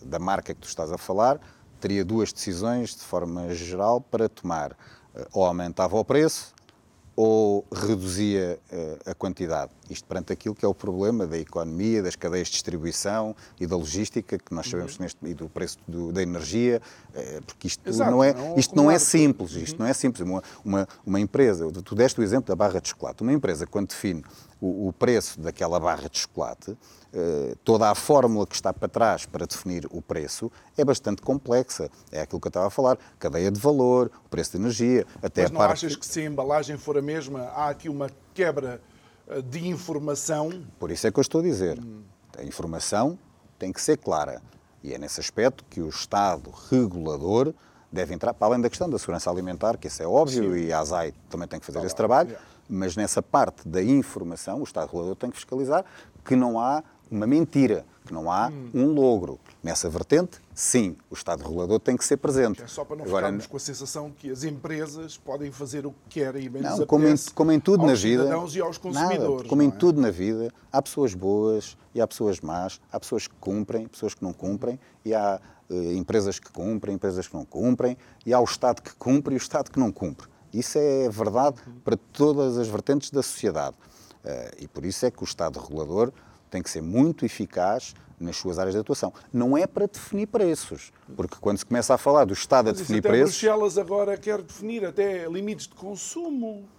da 0.02 0.20
marca 0.20 0.54
que 0.54 0.62
tu 0.62 0.68
estás 0.68 0.92
a 0.92 0.98
falar 0.98 1.42
teria 1.82 2.06
duas 2.06 2.32
decisões 2.32 2.96
de 2.96 3.02
forma 3.02 3.54
geral 3.54 4.00
para 4.00 4.30
tomar. 4.30 4.72
Uh, 5.14 5.28
ou 5.34 5.46
aumentava 5.46 5.98
o 5.98 6.06
preço 6.06 6.54
ou 7.16 7.66
reduzia 7.72 8.60
uh, 8.72 9.12
a 9.12 9.14
quantidade. 9.14 9.72
Isto 9.90 10.08
perante 10.08 10.32
aquilo 10.32 10.56
que 10.56 10.64
é 10.64 10.68
o 10.68 10.74
problema 10.74 11.28
da 11.28 11.38
economia, 11.38 12.02
das 12.02 12.16
cadeias 12.16 12.48
de 12.48 12.54
distribuição 12.54 13.36
e 13.60 13.68
da 13.68 13.76
logística, 13.76 14.38
que 14.38 14.54
nós 14.54 14.68
sabemos 14.70 14.96
uhum. 14.96 15.04
neste, 15.04 15.18
e 15.26 15.34
do 15.34 15.50
preço 15.50 15.78
do, 15.88 16.12
da 16.12 16.22
energia, 16.22 16.82
uh, 17.10 17.46
porque 17.46 17.68
isto, 17.68 17.88
Exato, 17.88 18.12
não, 18.12 18.24
é, 18.24 18.34
não 18.34 18.56
isto 18.58 18.76
não 18.76 18.90
é 18.90 18.98
simples, 18.98 19.52
isto 19.52 19.74
uhum. 19.74 19.86
não 19.86 19.88
é 19.88 19.94
simples. 19.94 20.28
Uma, 20.28 20.44
uma, 20.64 20.88
uma 21.06 21.20
empresa, 21.20 21.70
tu 21.84 21.96
deste 21.96 22.20
o 22.20 22.24
exemplo 22.24 22.48
da 22.48 22.56
barra 22.56 22.80
de 22.80 22.90
chocolate, 22.90 23.22
uma 23.22 23.34
empresa 23.34 23.68
quando 23.68 23.90
define 23.90 24.24
o, 24.60 24.88
o 24.88 24.94
preço 24.94 25.40
daquela 25.40 25.80
barra 25.80 26.08
de 26.10 26.20
chocolate, 26.20 26.78
eh, 27.14 27.56
toda 27.66 27.90
a 27.90 27.96
fórmula 27.96 28.48
que 28.48 28.56
está 28.56 28.72
para 28.72 28.88
trás 28.88 29.26
para 29.26 29.46
definir 29.46 29.86
o 29.92 30.02
preço 30.02 30.50
é 30.78 30.86
bastante 30.86 31.22
complexa. 31.22 31.90
É 32.10 32.22
aquilo 32.22 32.40
que 32.40 32.48
eu 32.48 32.50
estava 32.50 32.68
a 32.68 32.70
falar, 32.70 32.98
cadeia 33.20 33.52
de 33.52 33.60
valor, 33.60 34.10
o 34.26 34.30
preço 34.30 34.52
de 34.52 34.58
energia, 34.58 35.06
até 35.22 35.42
Mas 35.42 35.52
não 35.52 35.58
parte... 35.58 35.86
achas 35.86 35.96
que 35.98 36.06
se 36.06 36.22
a 36.22 36.24
embalagem 36.24 36.78
for 36.78 36.96
a 37.02 37.04
mesma, 37.04 37.42
há 37.56 37.70
aqui 37.70 37.90
uma 37.90 38.10
quebra 38.34 38.80
eh, 39.28 39.42
de 39.42 39.68
informação? 39.68 40.64
Por 40.80 40.92
isso 40.92 41.08
é 41.08 41.12
que 41.12 41.20
eu 41.20 41.22
estou 41.22 41.42
a 41.42 41.44
dizer. 41.44 41.78
A 42.38 42.44
informação 42.44 43.18
tem 43.60 43.74
que 43.74 43.82
ser 43.82 43.98
clara. 43.98 44.42
E 44.84 44.94
é 44.94 44.98
nesse 44.98 45.20
aspecto 45.20 45.66
que 45.70 45.82
o 45.82 45.90
Estado 45.90 46.52
regulador 46.70 47.54
deve 47.92 48.14
entrar, 48.14 48.34
para 48.34 48.48
além 48.48 48.62
da 48.62 48.70
questão 48.70 48.90
da 48.90 48.98
segurança 48.98 49.30
alimentar, 49.30 49.78
que 49.78 49.88
isso 49.88 50.02
é 50.02 50.08
óbvio, 50.08 50.54
Sim. 50.54 50.60
e 50.60 50.72
a 50.72 50.80
ASAI 50.80 51.14
também 51.30 51.48
tem 51.48 51.60
que 51.60 51.66
fazer 51.66 51.80
tá 51.80 51.86
esse 51.86 51.96
trabalho, 51.96 52.38
mas 52.70 52.96
nessa 52.96 53.22
parte 53.22 53.68
da 53.68 53.84
informação, 53.84 54.62
o 54.62 54.64
Estado 54.64 54.86
regulador 54.86 55.16
tem 55.16 55.30
que 55.30 55.36
fiscalizar 55.36 55.84
que 56.24 56.36
não 56.36 56.60
há 56.60 56.84
uma 57.10 57.28
mentira, 57.28 57.86
que 58.06 58.14
não 58.14 58.32
há 58.32 58.50
hum. 58.50 58.70
um 58.74 58.86
logro. 58.94 59.40
Nessa 59.64 59.90
vertente, 59.90 60.40
sim, 60.56 60.96
o 61.10 61.14
Estado 61.14 61.44
regulador 61.44 61.80
tem 61.80 61.96
que 61.96 62.04
ser 62.04 62.18
presente. 62.18 62.64
É 62.64 62.68
só 62.68 62.84
para 62.84 62.98
não 62.98 63.06
Agora, 63.06 63.28
ficarmos 63.28 63.48
com 63.48 63.58
a 63.58 63.60
sensação 63.60 64.12
que 64.12 64.30
as 64.32 64.44
empresas 64.44 65.18
podem 65.18 65.52
fazer 65.52 65.86
o 65.86 65.92
que 65.92 66.22
querem 66.22 66.46
e 66.46 66.50
bem 66.50 66.62
não, 66.62 66.86
como 66.86 67.08
em, 67.08 67.16
como 67.36 67.52
em 67.52 67.60
tudo 67.60 67.86
na 67.86 67.94
vida, 67.94 68.26
e 68.26 68.62
aos 68.62 68.78
consumidores. 68.78 69.20
Nada, 69.20 69.50
como 69.50 69.62
em 69.62 69.68
é? 69.68 69.72
tudo 69.72 70.02
na 70.02 70.10
vida, 70.10 70.52
há 70.72 70.82
pessoas 70.82 71.14
boas 71.14 71.78
e 71.94 72.02
há 72.02 72.08
pessoas 72.08 72.40
más, 72.40 72.82
há 72.92 73.00
pessoas 73.00 73.28
que 73.28 73.36
cumprem, 73.36 73.88
pessoas 73.88 74.14
que 74.14 74.24
não 74.24 74.34
cumprem, 74.34 74.80
e 75.06 75.14
há 75.14 75.40
uh, 75.70 75.94
empresas 75.94 76.40
que 76.40 76.52
cumprem, 76.52 76.96
empresas 76.96 77.28
que 77.28 77.36
não 77.36 77.46
cumprem, 77.46 77.98
e 78.26 78.34
há 78.34 78.40
o 78.40 78.46
Estado 78.46 78.82
que 78.82 78.94
cumpre 78.96 79.36
e 79.36 79.38
o 79.38 79.40
Estado 79.40 79.70
que 79.70 79.80
não 79.80 79.92
cumpre. 79.92 80.28
Isso 80.54 80.78
é 80.78 81.08
verdade 81.10 81.58
para 81.84 81.96
todas 82.12 82.58
as 82.58 82.68
vertentes 82.68 83.10
da 83.12 83.22
sociedade. 83.22 83.76
Uh, 84.24 84.56
e 84.60 84.68
por 84.68 84.86
isso 84.86 85.06
é 85.06 85.12
que 85.12 85.24
o 85.24 85.26
Estado 85.26 85.60
regulador 85.60 86.12
tem 86.52 86.62
que 86.62 86.70
ser 86.70 86.82
muito 86.82 87.26
eficaz 87.26 87.96
nas 88.20 88.38
suas 88.38 88.60
áreas 88.60 88.76
de 88.76 88.82
atuação. 88.82 89.12
Não 89.34 89.58
é 89.58 89.66
para 89.66 89.88
definir 89.88 90.28
preços, 90.28 90.92
porque 91.16 91.38
quando 91.42 91.58
se 91.58 91.66
começa 91.66 91.96
a 91.96 91.98
falar 91.98 92.26
do 92.26 92.34
Estado 92.34 92.70
a 92.70 92.72
definir 92.72 93.02
preços... 93.02 93.36
Bruxelas 93.36 93.78
agora 93.80 94.16
quer 94.18 94.42
definir 94.44 94.86
até 94.86 95.28
limites 95.28 95.68
de 95.68 95.74
consumo. 95.74 96.70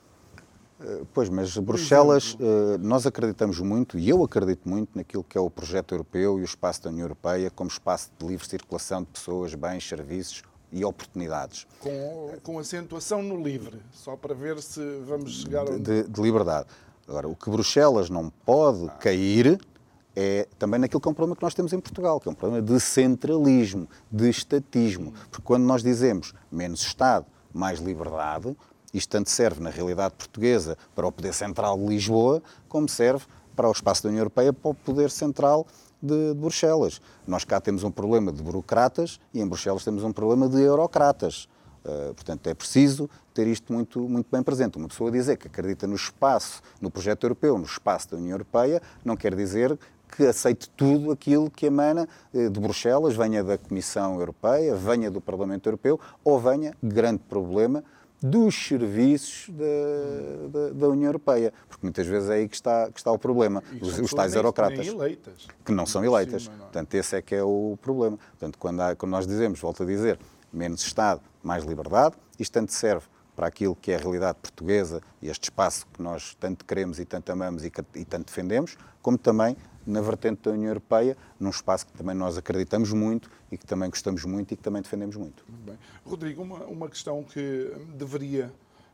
Eh, 0.80 1.02
pois, 1.12 1.28
mas 1.28 1.56
Bruxelas, 1.56 2.36
eh, 2.38 2.78
nós 2.78 3.06
acreditamos 3.06 3.58
muito, 3.58 3.98
e 3.98 4.08
eu 4.08 4.22
acredito 4.22 4.68
muito, 4.68 4.90
naquilo 4.94 5.24
que 5.24 5.36
é 5.36 5.40
o 5.40 5.50
projeto 5.50 5.92
europeu 5.94 6.38
e 6.38 6.42
o 6.42 6.44
espaço 6.44 6.82
da 6.82 6.90
União 6.90 7.04
Europeia 7.04 7.50
como 7.50 7.68
espaço 7.68 8.10
de 8.16 8.26
livre 8.26 8.46
circulação 8.46 9.02
de 9.02 9.08
pessoas, 9.08 9.54
bens, 9.54 9.88
serviços 9.88 10.42
e 10.70 10.84
oportunidades. 10.84 11.66
Com, 11.80 12.34
com 12.42 12.58
acentuação 12.58 13.22
no 13.22 13.42
livre, 13.42 13.80
só 13.92 14.16
para 14.16 14.34
ver 14.34 14.60
se 14.62 14.80
vamos 15.06 15.42
chegar... 15.42 15.68
A... 15.68 15.76
De, 15.76 16.04
de 16.04 16.22
liberdade. 16.22 16.66
Agora, 17.12 17.28
o 17.28 17.36
que 17.36 17.50
Bruxelas 17.50 18.08
não 18.08 18.30
pode 18.30 18.88
cair 18.98 19.60
é 20.16 20.48
também 20.58 20.80
naquilo 20.80 20.98
que 20.98 21.06
é 21.06 21.10
um 21.10 21.14
problema 21.14 21.36
que 21.36 21.42
nós 21.42 21.52
temos 21.52 21.70
em 21.74 21.78
Portugal, 21.78 22.18
que 22.18 22.26
é 22.26 22.32
um 22.32 22.34
problema 22.34 22.62
de 22.62 22.80
centralismo, 22.80 23.86
de 24.10 24.30
estatismo. 24.30 25.12
Porque 25.30 25.44
quando 25.44 25.64
nós 25.64 25.82
dizemos 25.82 26.32
menos 26.50 26.80
Estado, 26.80 27.26
mais 27.52 27.80
liberdade, 27.80 28.56
isto 28.94 29.10
tanto 29.10 29.28
serve 29.28 29.62
na 29.62 29.68
realidade 29.68 30.14
portuguesa 30.14 30.78
para 30.94 31.06
o 31.06 31.12
poder 31.12 31.34
central 31.34 31.76
de 31.76 31.84
Lisboa, 31.84 32.42
como 32.66 32.88
serve 32.88 33.26
para 33.54 33.68
o 33.68 33.72
espaço 33.72 34.04
da 34.04 34.08
União 34.08 34.22
Europeia, 34.22 34.50
para 34.50 34.70
o 34.70 34.74
poder 34.74 35.10
central 35.10 35.66
de, 36.02 36.32
de 36.32 36.40
Bruxelas. 36.40 36.98
Nós 37.26 37.44
cá 37.44 37.60
temos 37.60 37.84
um 37.84 37.90
problema 37.90 38.32
de 38.32 38.42
burocratas 38.42 39.20
e 39.34 39.40
em 39.42 39.46
Bruxelas 39.46 39.84
temos 39.84 40.02
um 40.02 40.14
problema 40.14 40.48
de 40.48 40.62
eurocratas. 40.62 41.46
Uh, 41.84 42.14
portanto, 42.14 42.46
é 42.46 42.54
preciso 42.54 43.10
ter 43.34 43.46
isto 43.46 43.72
muito, 43.72 44.00
muito 44.00 44.28
bem 44.30 44.42
presente. 44.42 44.76
Uma 44.78 44.88
pessoa 44.88 45.10
dizer 45.10 45.36
que 45.36 45.48
acredita 45.48 45.86
no 45.86 45.96
espaço, 45.96 46.62
no 46.80 46.90
projeto 46.90 47.24
europeu, 47.24 47.58
no 47.58 47.64
espaço 47.64 48.10
da 48.10 48.16
União 48.16 48.34
Europeia, 48.34 48.80
não 49.04 49.16
quer 49.16 49.34
dizer 49.34 49.78
que 50.16 50.26
aceite 50.26 50.70
tudo 50.76 51.10
aquilo 51.10 51.50
que 51.50 51.66
emana 51.66 52.08
eh, 52.34 52.48
de 52.48 52.60
Bruxelas, 52.60 53.16
venha 53.16 53.42
da 53.42 53.56
Comissão 53.56 54.20
Europeia, 54.20 54.74
venha 54.74 55.10
do 55.10 55.20
Parlamento 55.20 55.66
Europeu 55.66 55.98
ou 56.22 56.38
venha, 56.38 56.74
grande 56.82 57.20
problema, 57.20 57.82
dos 58.22 58.54
serviços 58.54 59.48
da, 59.48 60.48
da, 60.48 60.68
da, 60.70 60.88
União 60.88 61.08
Europeia. 61.08 61.52
Porque 61.68 61.84
muitas 61.84 62.06
vezes 62.06 62.30
é 62.30 62.34
aí 62.34 62.48
que 62.48 62.54
está, 62.54 62.88
que 62.92 63.00
está 63.00 63.10
o 63.10 63.18
problema. 63.18 63.62
Os, 63.80 63.98
os 63.98 64.12
tais 64.12 64.34
eurocratas. 64.34 64.86
Que 65.64 65.72
não 65.72 65.84
são 65.84 66.04
eleitas. 66.04 66.46
Não. 66.46 66.54
É? 66.54 66.58
Portanto, 66.58 66.94
esse 66.94 67.16
é 67.16 67.22
que 67.22 67.34
é 67.34 67.42
o 67.42 67.76
problema. 67.82 68.16
Portanto, 68.16 68.58
quando, 68.58 68.80
há, 68.80 68.94
quando 68.94 69.10
nós 69.10 69.26
dizemos, 69.26 69.58
volto 69.58 69.82
a 69.82 69.86
dizer, 69.86 70.20
menos 70.52 70.82
Estado, 70.82 71.20
mais 71.42 71.64
liberdade, 71.64 72.16
isto 72.38 72.52
tanto 72.52 72.72
serve 72.72 73.06
para 73.34 73.46
aquilo 73.46 73.74
que 73.74 73.90
é 73.90 73.96
a 73.96 73.98
realidade 73.98 74.38
portuguesa 74.40 75.00
e 75.20 75.28
este 75.28 75.44
espaço 75.44 75.86
que 75.92 76.02
nós 76.02 76.34
tanto 76.38 76.64
queremos 76.64 77.00
e 77.00 77.04
tanto 77.04 77.32
amamos 77.32 77.64
e, 77.64 77.72
e 77.94 78.04
tanto 78.04 78.26
defendemos, 78.26 78.76
como 79.00 79.16
também 79.16 79.56
na 79.86 80.00
vertente 80.00 80.42
da 80.42 80.52
União 80.52 80.68
Europeia, 80.68 81.16
num 81.40 81.50
espaço 81.50 81.86
que 81.86 81.92
também 81.92 82.14
nós 82.14 82.36
acreditamos 82.38 82.92
muito 82.92 83.30
e 83.50 83.56
que 83.56 83.66
também 83.66 83.90
gostamos 83.90 84.24
muito 84.24 84.52
e 84.52 84.56
que 84.56 84.62
também 84.62 84.82
defendemos 84.82 85.16
muito. 85.16 85.44
bem. 85.48 85.78
Rodrigo, 86.04 86.42
uma, 86.42 86.64
uma 86.66 86.88
questão 86.88 87.24
que 87.24 87.74
deveria 87.96 88.52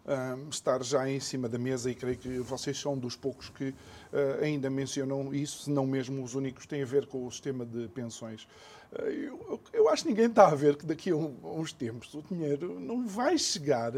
um, 0.09 0.49
estar 0.49 0.83
já 0.83 1.09
em 1.09 1.21
cima 1.21 1.49
da 1.49 1.59
mesa 1.59 1.91
e 1.91 1.95
creio 1.95 2.17
que 2.17 2.39
vocês 2.39 2.79
são 2.81 2.97
dos 2.97 3.15
poucos 3.15 3.51
que 3.51 3.69
uh, 3.69 4.43
ainda 4.43 4.71
mencionam 4.71 5.35
isso, 5.35 5.65
se 5.65 5.71
não 5.71 5.87
mesmo 5.87 6.23
os 6.23 6.35
únicos, 6.35 6.67
tem 6.67 6.83
a 6.83 6.87
ver 6.87 7.07
com 7.07 7.27
o 7.27 7.31
sistema 7.31 7.67
de 7.67 7.89
pensões. 7.89 8.49
Eu, 8.93 9.61
eu, 9.73 9.89
acho 9.89 10.03
que 10.03 10.09
ninguém 10.09 10.27
está 10.27 10.49
a 10.49 10.55
ver 10.55 10.77
que 10.77 10.87
daqui 10.87 11.11
a, 11.11 11.15
a 11.15 11.17
uns 11.17 11.73
tempos 11.73 12.15
o 12.15 12.23
dinheiro 12.23 12.81
não 12.81 13.07
vai 13.07 13.37
chegar 13.37 13.93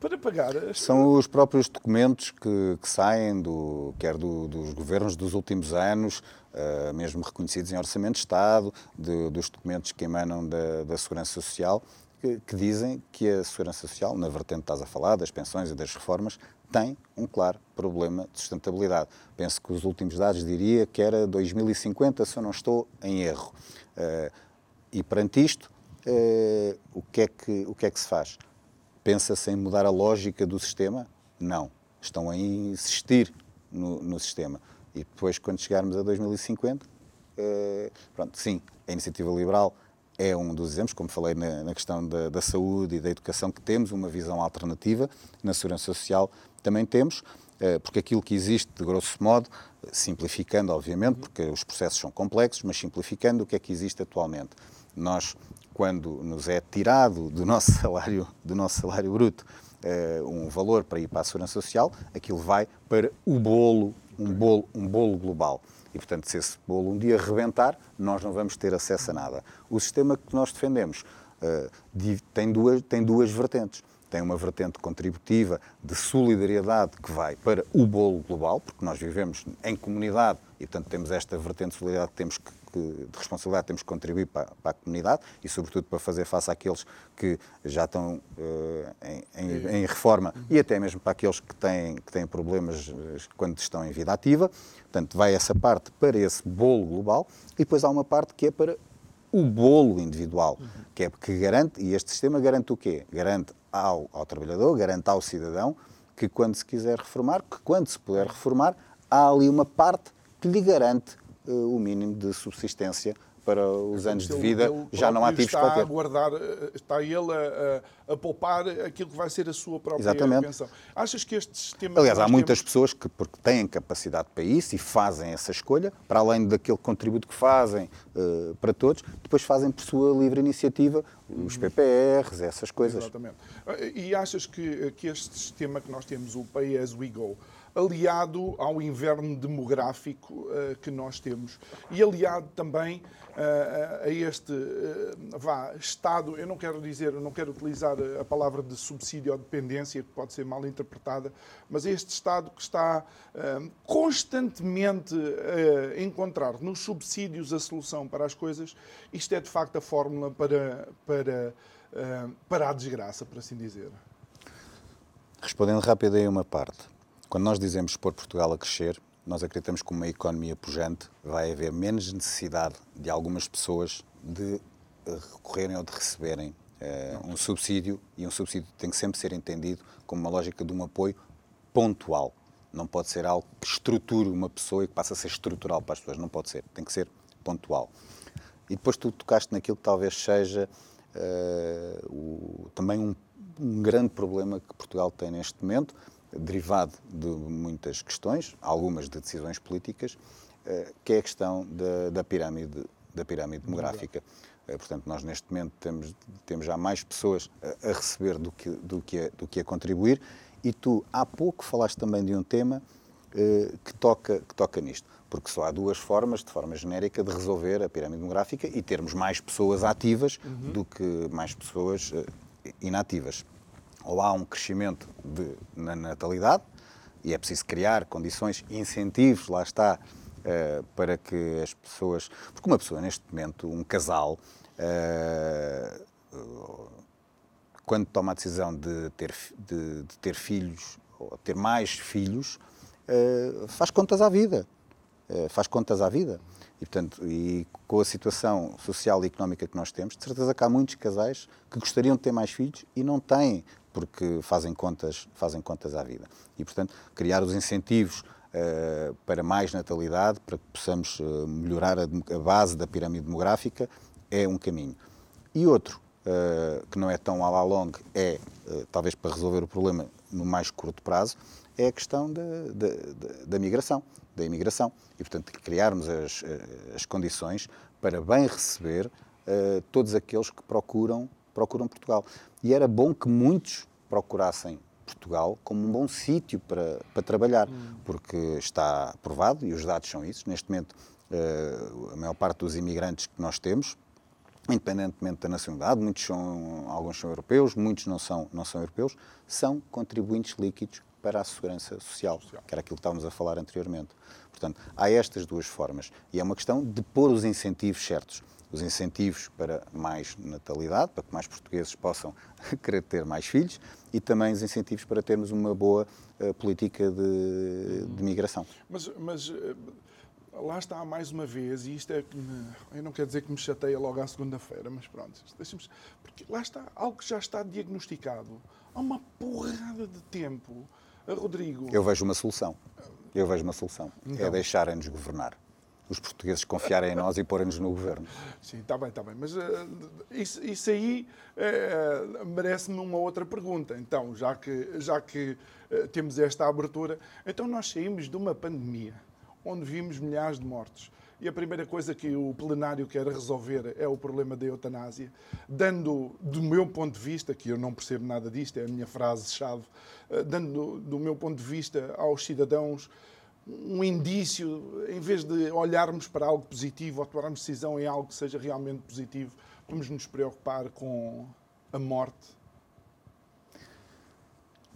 para 0.00 0.18
pagar. 0.18 0.56
As... 0.56 0.80
São 0.80 1.14
os 1.14 1.26
próprios 1.26 1.68
documentos 1.68 2.30
que, 2.30 2.78
que 2.80 2.88
saem, 2.88 3.40
do, 3.40 3.94
quer 3.98 4.16
do, 4.16 4.48
dos 4.48 4.72
governos 4.74 5.16
dos 5.16 5.32
últimos 5.32 5.72
anos, 5.72 6.22
uh, 6.52 6.92
mesmo 6.92 7.22
reconhecidos 7.22 7.72
em 7.72 7.78
Orçamento 7.78 8.14
de 8.14 8.20
Estado, 8.20 8.74
de, 8.98 9.30
dos 9.30 9.48
documentos 9.48 9.92
que 9.92 10.04
emanam 10.04 10.46
da, 10.46 10.84
da 10.84 10.98
Segurança 10.98 11.32
Social, 11.32 11.82
que, 12.20 12.56
dizem 12.56 13.02
que 13.12 13.28
a 13.28 13.44
Segurança 13.44 13.86
Social, 13.86 14.16
na 14.16 14.28
vertente 14.28 14.58
que 14.58 14.72
estás 14.72 14.82
a 14.82 14.86
falar, 14.86 15.16
das 15.16 15.30
pensões 15.30 15.70
e 15.70 15.74
das 15.74 15.94
reformas, 15.94 16.38
tem 16.72 16.96
um 17.16 17.26
claro 17.26 17.58
problema 17.74 18.28
de 18.32 18.40
sustentabilidade. 18.40 19.08
Penso 19.36 19.60
que 19.60 19.72
os 19.72 19.84
últimos 19.84 20.16
dados 20.16 20.44
diria 20.44 20.86
que 20.86 21.00
era 21.00 21.26
2050, 21.26 22.24
se 22.24 22.36
eu 22.36 22.42
não 22.42 22.50
estou 22.50 22.88
em 23.02 23.22
erro. 23.22 23.52
Uh, 23.96 24.32
e 24.92 25.02
perante 25.02 25.44
isto, 25.44 25.70
uh, 26.06 26.78
o, 26.92 27.02
que 27.02 27.22
é 27.22 27.28
que, 27.28 27.64
o 27.66 27.74
que 27.74 27.86
é 27.86 27.90
que 27.90 28.00
se 28.00 28.08
faz? 28.08 28.38
Pensa-se 29.04 29.50
em 29.50 29.56
mudar 29.56 29.86
a 29.86 29.90
lógica 29.90 30.46
do 30.46 30.58
sistema? 30.58 31.06
Não. 31.38 31.70
Estão 32.00 32.30
a 32.30 32.36
insistir 32.36 33.32
no, 33.70 34.02
no 34.02 34.18
sistema. 34.18 34.60
E 34.94 35.00
depois, 35.00 35.38
quando 35.38 35.60
chegarmos 35.60 35.96
a 35.96 36.02
2050, 36.02 36.86
eh, 37.36 37.90
pronto, 38.14 38.38
sim, 38.38 38.62
a 38.88 38.92
iniciativa 38.92 39.30
liberal 39.30 39.74
é 40.18 40.36
um 40.36 40.54
dos 40.54 40.72
exemplos, 40.72 40.92
como 40.92 41.08
falei 41.08 41.34
na, 41.34 41.64
na 41.64 41.74
questão 41.74 42.06
da, 42.06 42.28
da, 42.28 42.40
saúde 42.40 42.96
e 42.96 43.00
da 43.00 43.10
educação, 43.10 43.50
que 43.50 43.60
temos 43.60 43.92
uma 43.92 44.08
visão 44.08 44.40
alternativa. 44.40 45.10
Na 45.42 45.52
segurança 45.52 45.84
social 45.84 46.30
também 46.62 46.86
temos, 46.86 47.22
eh, 47.60 47.78
porque 47.78 47.98
aquilo 47.98 48.22
que 48.22 48.34
existe, 48.34 48.72
de 48.74 48.84
grosso 48.84 49.22
modo, 49.22 49.48
simplificando, 49.92 50.72
obviamente, 50.72 51.16
porque 51.16 51.42
os 51.42 51.62
processos 51.62 52.00
são 52.00 52.10
complexos, 52.10 52.62
mas 52.62 52.76
simplificando 52.76 53.44
o 53.44 53.46
que 53.46 53.56
é 53.56 53.58
que 53.58 53.72
existe 53.72 54.02
atualmente. 54.02 54.50
Nós 54.96 55.36
quando 55.76 56.22
nos 56.24 56.48
é 56.48 56.58
tirado 56.58 57.28
do 57.28 57.44
nosso 57.44 57.70
salário, 57.78 58.26
do 58.42 58.54
nosso 58.54 58.80
salário 58.80 59.12
bruto 59.12 59.44
uh, 59.84 60.26
um 60.26 60.48
valor 60.48 60.84
para 60.84 60.98
ir 60.98 61.06
para 61.06 61.20
a 61.20 61.24
segurança 61.24 61.52
social, 61.52 61.92
aquilo 62.14 62.38
vai 62.38 62.66
para 62.88 63.12
o 63.26 63.38
bolo, 63.38 63.94
um 64.18 64.32
bolo, 64.32 64.66
um 64.74 64.88
bolo 64.88 65.18
global. 65.18 65.60
E, 65.96 65.98
portanto, 65.98 66.28
se 66.28 66.36
esse 66.36 66.58
bolo 66.68 66.90
um 66.90 66.98
dia 66.98 67.16
rebentar, 67.16 67.78
nós 67.98 68.22
não 68.22 68.30
vamos 68.30 68.54
ter 68.54 68.74
acesso 68.74 69.12
a 69.12 69.14
nada. 69.14 69.42
O 69.70 69.80
sistema 69.80 70.14
que 70.14 70.34
nós 70.34 70.52
defendemos 70.52 71.06
uh, 71.40 71.70
tem, 72.34 72.52
duas, 72.52 72.82
tem 72.82 73.02
duas 73.02 73.30
vertentes. 73.30 73.82
Tem 74.10 74.20
uma 74.20 74.36
vertente 74.36 74.78
contributiva 74.78 75.58
de 75.82 75.94
solidariedade 75.94 76.98
que 77.02 77.10
vai 77.10 77.34
para 77.34 77.64
o 77.72 77.86
bolo 77.86 78.22
global, 78.28 78.60
porque 78.60 78.84
nós 78.84 78.98
vivemos 78.98 79.46
em 79.64 79.74
comunidade 79.74 80.38
e, 80.60 80.66
portanto, 80.66 80.90
temos 80.90 81.10
esta 81.10 81.38
vertente 81.38 81.70
de 81.70 81.78
solidariedade 81.78 82.10
que 82.10 82.16
temos 82.18 82.36
que 82.36 82.52
que, 82.76 83.06
de 83.10 83.18
responsabilidade 83.18 83.66
temos 83.66 83.82
que 83.82 83.88
contribuir 83.88 84.26
para, 84.26 84.52
para, 84.62 84.72
a 84.72 84.74
comunidade 84.74 85.22
e, 85.42 85.48
sobretudo, 85.48 85.84
para 85.84 85.98
fazer 85.98 86.26
face 86.26 86.50
àqueles 86.50 86.84
que 87.16 87.38
já 87.64 87.84
estão 87.84 88.20
uh, 88.36 88.94
em, 89.02 89.24
em, 89.34 89.76
em, 89.76 89.86
reforma 89.86 90.34
e 90.50 90.58
até 90.58 90.78
mesmo 90.78 91.00
para 91.00 91.12
aqueles 91.12 91.40
que 91.40 91.54
têm, 91.54 91.96
que 91.96 92.12
têm 92.12 92.26
problemas 92.26 92.88
eh, 92.88 93.18
quando 93.36 93.56
estão 93.58 93.84
em 93.84 93.90
vida 93.90 94.12
ativa. 94.12 94.50
Portanto, 94.82 95.16
vai 95.16 95.34
essa 95.34 95.54
parte 95.54 95.90
para 95.92 96.18
esse 96.18 96.46
bolo 96.46 96.84
global 96.84 97.26
e 97.54 97.58
depois 97.58 97.82
há 97.82 97.88
uma 97.88 98.04
parte 98.04 98.34
que 98.34 98.46
é 98.46 98.50
para 98.50 98.76
o 99.32 99.42
bolo 99.42 99.98
individual, 100.00 100.58
que 100.94 101.04
é 101.04 101.10
que 101.10 101.38
garante, 101.38 101.82
e 101.82 101.94
este 101.94 102.10
sistema 102.10 102.40
garante 102.40 102.72
o 102.72 102.76
quê? 102.76 103.06
Garante 103.12 103.52
ao, 103.72 104.08
ao 104.12 104.24
trabalhador, 104.24 104.76
garante 104.76 105.08
ao 105.08 105.20
cidadão 105.20 105.76
que 106.16 106.28
quando 106.28 106.54
se 106.54 106.64
quiser 106.64 106.98
reformar, 106.98 107.42
que 107.42 107.58
quando 107.62 107.86
se 107.88 107.98
puder 107.98 108.26
reformar, 108.26 108.74
há 109.10 109.28
ali 109.28 109.48
uma 109.48 109.64
parte 109.64 110.10
que 110.40 110.48
lhe 110.48 110.60
garante 110.60 111.16
o 111.46 111.78
mínimo 111.78 112.14
de 112.14 112.32
subsistência 112.32 113.14
para 113.46 113.64
os 113.64 114.04
é 114.04 114.10
anos 114.10 114.26
de 114.26 114.36
vida 114.36 114.68
já 114.92 115.12
não 115.12 115.24
ativos 115.24 115.44
está 115.44 115.70
para 115.70 115.82
a 115.82 115.84
guardar, 115.84 116.32
eh, 116.32 116.72
está 116.74 117.00
ele 117.00 117.32
a, 117.32 117.82
a, 118.08 118.12
a, 118.14 118.16
poupar 118.16 118.68
aquilo 118.68 119.08
que 119.08 119.16
vai 119.16 119.30
ser 119.30 119.48
a 119.48 119.52
sua 119.52 119.78
própria 119.78 120.02
Exatamente. 120.02 120.46
pensão. 120.46 120.68
Achas 120.94 121.22
que 121.22 121.36
este 121.36 121.56
sistema... 121.56 122.00
Aliás, 122.00 122.18
há 122.18 122.26
muitas 122.26 122.58
temos... 122.58 122.64
pessoas 122.64 122.92
que, 122.92 123.08
porque 123.08 123.36
têm 123.40 123.64
capacidade 123.68 124.26
para 124.34 124.42
isso 124.42 124.74
e 124.74 124.78
fazem 124.78 125.30
essa 125.30 125.52
escolha, 125.52 125.92
para 126.08 126.18
além 126.18 126.48
daquele 126.48 126.76
contributo 126.76 127.28
que 127.28 127.34
fazem 127.34 127.88
uh, 128.16 128.56
para 128.56 128.74
todos, 128.74 129.04
depois 129.22 129.42
fazem 129.42 129.70
por 129.70 129.84
sua 129.84 130.12
livre 130.12 130.40
iniciativa 130.40 131.04
os 131.28 131.54
uhum. 131.54 131.60
PPRs, 131.60 132.40
essas 132.40 132.72
coisas. 132.72 133.04
Exatamente. 133.04 133.36
E 133.94 134.12
achas 134.12 134.44
que, 134.44 134.90
que 134.96 135.06
este 135.06 135.38
sistema 135.38 135.80
que 135.80 135.90
nós 135.90 136.04
temos, 136.04 136.34
o 136.34 136.44
Pay 136.44 136.76
As 136.78 136.92
We 136.92 137.08
Go, 137.08 137.36
aliado 137.76 138.54
ao 138.56 138.80
inverno 138.80 139.36
demográfico 139.36 140.48
uh, 140.48 140.74
que 140.80 140.90
nós 140.90 141.20
temos 141.20 141.60
e 141.90 142.02
aliado 142.02 142.48
também 142.56 143.02
uh, 143.36 144.04
a 144.04 144.08
este 144.08 144.50
uh, 144.50 145.38
vá, 145.38 145.74
Estado, 145.78 146.38
eu 146.38 146.46
não 146.46 146.56
quero 146.56 146.80
dizer, 146.80 147.12
eu 147.12 147.20
não 147.20 147.30
quero 147.30 147.50
utilizar 147.50 147.96
a 148.18 148.24
palavra 148.24 148.62
de 148.62 148.74
subsídio 148.74 149.32
ou 149.32 149.38
dependência, 149.38 150.02
que 150.02 150.08
pode 150.08 150.32
ser 150.32 150.46
mal 150.46 150.66
interpretada, 150.66 151.30
mas 151.68 151.84
este 151.84 152.08
Estado 152.08 152.50
que 152.50 152.62
está 152.62 153.04
constantemente 153.84 155.14
a 155.94 156.02
encontrar 156.02 156.60
nos 156.60 156.78
subsídios 156.78 157.52
a 157.52 157.58
solução 157.58 158.08
para 158.08 158.24
as 158.24 158.34
coisas, 158.34 158.74
isto 159.12 159.34
é 159.34 159.40
de 159.40 159.50
facto 159.50 159.76
a 159.76 159.80
fórmula 159.80 160.30
para, 160.30 160.88
para, 161.06 161.54
para 162.48 162.70
a 162.70 162.72
desgraça, 162.72 163.24
por 163.24 163.38
assim 163.38 163.56
dizer. 163.56 163.90
Respondendo 165.42 165.80
rápido 165.80 166.16
aí 166.16 166.26
uma 166.26 166.44
parte. 166.44 166.95
Quando 167.28 167.44
nós 167.44 167.58
dizemos 167.58 167.96
pôr 167.96 168.12
Portugal 168.12 168.52
a 168.52 168.58
crescer, 168.58 169.00
nós 169.26 169.42
acreditamos 169.42 169.82
que 169.82 169.90
uma 169.90 170.06
economia 170.06 170.54
pujante 170.54 171.10
vai 171.24 171.50
haver 171.50 171.72
menos 171.72 172.12
necessidade 172.12 172.76
de 172.94 173.10
algumas 173.10 173.48
pessoas 173.48 174.04
de 174.22 174.60
eh, 175.06 175.18
recorrerem 175.32 175.76
ou 175.76 175.82
de 175.82 175.92
receberem 175.92 176.54
uh, 176.80 177.28
um 177.28 177.36
subsídio 177.36 178.00
e 178.16 178.24
um 178.24 178.30
subsídio 178.30 178.68
tem 178.78 178.88
que 178.88 178.96
sempre 178.96 179.18
ser 179.18 179.32
entendido 179.32 179.82
como 180.06 180.20
uma 180.20 180.30
lógica 180.30 180.64
de 180.64 180.72
um 180.72 180.84
apoio 180.84 181.16
pontual. 181.72 182.32
Não 182.72 182.86
pode 182.86 183.08
ser 183.08 183.26
algo 183.26 183.44
que 183.60 183.66
estruture 183.66 184.28
uma 184.28 184.48
pessoa 184.48 184.84
e 184.84 184.86
que 184.86 184.94
passe 184.94 185.12
a 185.12 185.16
ser 185.16 185.28
estrutural 185.28 185.82
para 185.82 185.94
as 185.94 185.98
pessoas. 185.98 186.18
Não 186.18 186.28
pode 186.28 186.50
ser. 186.50 186.62
Tem 186.74 186.84
que 186.84 186.92
ser 186.92 187.08
pontual. 187.42 187.90
E 188.70 188.76
depois 188.76 188.96
tu 188.96 189.10
tocaste 189.10 189.52
naquilo 189.52 189.76
que 189.76 189.82
talvez 189.82 190.16
seja 190.16 190.68
uh, 191.14 192.06
o, 192.12 192.70
também 192.74 193.00
um, 193.00 193.16
um 193.58 193.82
grande 193.82 194.10
problema 194.10 194.60
que 194.60 194.74
Portugal 194.74 195.10
tem 195.10 195.30
neste 195.30 195.60
momento, 195.60 195.94
derivado 196.32 196.92
de 197.08 197.26
muitas 197.26 198.02
questões, 198.02 198.56
algumas 198.60 199.08
de 199.08 199.20
decisões 199.20 199.58
políticas, 199.58 200.18
eh, 200.64 200.92
que 201.04 201.12
é 201.14 201.18
a 201.18 201.22
questão 201.22 201.66
da, 201.66 202.10
da 202.10 202.24
pirâmide, 202.24 202.84
da 203.14 203.24
pirâmide 203.24 203.64
demográfica. 203.64 204.22
Eh, 204.66 204.76
portanto, 204.76 205.04
nós 205.06 205.22
neste 205.22 205.46
momento 205.50 205.72
temos, 205.78 206.14
temos 206.44 206.66
já 206.66 206.76
mais 206.76 207.02
pessoas 207.04 207.50
a, 207.62 207.90
a 207.90 207.92
receber 207.92 208.38
do 208.38 208.50
que, 208.50 208.70
do, 208.70 209.00
que 209.00 209.18
a, 209.18 209.30
do 209.36 209.46
que 209.46 209.60
a 209.60 209.64
contribuir. 209.64 210.20
E 210.64 210.72
tu, 210.72 211.04
há 211.12 211.24
pouco, 211.24 211.64
falaste 211.64 211.96
também 211.96 212.24
de 212.24 212.34
um 212.34 212.42
tema 212.42 212.82
que, 213.84 213.92
toca, 213.94 214.40
que 214.40 214.54
toca 214.54 214.80
nisto. 214.80 215.06
Porque 215.28 215.50
só 215.50 215.64
há 215.64 215.70
duas 215.70 215.98
formas, 215.98 216.42
de 216.42 216.50
forma 216.50 216.74
genérica, 216.74 217.22
de 217.22 217.30
resolver 217.30 217.82
a 217.82 217.88
pirâmide 217.88 218.20
demográfica 218.20 218.66
e 218.66 218.80
termos 218.80 219.12
mais 219.12 219.40
pessoas 219.40 219.84
ativas 219.84 220.40
uhum. 220.42 220.72
do 220.72 220.84
que 220.84 221.28
mais 221.30 221.54
pessoas 221.54 222.12
inativas. 222.80 223.44
Ou 224.06 224.22
há 224.22 224.32
um 224.32 224.44
crescimento 224.44 225.08
de, 225.22 225.54
na 225.76 225.94
natalidade, 225.94 226.62
e 227.26 227.34
é 227.34 227.38
preciso 227.38 227.66
criar 227.66 228.04
condições, 228.04 228.64
incentivos, 228.70 229.48
lá 229.48 229.60
está, 229.60 229.98
uh, 229.98 230.84
para 230.94 231.18
que 231.18 231.60
as 231.60 231.74
pessoas. 231.74 232.30
Porque 232.54 232.70
uma 232.70 232.78
pessoa, 232.78 233.00
neste 233.00 233.24
momento, 233.28 233.68
um 233.68 233.82
casal, 233.82 234.38
uh, 234.78 236.06
quando 237.84 238.06
toma 238.06 238.30
a 238.30 238.34
decisão 238.36 238.72
de 238.72 239.10
ter, 239.16 239.34
de, 239.58 240.04
de 240.04 240.18
ter 240.18 240.36
filhos, 240.36 240.98
ou 241.18 241.36
ter 241.38 241.56
mais 241.56 241.90
filhos, 241.90 242.60
uh, 243.08 243.66
faz 243.66 243.90
contas 243.90 244.20
à 244.20 244.28
vida. 244.28 244.64
faz 245.50 245.66
contas 245.66 246.00
à 246.00 246.08
vida. 246.08 246.40
E, 246.80 246.86
portanto, 246.86 247.26
e 247.26 247.66
com 247.88 247.98
a 247.98 248.04
situação 248.04 248.76
social 248.78 249.24
e 249.24 249.26
económica 249.26 249.66
que 249.66 249.74
nós 249.74 249.90
temos, 249.90 250.16
de 250.16 250.22
certeza 250.22 250.54
que 250.54 250.62
há 250.62 250.68
muitos 250.68 250.94
casais 250.94 251.48
que 251.68 251.80
gostariam 251.80 252.14
de 252.14 252.22
ter 252.22 252.30
mais 252.30 252.52
filhos 252.52 252.84
e 252.94 253.02
não 253.02 253.18
têm 253.18 253.64
porque 253.96 254.40
fazem 254.42 254.74
contas, 254.74 255.26
fazem 255.32 255.62
contas 255.62 255.94
à 255.94 256.02
vida. 256.02 256.26
E, 256.58 256.64
portanto, 256.66 256.92
criar 257.14 257.42
os 257.42 257.54
incentivos 257.54 258.20
uh, 258.20 259.14
para 259.24 259.42
mais 259.42 259.72
natalidade, 259.72 260.38
para 260.40 260.58
que 260.58 260.64
possamos 260.70 261.18
uh, 261.18 261.48
melhorar 261.48 261.98
a, 261.98 262.02
a, 262.02 262.38
base 262.38 262.76
da 262.76 262.86
pirâmide 262.86 263.24
demográfica, 263.24 263.88
é 264.30 264.46
um 264.46 264.58
caminho. 264.58 264.94
E 265.54 265.66
outro, 265.66 265.98
uh, 266.26 266.86
que 266.88 266.98
não 266.98 267.10
é 267.10 267.16
tão 267.16 267.42
à 267.42 267.48
la 267.48 267.62
longue, 267.62 267.98
é, 268.14 268.38
talvez 268.92 269.14
para 269.14 269.32
resolver 269.32 269.62
o 269.62 269.66
problema 269.66 270.04
no 270.30 270.44
mais 270.44 270.70
curto 270.70 271.02
prazo, 271.02 271.38
é 271.78 271.86
a 271.86 271.92
questão 271.92 272.30
da, 272.30 272.42
da, 272.74 272.88
da 273.46 273.58
migração, 273.58 274.02
da 274.36 274.44
imigração. 274.44 274.92
E, 275.14 275.24
portanto, 275.24 275.50
criarmos 275.62 276.06
as, 276.06 276.44
as 276.94 277.06
condições 277.06 277.66
para 277.98 278.20
bem 278.20 278.46
receber 278.46 279.10
todos 279.90 280.14
aqueles 280.14 280.50
que 280.50 280.62
procuram 280.62 281.30
procuram 281.56 281.88
Portugal. 281.88 282.22
E 282.62 282.74
era 282.74 282.86
bom 282.86 283.14
que 283.14 283.26
muitos 283.26 283.88
procurassem 284.10 284.78
Portugal 285.06 285.58
como 285.64 285.86
um 285.86 285.90
bom 285.90 286.06
sítio 286.06 286.60
para, 286.60 287.00
para 287.14 287.22
trabalhar, 287.22 287.66
hum. 287.68 287.94
porque 288.04 288.36
está 288.58 289.14
provado, 289.22 289.66
e 289.66 289.72
os 289.72 289.84
dados 289.84 290.10
são 290.10 290.22
isso, 290.22 290.44
neste 290.46 290.68
momento 290.68 290.94
uh, 291.30 292.12
a 292.12 292.16
maior 292.16 292.34
parte 292.34 292.58
dos 292.58 292.76
imigrantes 292.76 293.26
que 293.26 293.40
nós 293.40 293.58
temos, 293.58 293.96
independentemente 294.68 295.40
da 295.40 295.48
nacionalidade, 295.48 296.00
muitos 296.00 296.24
são, 296.24 296.90
alguns 296.90 297.18
são 297.18 297.30
europeus, 297.30 297.74
muitos 297.74 298.06
não 298.06 298.18
são, 298.18 298.48
não 298.52 298.64
são 298.64 298.80
europeus, 298.80 299.16
são 299.46 299.80
contribuintes 299.90 300.56
líquidos 300.58 301.02
para 301.22 301.40
a 301.40 301.44
segurança 301.44 301.98
social, 302.00 302.40
social, 302.40 302.62
que 302.66 302.74
era 302.74 302.80
aquilo 302.80 302.96
que 302.96 303.00
estávamos 303.00 303.24
a 303.24 303.30
falar 303.30 303.58
anteriormente. 303.58 304.08
Portanto, 304.50 304.80
há 304.96 305.10
estas 305.10 305.46
duas 305.46 305.66
formas, 305.66 306.12
e 306.32 306.40
é 306.40 306.42
uma 306.42 306.54
questão 306.54 306.84
de 306.84 307.00
pôr 307.00 307.30
os 307.30 307.44
incentivos 307.44 308.04
certos 308.04 308.42
os 308.76 308.82
incentivos 308.82 309.48
para 309.56 309.82
mais 309.92 310.36
natalidade, 310.36 311.12
para 311.12 311.22
que 311.22 311.32
mais 311.32 311.46
portugueses 311.46 311.94
possam 311.94 312.34
querer 312.82 313.02
ter 313.02 313.24
mais 313.24 313.46
filhos, 313.46 313.80
e 314.12 314.20
também 314.20 314.52
os 314.52 314.62
incentivos 314.62 315.04
para 315.04 315.22
termos 315.22 315.50
uma 315.50 315.74
boa 315.74 316.06
uh, 316.40 316.54
política 316.54 317.10
de, 317.10 318.06
de 318.06 318.22
migração. 318.22 318.66
Mas, 318.88 319.08
mas 319.18 319.48
uh, 319.48 319.76
lá 320.52 320.78
está 320.78 321.04
mais 321.04 321.30
uma 321.30 321.46
vez, 321.46 321.86
e 321.86 321.94
isto 321.94 322.12
é 322.12 322.22
que 322.22 322.36
me, 322.36 322.66
eu 322.94 323.02
não 323.02 323.12
quero 323.12 323.26
dizer 323.26 323.42
que 323.42 323.50
me 323.50 323.58
chateia 323.58 323.98
logo 323.98 324.20
à 324.20 324.26
segunda-feira, 324.26 324.90
mas 324.90 325.06
pronto, 325.06 325.42
deixa 325.56 325.76
porque 326.22 326.44
lá 326.48 326.60
está 326.60 326.84
algo 326.94 327.18
que 327.18 327.26
já 327.26 327.38
está 327.38 327.62
diagnosticado 327.62 328.60
há 328.94 329.00
uma 329.00 329.20
porrada 329.38 330.06
de 330.06 330.20
tempo. 330.30 330.86
Uh, 331.26 331.34
Rodrigo. 331.34 331.88
Eu 331.92 332.04
vejo 332.04 332.24
uma 332.24 332.34
solução. 332.34 332.76
Eu 333.34 333.46
vejo 333.46 333.64
uma 333.64 333.72
solução. 333.72 334.12
É 334.26 334.32
então. 334.32 334.46
É 334.46 334.50
deixarem-nos 334.50 335.08
governar 335.08 335.58
os 336.08 336.20
portugueses 336.20 336.64
confiarem 336.64 337.12
em 337.12 337.14
nós 337.14 337.36
e 337.36 337.44
porem-nos 337.44 337.78
no 337.78 337.90
governo. 337.90 338.26
Sim, 338.62 338.80
está 338.80 338.96
bem, 338.96 339.08
está 339.08 339.22
bem. 339.22 339.34
Mas 339.34 339.54
uh, 339.54 339.60
isso, 340.30 340.64
isso, 340.64 340.90
aí 340.90 341.26
uh, 341.56 342.46
merece-me 342.46 342.98
uma 342.98 343.18
outra 343.18 343.44
pergunta. 343.44 343.96
Então, 343.98 344.34
já 344.34 344.54
que, 344.54 345.00
já 345.00 345.20
que 345.20 345.56
uh, 345.90 346.08
temos 346.08 346.38
esta 346.38 346.68
abertura, 346.68 347.18
então 347.44 347.66
nós 347.66 347.90
saímos 347.90 348.28
de 348.28 348.36
uma 348.36 348.54
pandemia 348.54 349.14
onde 349.64 349.84
vimos 349.84 350.18
milhares 350.18 350.60
de 350.60 350.66
mortos. 350.66 351.10
E 351.40 351.48
a 351.48 351.52
primeira 351.52 351.84
coisa 351.84 352.14
que 352.14 352.34
o 352.34 352.54
plenário 352.54 353.06
quer 353.06 353.26
resolver 353.26 353.94
é 353.98 354.08
o 354.08 354.16
problema 354.16 354.56
da 354.56 354.64
eutanásia, 354.64 355.30
dando, 355.68 356.34
do 356.40 356.62
meu 356.62 356.86
ponto 356.86 357.12
de 357.12 357.20
vista, 357.20 357.52
que 357.52 357.68
eu 357.68 357.76
não 357.76 357.92
percebo 357.92 358.24
nada 358.24 358.50
disto, 358.50 358.78
é 358.78 358.84
a 358.84 358.88
minha 358.88 359.06
frase-chave, 359.06 359.82
dando, 360.46 360.98
do 361.00 361.18
meu 361.18 361.36
ponto 361.36 361.58
de 361.58 361.64
vista, 361.64 362.14
aos 362.16 362.42
cidadãos 362.46 363.10
um 363.66 364.04
indício, 364.04 365.04
em 365.08 365.18
vez 365.18 365.42
de 365.42 365.70
olharmos 365.72 366.28
para 366.28 366.46
algo 366.46 366.64
positivo 366.64 367.20
ou 367.20 367.26
tomarmos 367.26 367.60
decisão 367.60 367.98
em 367.98 368.06
algo 368.06 368.28
que 368.28 368.34
seja 368.34 368.58
realmente 368.58 369.02
positivo, 369.02 369.52
vamos 369.88 370.08
nos 370.08 370.26
preocupar 370.26 370.88
com 370.90 371.46
a 371.92 371.98
morte? 371.98 372.56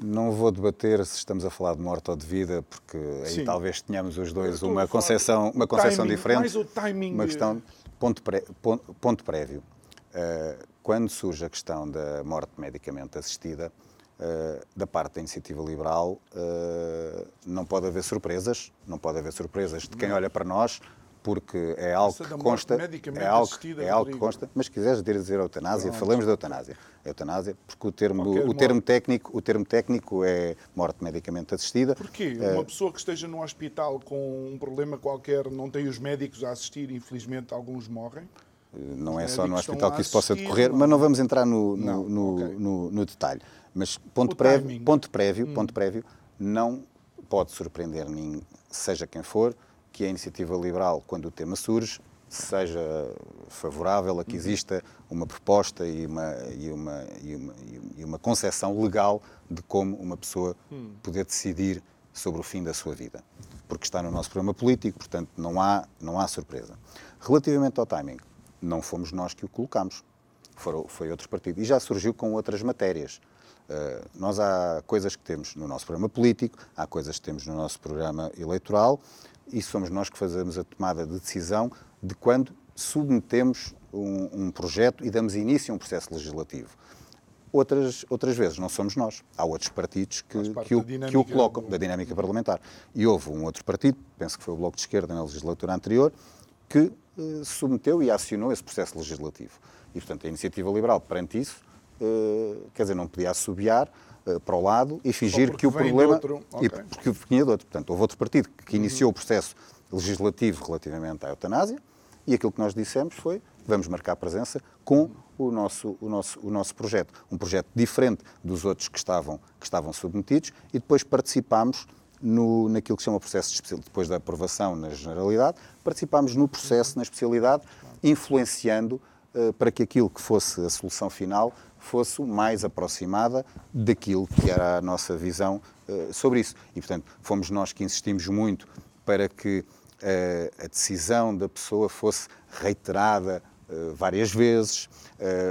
Não 0.02 0.32
vou 0.32 0.50
debater 0.50 1.04
se 1.04 1.16
estamos 1.16 1.44
a 1.44 1.50
falar 1.50 1.74
de 1.74 1.82
morte 1.82 2.10
ou 2.10 2.16
de 2.16 2.24
vida, 2.24 2.62
porque 2.62 2.96
aí 2.96 3.34
Sim. 3.34 3.44
talvez 3.44 3.82
tenhamos 3.82 4.16
os 4.16 4.32
dois 4.32 4.62
uma 4.62 4.86
concepção, 4.88 5.50
uma 5.50 5.66
concepção 5.66 6.04
timing, 6.04 6.16
diferente. 6.16 6.38
Mais 6.38 6.56
o 6.56 6.64
timing. 6.64 7.12
Uma 7.12 7.26
questão, 7.26 7.62
ponto, 7.98 8.22
pré, 8.22 8.42
ponto, 8.62 8.94
ponto 8.94 9.24
prévio. 9.24 9.62
Uh, 10.14 10.64
quando 10.82 11.10
surge 11.10 11.44
a 11.44 11.50
questão 11.50 11.88
da 11.88 12.24
morte 12.24 12.52
medicamente 12.56 13.18
assistida, 13.18 13.70
Uh, 14.20 14.60
da 14.76 14.86
parte 14.86 15.14
da 15.14 15.20
iniciativa 15.20 15.62
liberal, 15.62 16.20
uh, 16.34 17.26
não 17.46 17.64
pode 17.64 17.86
haver 17.86 18.02
surpresas, 18.02 18.70
não 18.86 18.98
pode 18.98 19.18
haver 19.18 19.32
surpresas 19.32 19.84
de 19.84 19.96
quem 19.96 20.12
olha 20.12 20.28
para 20.28 20.44
nós, 20.44 20.78
porque 21.22 21.74
é 21.78 21.94
algo 21.94 22.14
que 22.14 22.28
consta, 22.36 22.74
é 22.74 23.26
algo, 23.26 23.50
é 23.78 23.88
algo 23.88 24.10
que 24.10 24.18
consta, 24.18 24.50
mas 24.54 24.66
se 24.66 24.72
quiseres 24.72 25.02
dizer 25.02 25.38
eutanásia, 25.38 25.90
Pronto. 25.90 26.00
falemos 26.00 26.26
da 26.26 26.32
eutanásia. 26.32 26.76
Eutanásia, 27.04 27.56
porque 27.66 27.86
o 27.86 27.92
termo, 27.92 28.22
o 28.46 28.54
termo, 28.54 28.80
técnico, 28.80 29.36
o 29.36 29.40
termo 29.40 29.64
técnico 29.64 30.24
é 30.24 30.56
morte 30.74 31.02
medicamente 31.02 31.54
assistida. 31.54 31.94
Porquê? 31.94 32.36
Uh, 32.38 32.54
Uma 32.54 32.64
pessoa 32.64 32.92
que 32.92 32.98
esteja 32.98 33.26
num 33.26 33.42
hospital 33.42 34.00
com 34.00 34.50
um 34.52 34.58
problema 34.58 34.98
qualquer, 34.98 35.50
não 35.50 35.70
tem 35.70 35.88
os 35.88 35.98
médicos 35.98 36.44
a 36.44 36.50
assistir, 36.50 36.90
infelizmente 36.90 37.54
alguns 37.54 37.88
morrem? 37.88 38.28
Não 38.72 39.18
é 39.18 39.26
só 39.26 39.48
no 39.48 39.56
hospital 39.56 39.90
que 39.92 40.00
isso 40.00 40.12
possa 40.12 40.34
decorrer, 40.34 40.72
mas 40.72 40.88
não 40.88 40.96
vamos 40.96 41.18
entrar 41.18 41.44
no, 41.44 41.76
no, 41.76 41.84
não, 41.84 42.08
no, 42.08 42.34
okay. 42.34 42.56
no, 42.56 42.90
no 42.90 43.04
detalhe. 43.04 43.40
Mas 43.74 43.96
ponto 43.96 44.36
prévio, 44.36 44.80
ponto 44.82 45.10
prévio, 45.10 45.46
hum. 45.46 45.54
ponto 45.54 45.72
prévio, 45.72 46.04
não 46.38 46.84
pode 47.28 47.52
surpreender 47.52 48.08
ninguém, 48.08 48.42
seja 48.70 49.06
quem 49.06 49.22
for, 49.22 49.54
que 49.92 50.04
a 50.04 50.08
iniciativa 50.08 50.56
liberal, 50.56 51.02
quando 51.06 51.26
o 51.26 51.30
tema 51.30 51.56
surge, 51.56 52.00
seja 52.28 52.80
favorável 53.48 54.20
a 54.20 54.24
que 54.24 54.32
uhum. 54.32 54.38
exista 54.38 54.82
uma 55.10 55.26
proposta 55.26 55.86
e 55.86 56.06
uma, 56.06 56.36
e 56.56 56.70
uma, 56.70 57.04
e 57.22 57.36
uma, 57.36 57.54
e 57.96 58.04
uma 58.04 58.18
concepção 58.18 58.80
legal 58.80 59.20
de 59.50 59.62
como 59.62 59.96
uma 59.96 60.16
pessoa 60.16 60.56
hum. 60.70 60.92
poder 61.02 61.24
decidir 61.24 61.82
sobre 62.12 62.40
o 62.40 62.42
fim 62.42 62.62
da 62.62 62.72
sua 62.72 62.94
vida. 62.94 63.22
Porque 63.68 63.84
está 63.84 64.02
no 64.02 64.10
nosso 64.10 64.30
programa 64.30 64.54
político, 64.54 64.98
portanto 64.98 65.28
não 65.36 65.60
há, 65.60 65.86
não 66.00 66.20
há 66.20 66.26
surpresa. 66.28 66.78
Relativamente 67.20 67.78
ao 67.78 67.86
timing, 67.86 68.18
não 68.60 68.82
fomos 68.82 69.12
nós 69.12 69.34
que 69.34 69.44
o 69.44 69.48
colocamos, 69.48 70.04
foi, 70.56 70.84
foi 70.88 71.10
outro 71.10 71.28
partido. 71.28 71.60
E 71.60 71.64
já 71.64 71.80
surgiu 71.80 72.12
com 72.12 72.32
outras 72.34 72.62
matérias. 72.62 73.20
Uh, 73.70 74.04
nós 74.16 74.40
há 74.40 74.82
coisas 74.84 75.14
que 75.14 75.22
temos 75.22 75.54
no 75.54 75.68
nosso 75.68 75.86
programa 75.86 76.08
político, 76.08 76.58
há 76.76 76.88
coisas 76.88 77.20
que 77.20 77.22
temos 77.22 77.46
no 77.46 77.54
nosso 77.54 77.78
programa 77.78 78.32
eleitoral 78.36 78.98
e 79.52 79.62
somos 79.62 79.90
nós 79.90 80.10
que 80.10 80.18
fazemos 80.18 80.58
a 80.58 80.64
tomada 80.64 81.06
de 81.06 81.20
decisão 81.20 81.70
de 82.02 82.16
quando 82.16 82.52
submetemos 82.74 83.72
um, 83.92 84.46
um 84.46 84.50
projeto 84.50 85.04
e 85.04 85.10
damos 85.10 85.36
início 85.36 85.72
a 85.72 85.76
um 85.76 85.78
processo 85.78 86.12
legislativo. 86.12 86.70
Outras, 87.52 88.04
outras 88.08 88.36
vezes 88.36 88.58
não 88.58 88.68
somos 88.68 88.96
nós. 88.96 89.22
Há 89.36 89.44
outros 89.44 89.68
partidos 89.70 90.22
que, 90.22 90.38
que, 90.64 90.74
o, 90.74 90.84
que 90.84 91.16
o 91.16 91.24
colocam, 91.24 91.62
da 91.64 91.76
dinâmica 91.76 92.14
parlamentar. 92.14 92.60
E 92.94 93.06
houve 93.06 93.30
um 93.30 93.44
outro 93.44 93.64
partido, 93.64 93.98
penso 94.16 94.38
que 94.38 94.44
foi 94.44 94.54
o 94.54 94.56
Bloco 94.56 94.76
de 94.76 94.82
Esquerda 94.82 95.14
na 95.14 95.22
legislatura 95.22 95.74
anterior, 95.74 96.12
que 96.68 96.92
eh, 97.18 97.44
submeteu 97.44 98.02
e 98.02 98.10
acionou 98.10 98.52
esse 98.52 98.62
processo 98.62 98.96
legislativo. 98.96 99.58
E, 99.92 100.00
portanto, 100.00 100.26
a 100.26 100.28
iniciativa 100.28 100.70
liberal, 100.70 101.00
perante 101.00 101.40
isso, 101.40 101.56
eh, 101.56 101.69
quer 102.74 102.82
dizer, 102.82 102.94
não 102.94 103.06
podia 103.06 103.30
assobiar 103.30 103.90
eh, 104.26 104.38
para 104.38 104.54
o 104.54 104.62
lado 104.62 105.00
e 105.04 105.12
fingir 105.12 105.56
que 105.56 105.66
o 105.66 105.72
problema. 105.72 106.16
Okay. 106.16 106.66
E 106.66 106.68
porque 106.68 107.10
vinha 107.28 107.44
de 107.44 107.50
outro. 107.50 107.66
Portanto, 107.66 107.90
houve 107.90 108.02
outro 108.02 108.18
partido 108.18 108.48
que 108.66 108.76
iniciou 108.76 109.08
uhum. 109.08 109.12
o 109.12 109.14
processo 109.14 109.54
legislativo 109.90 110.64
relativamente 110.64 111.24
à 111.26 111.30
eutanásia 111.30 111.78
e 112.26 112.34
aquilo 112.34 112.52
que 112.52 112.60
nós 112.60 112.74
dissemos 112.74 113.14
foi 113.14 113.42
vamos 113.66 113.88
marcar 113.88 114.16
presença 114.16 114.60
com 114.84 115.10
o 115.38 115.50
nosso, 115.50 115.96
o 116.00 116.08
nosso, 116.08 116.40
o 116.42 116.50
nosso 116.50 116.74
projeto. 116.74 117.12
Um 117.30 117.38
projeto 117.38 117.68
diferente 117.74 118.22
dos 118.42 118.64
outros 118.64 118.88
que 118.88 118.98
estavam, 118.98 119.38
que 119.58 119.64
estavam 119.64 119.92
submetidos 119.92 120.52
e 120.68 120.78
depois 120.78 121.02
participámos 121.02 121.86
no, 122.20 122.68
naquilo 122.68 122.96
que 122.96 123.02
se 123.02 123.06
chama 123.06 123.18
processo 123.18 123.48
de 123.48 123.54
especialidade, 123.54 123.88
depois 123.88 124.08
da 124.08 124.16
aprovação 124.16 124.76
na 124.76 124.90
generalidade, 124.90 125.56
participámos 125.82 126.36
no 126.36 126.46
processo 126.46 126.96
na 126.96 127.02
especialidade, 127.02 127.62
influenciando 128.02 129.00
uh, 129.34 129.52
para 129.54 129.70
que 129.70 129.82
aquilo 129.82 130.10
que 130.10 130.20
fosse 130.20 130.60
a 130.60 130.68
solução 130.68 131.08
final 131.08 131.54
fosse 131.80 132.20
o 132.20 132.26
mais 132.26 132.64
aproximada 132.64 133.44
daquilo 133.72 134.26
que 134.26 134.50
era 134.50 134.78
a 134.78 134.80
nossa 134.80 135.16
visão 135.16 135.60
uh, 135.88 136.12
sobre 136.12 136.40
isso. 136.40 136.54
E, 136.76 136.80
portanto, 136.80 137.04
fomos 137.20 137.50
nós 137.50 137.72
que 137.72 137.82
insistimos 137.82 138.26
muito 138.28 138.68
para 139.04 139.28
que 139.28 139.60
uh, 139.60 140.64
a 140.64 140.68
decisão 140.68 141.36
da 141.36 141.48
pessoa 141.48 141.88
fosse 141.88 142.28
reiterada 142.60 143.42
uh, 143.68 143.94
várias 143.94 144.32
vezes, 144.32 144.88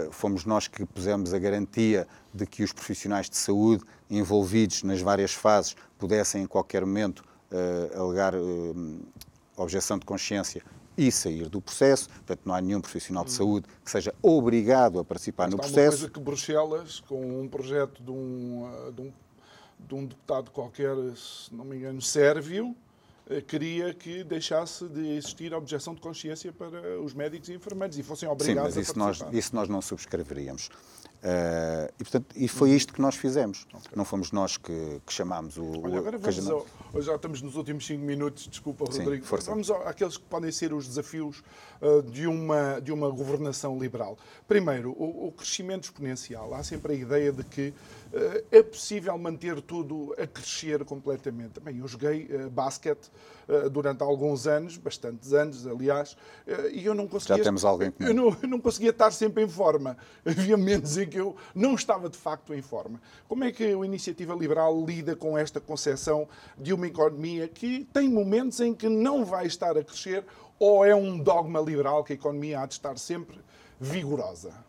fomos 0.10 0.46
nós 0.46 0.68
que 0.68 0.84
pusemos 0.84 1.32
a 1.32 1.38
garantia 1.38 2.08
de 2.34 2.48
que 2.48 2.64
os 2.64 2.74
profissionais 2.74 3.30
de 3.30 3.38
saúde 3.38 3.84
envolvidos 4.10 4.82
nas 4.82 5.00
várias 5.00 5.32
fases 5.32 5.76
pudessem, 5.96 6.42
em 6.42 6.48
qualquer 6.48 6.84
momento, 6.84 7.24
alegar 7.96 8.34
objeção 9.56 10.00
de 10.00 10.08
consciência 10.08 10.64
e 11.00 11.10
sair 11.12 11.48
do 11.48 11.62
processo. 11.62 12.10
Portanto, 12.10 12.42
não 12.44 12.54
há 12.54 12.60
nenhum 12.60 12.82
profissional 12.82 13.24
de 13.24 13.32
saúde 13.32 13.66
que 13.84 13.90
seja 13.90 14.14
obrigado 14.22 15.00
a 15.00 15.06
participar 15.06 15.46
Mas 15.46 15.52
no 15.52 15.58
processo. 15.58 15.80
Uma 15.80 15.90
coisa 15.92 16.10
que 16.10 16.20
Bruxelas, 16.20 17.00
com 17.00 17.42
um 17.42 17.48
projeto 17.48 18.04
de 18.04 18.12
um, 18.12 18.70
eh, 18.70 18.92
de 18.92 19.02
um, 19.02 19.14
de 19.80 19.96
um 19.96 20.06
deputado 20.06 20.52
qualquer, 20.52 20.96
se 21.16 21.56
não 21.56 21.64
me 21.64 21.78
engano, 21.78 22.02
sérvio, 22.02 22.76
eh, 23.30 23.40
queria 23.40 23.94
que 23.94 24.26
deixasse 24.26 24.90
de 24.90 25.16
existir 25.16 25.54
a 25.54 25.58
objeção 25.58 25.96
de 25.96 26.02
consciência 26.02 26.52
para 26.52 27.00
os 27.00 27.14
médicos 27.14 27.48
e 27.48 27.54
enfermeiros 27.54 27.98
e 27.98 28.04
fossem 28.04 28.28
obrigados 28.28 28.74
Sim, 28.74 28.80
mas 28.80 28.90
isso 28.90 29.00
a 29.00 29.06
nós, 29.06 29.26
isso 29.32 29.56
nós 29.56 29.70
não 29.70 29.82
subscreveríamos. 29.82 30.70
Uh, 31.20 31.92
e, 32.00 32.04
portanto, 32.04 32.28
e 32.34 32.48
foi 32.48 32.72
isto 32.72 32.94
que 32.94 33.02
nós 33.02 33.16
fizemos. 33.16 33.68
Okay. 33.74 33.92
Não 33.94 34.06
fomos 34.06 34.32
nós 34.32 34.56
que, 34.56 35.02
que 35.06 35.12
chamámos 35.12 35.58
o. 35.58 35.82
Olha, 35.84 36.00
agora 36.00 36.18
vamos 36.18 36.50
ao, 36.50 36.66
já 37.02 37.16
estamos 37.16 37.42
nos 37.42 37.56
últimos 37.56 37.86
cinco 37.86 38.06
minutos, 38.06 38.48
desculpa, 38.48 38.90
Sim, 38.90 39.00
Rodrigo. 39.00 39.26
Força. 39.26 39.52
Vamos 39.52 39.70
àqueles 39.70 40.16
que 40.16 40.24
podem 40.24 40.50
ser 40.50 40.74
os 40.74 40.88
desafios 40.88 41.44
uh, 41.82 42.02
de, 42.04 42.26
uma, 42.26 42.80
de 42.80 42.94
uma 42.94 43.10
governação 43.10 43.78
liberal. 43.78 44.18
Primeiro, 44.48 44.92
o, 44.92 45.28
o, 45.28 45.32
crescimento 45.34 45.86
exponencial. 45.86 46.54
Há 46.54 46.64
sempre 46.64 46.94
a 46.94 46.96
ideia 46.96 47.34
de 47.34 47.44
que 47.44 47.74
é 48.52 48.64
possível 48.64 49.18
manter 49.18 49.62
tudo 49.62 50.16
a 50.18 50.26
crescer 50.26 50.84
completamente. 50.84 51.60
Bem, 51.60 51.78
eu 51.80 51.88
joguei 51.88 52.28
basquete 52.52 53.10
durante 53.72 54.04
alguns 54.04 54.48
anos, 54.48 54.78
bastantes 54.78 55.34
anos, 55.34 55.66
aliás, 55.66 56.16
e 56.72 56.86
eu 56.86 56.94
não 56.94 57.08
conseguia. 57.08 57.38
Já 57.38 57.44
temos 57.44 57.66
alguém 57.66 57.92
eu 58.00 58.14
não, 58.14 58.38
eu 58.42 58.48
não 58.48 58.60
conseguia 58.60 58.92
estar 58.92 59.12
sempre 59.12 59.44
em 59.44 59.48
forma. 59.48 59.98
Havia 60.26 60.58
menos 60.58 60.98
em 60.98 61.08
que 61.08 61.20
eu 61.20 61.36
não 61.54 61.76
estava 61.76 62.10
de 62.10 62.18
facto 62.18 62.54
em 62.54 62.62
forma. 62.62 63.02
Como 63.28 63.44
é 63.44 63.52
que 63.52 63.64
a 63.64 63.86
Iniciativa 63.86 64.34
Liberal 64.34 64.86
lida 64.86 65.16
com 65.16 65.38
esta 65.38 65.60
concepção 65.60 66.28
de 66.58 66.74
uma 66.74 66.88
economia 66.88 67.48
que 67.48 67.88
tem 67.94 68.10
momentos 68.10 68.60
em 68.60 68.74
que 68.74 68.88
não 68.88 69.26
vai 69.26 69.46
estar 69.46 69.78
a 69.78 69.84
crescer 69.84 70.26
ou 70.58 70.86
é 70.86 70.94
um 70.94 71.18
dogma 71.18 71.60
liberal 71.60 72.04
que 72.04 72.14
a 72.14 72.16
economia 72.16 72.62
há 72.62 72.66
de 72.66 72.74
estar 72.74 72.98
sempre 72.98 73.40
vigorosa? 73.80 74.69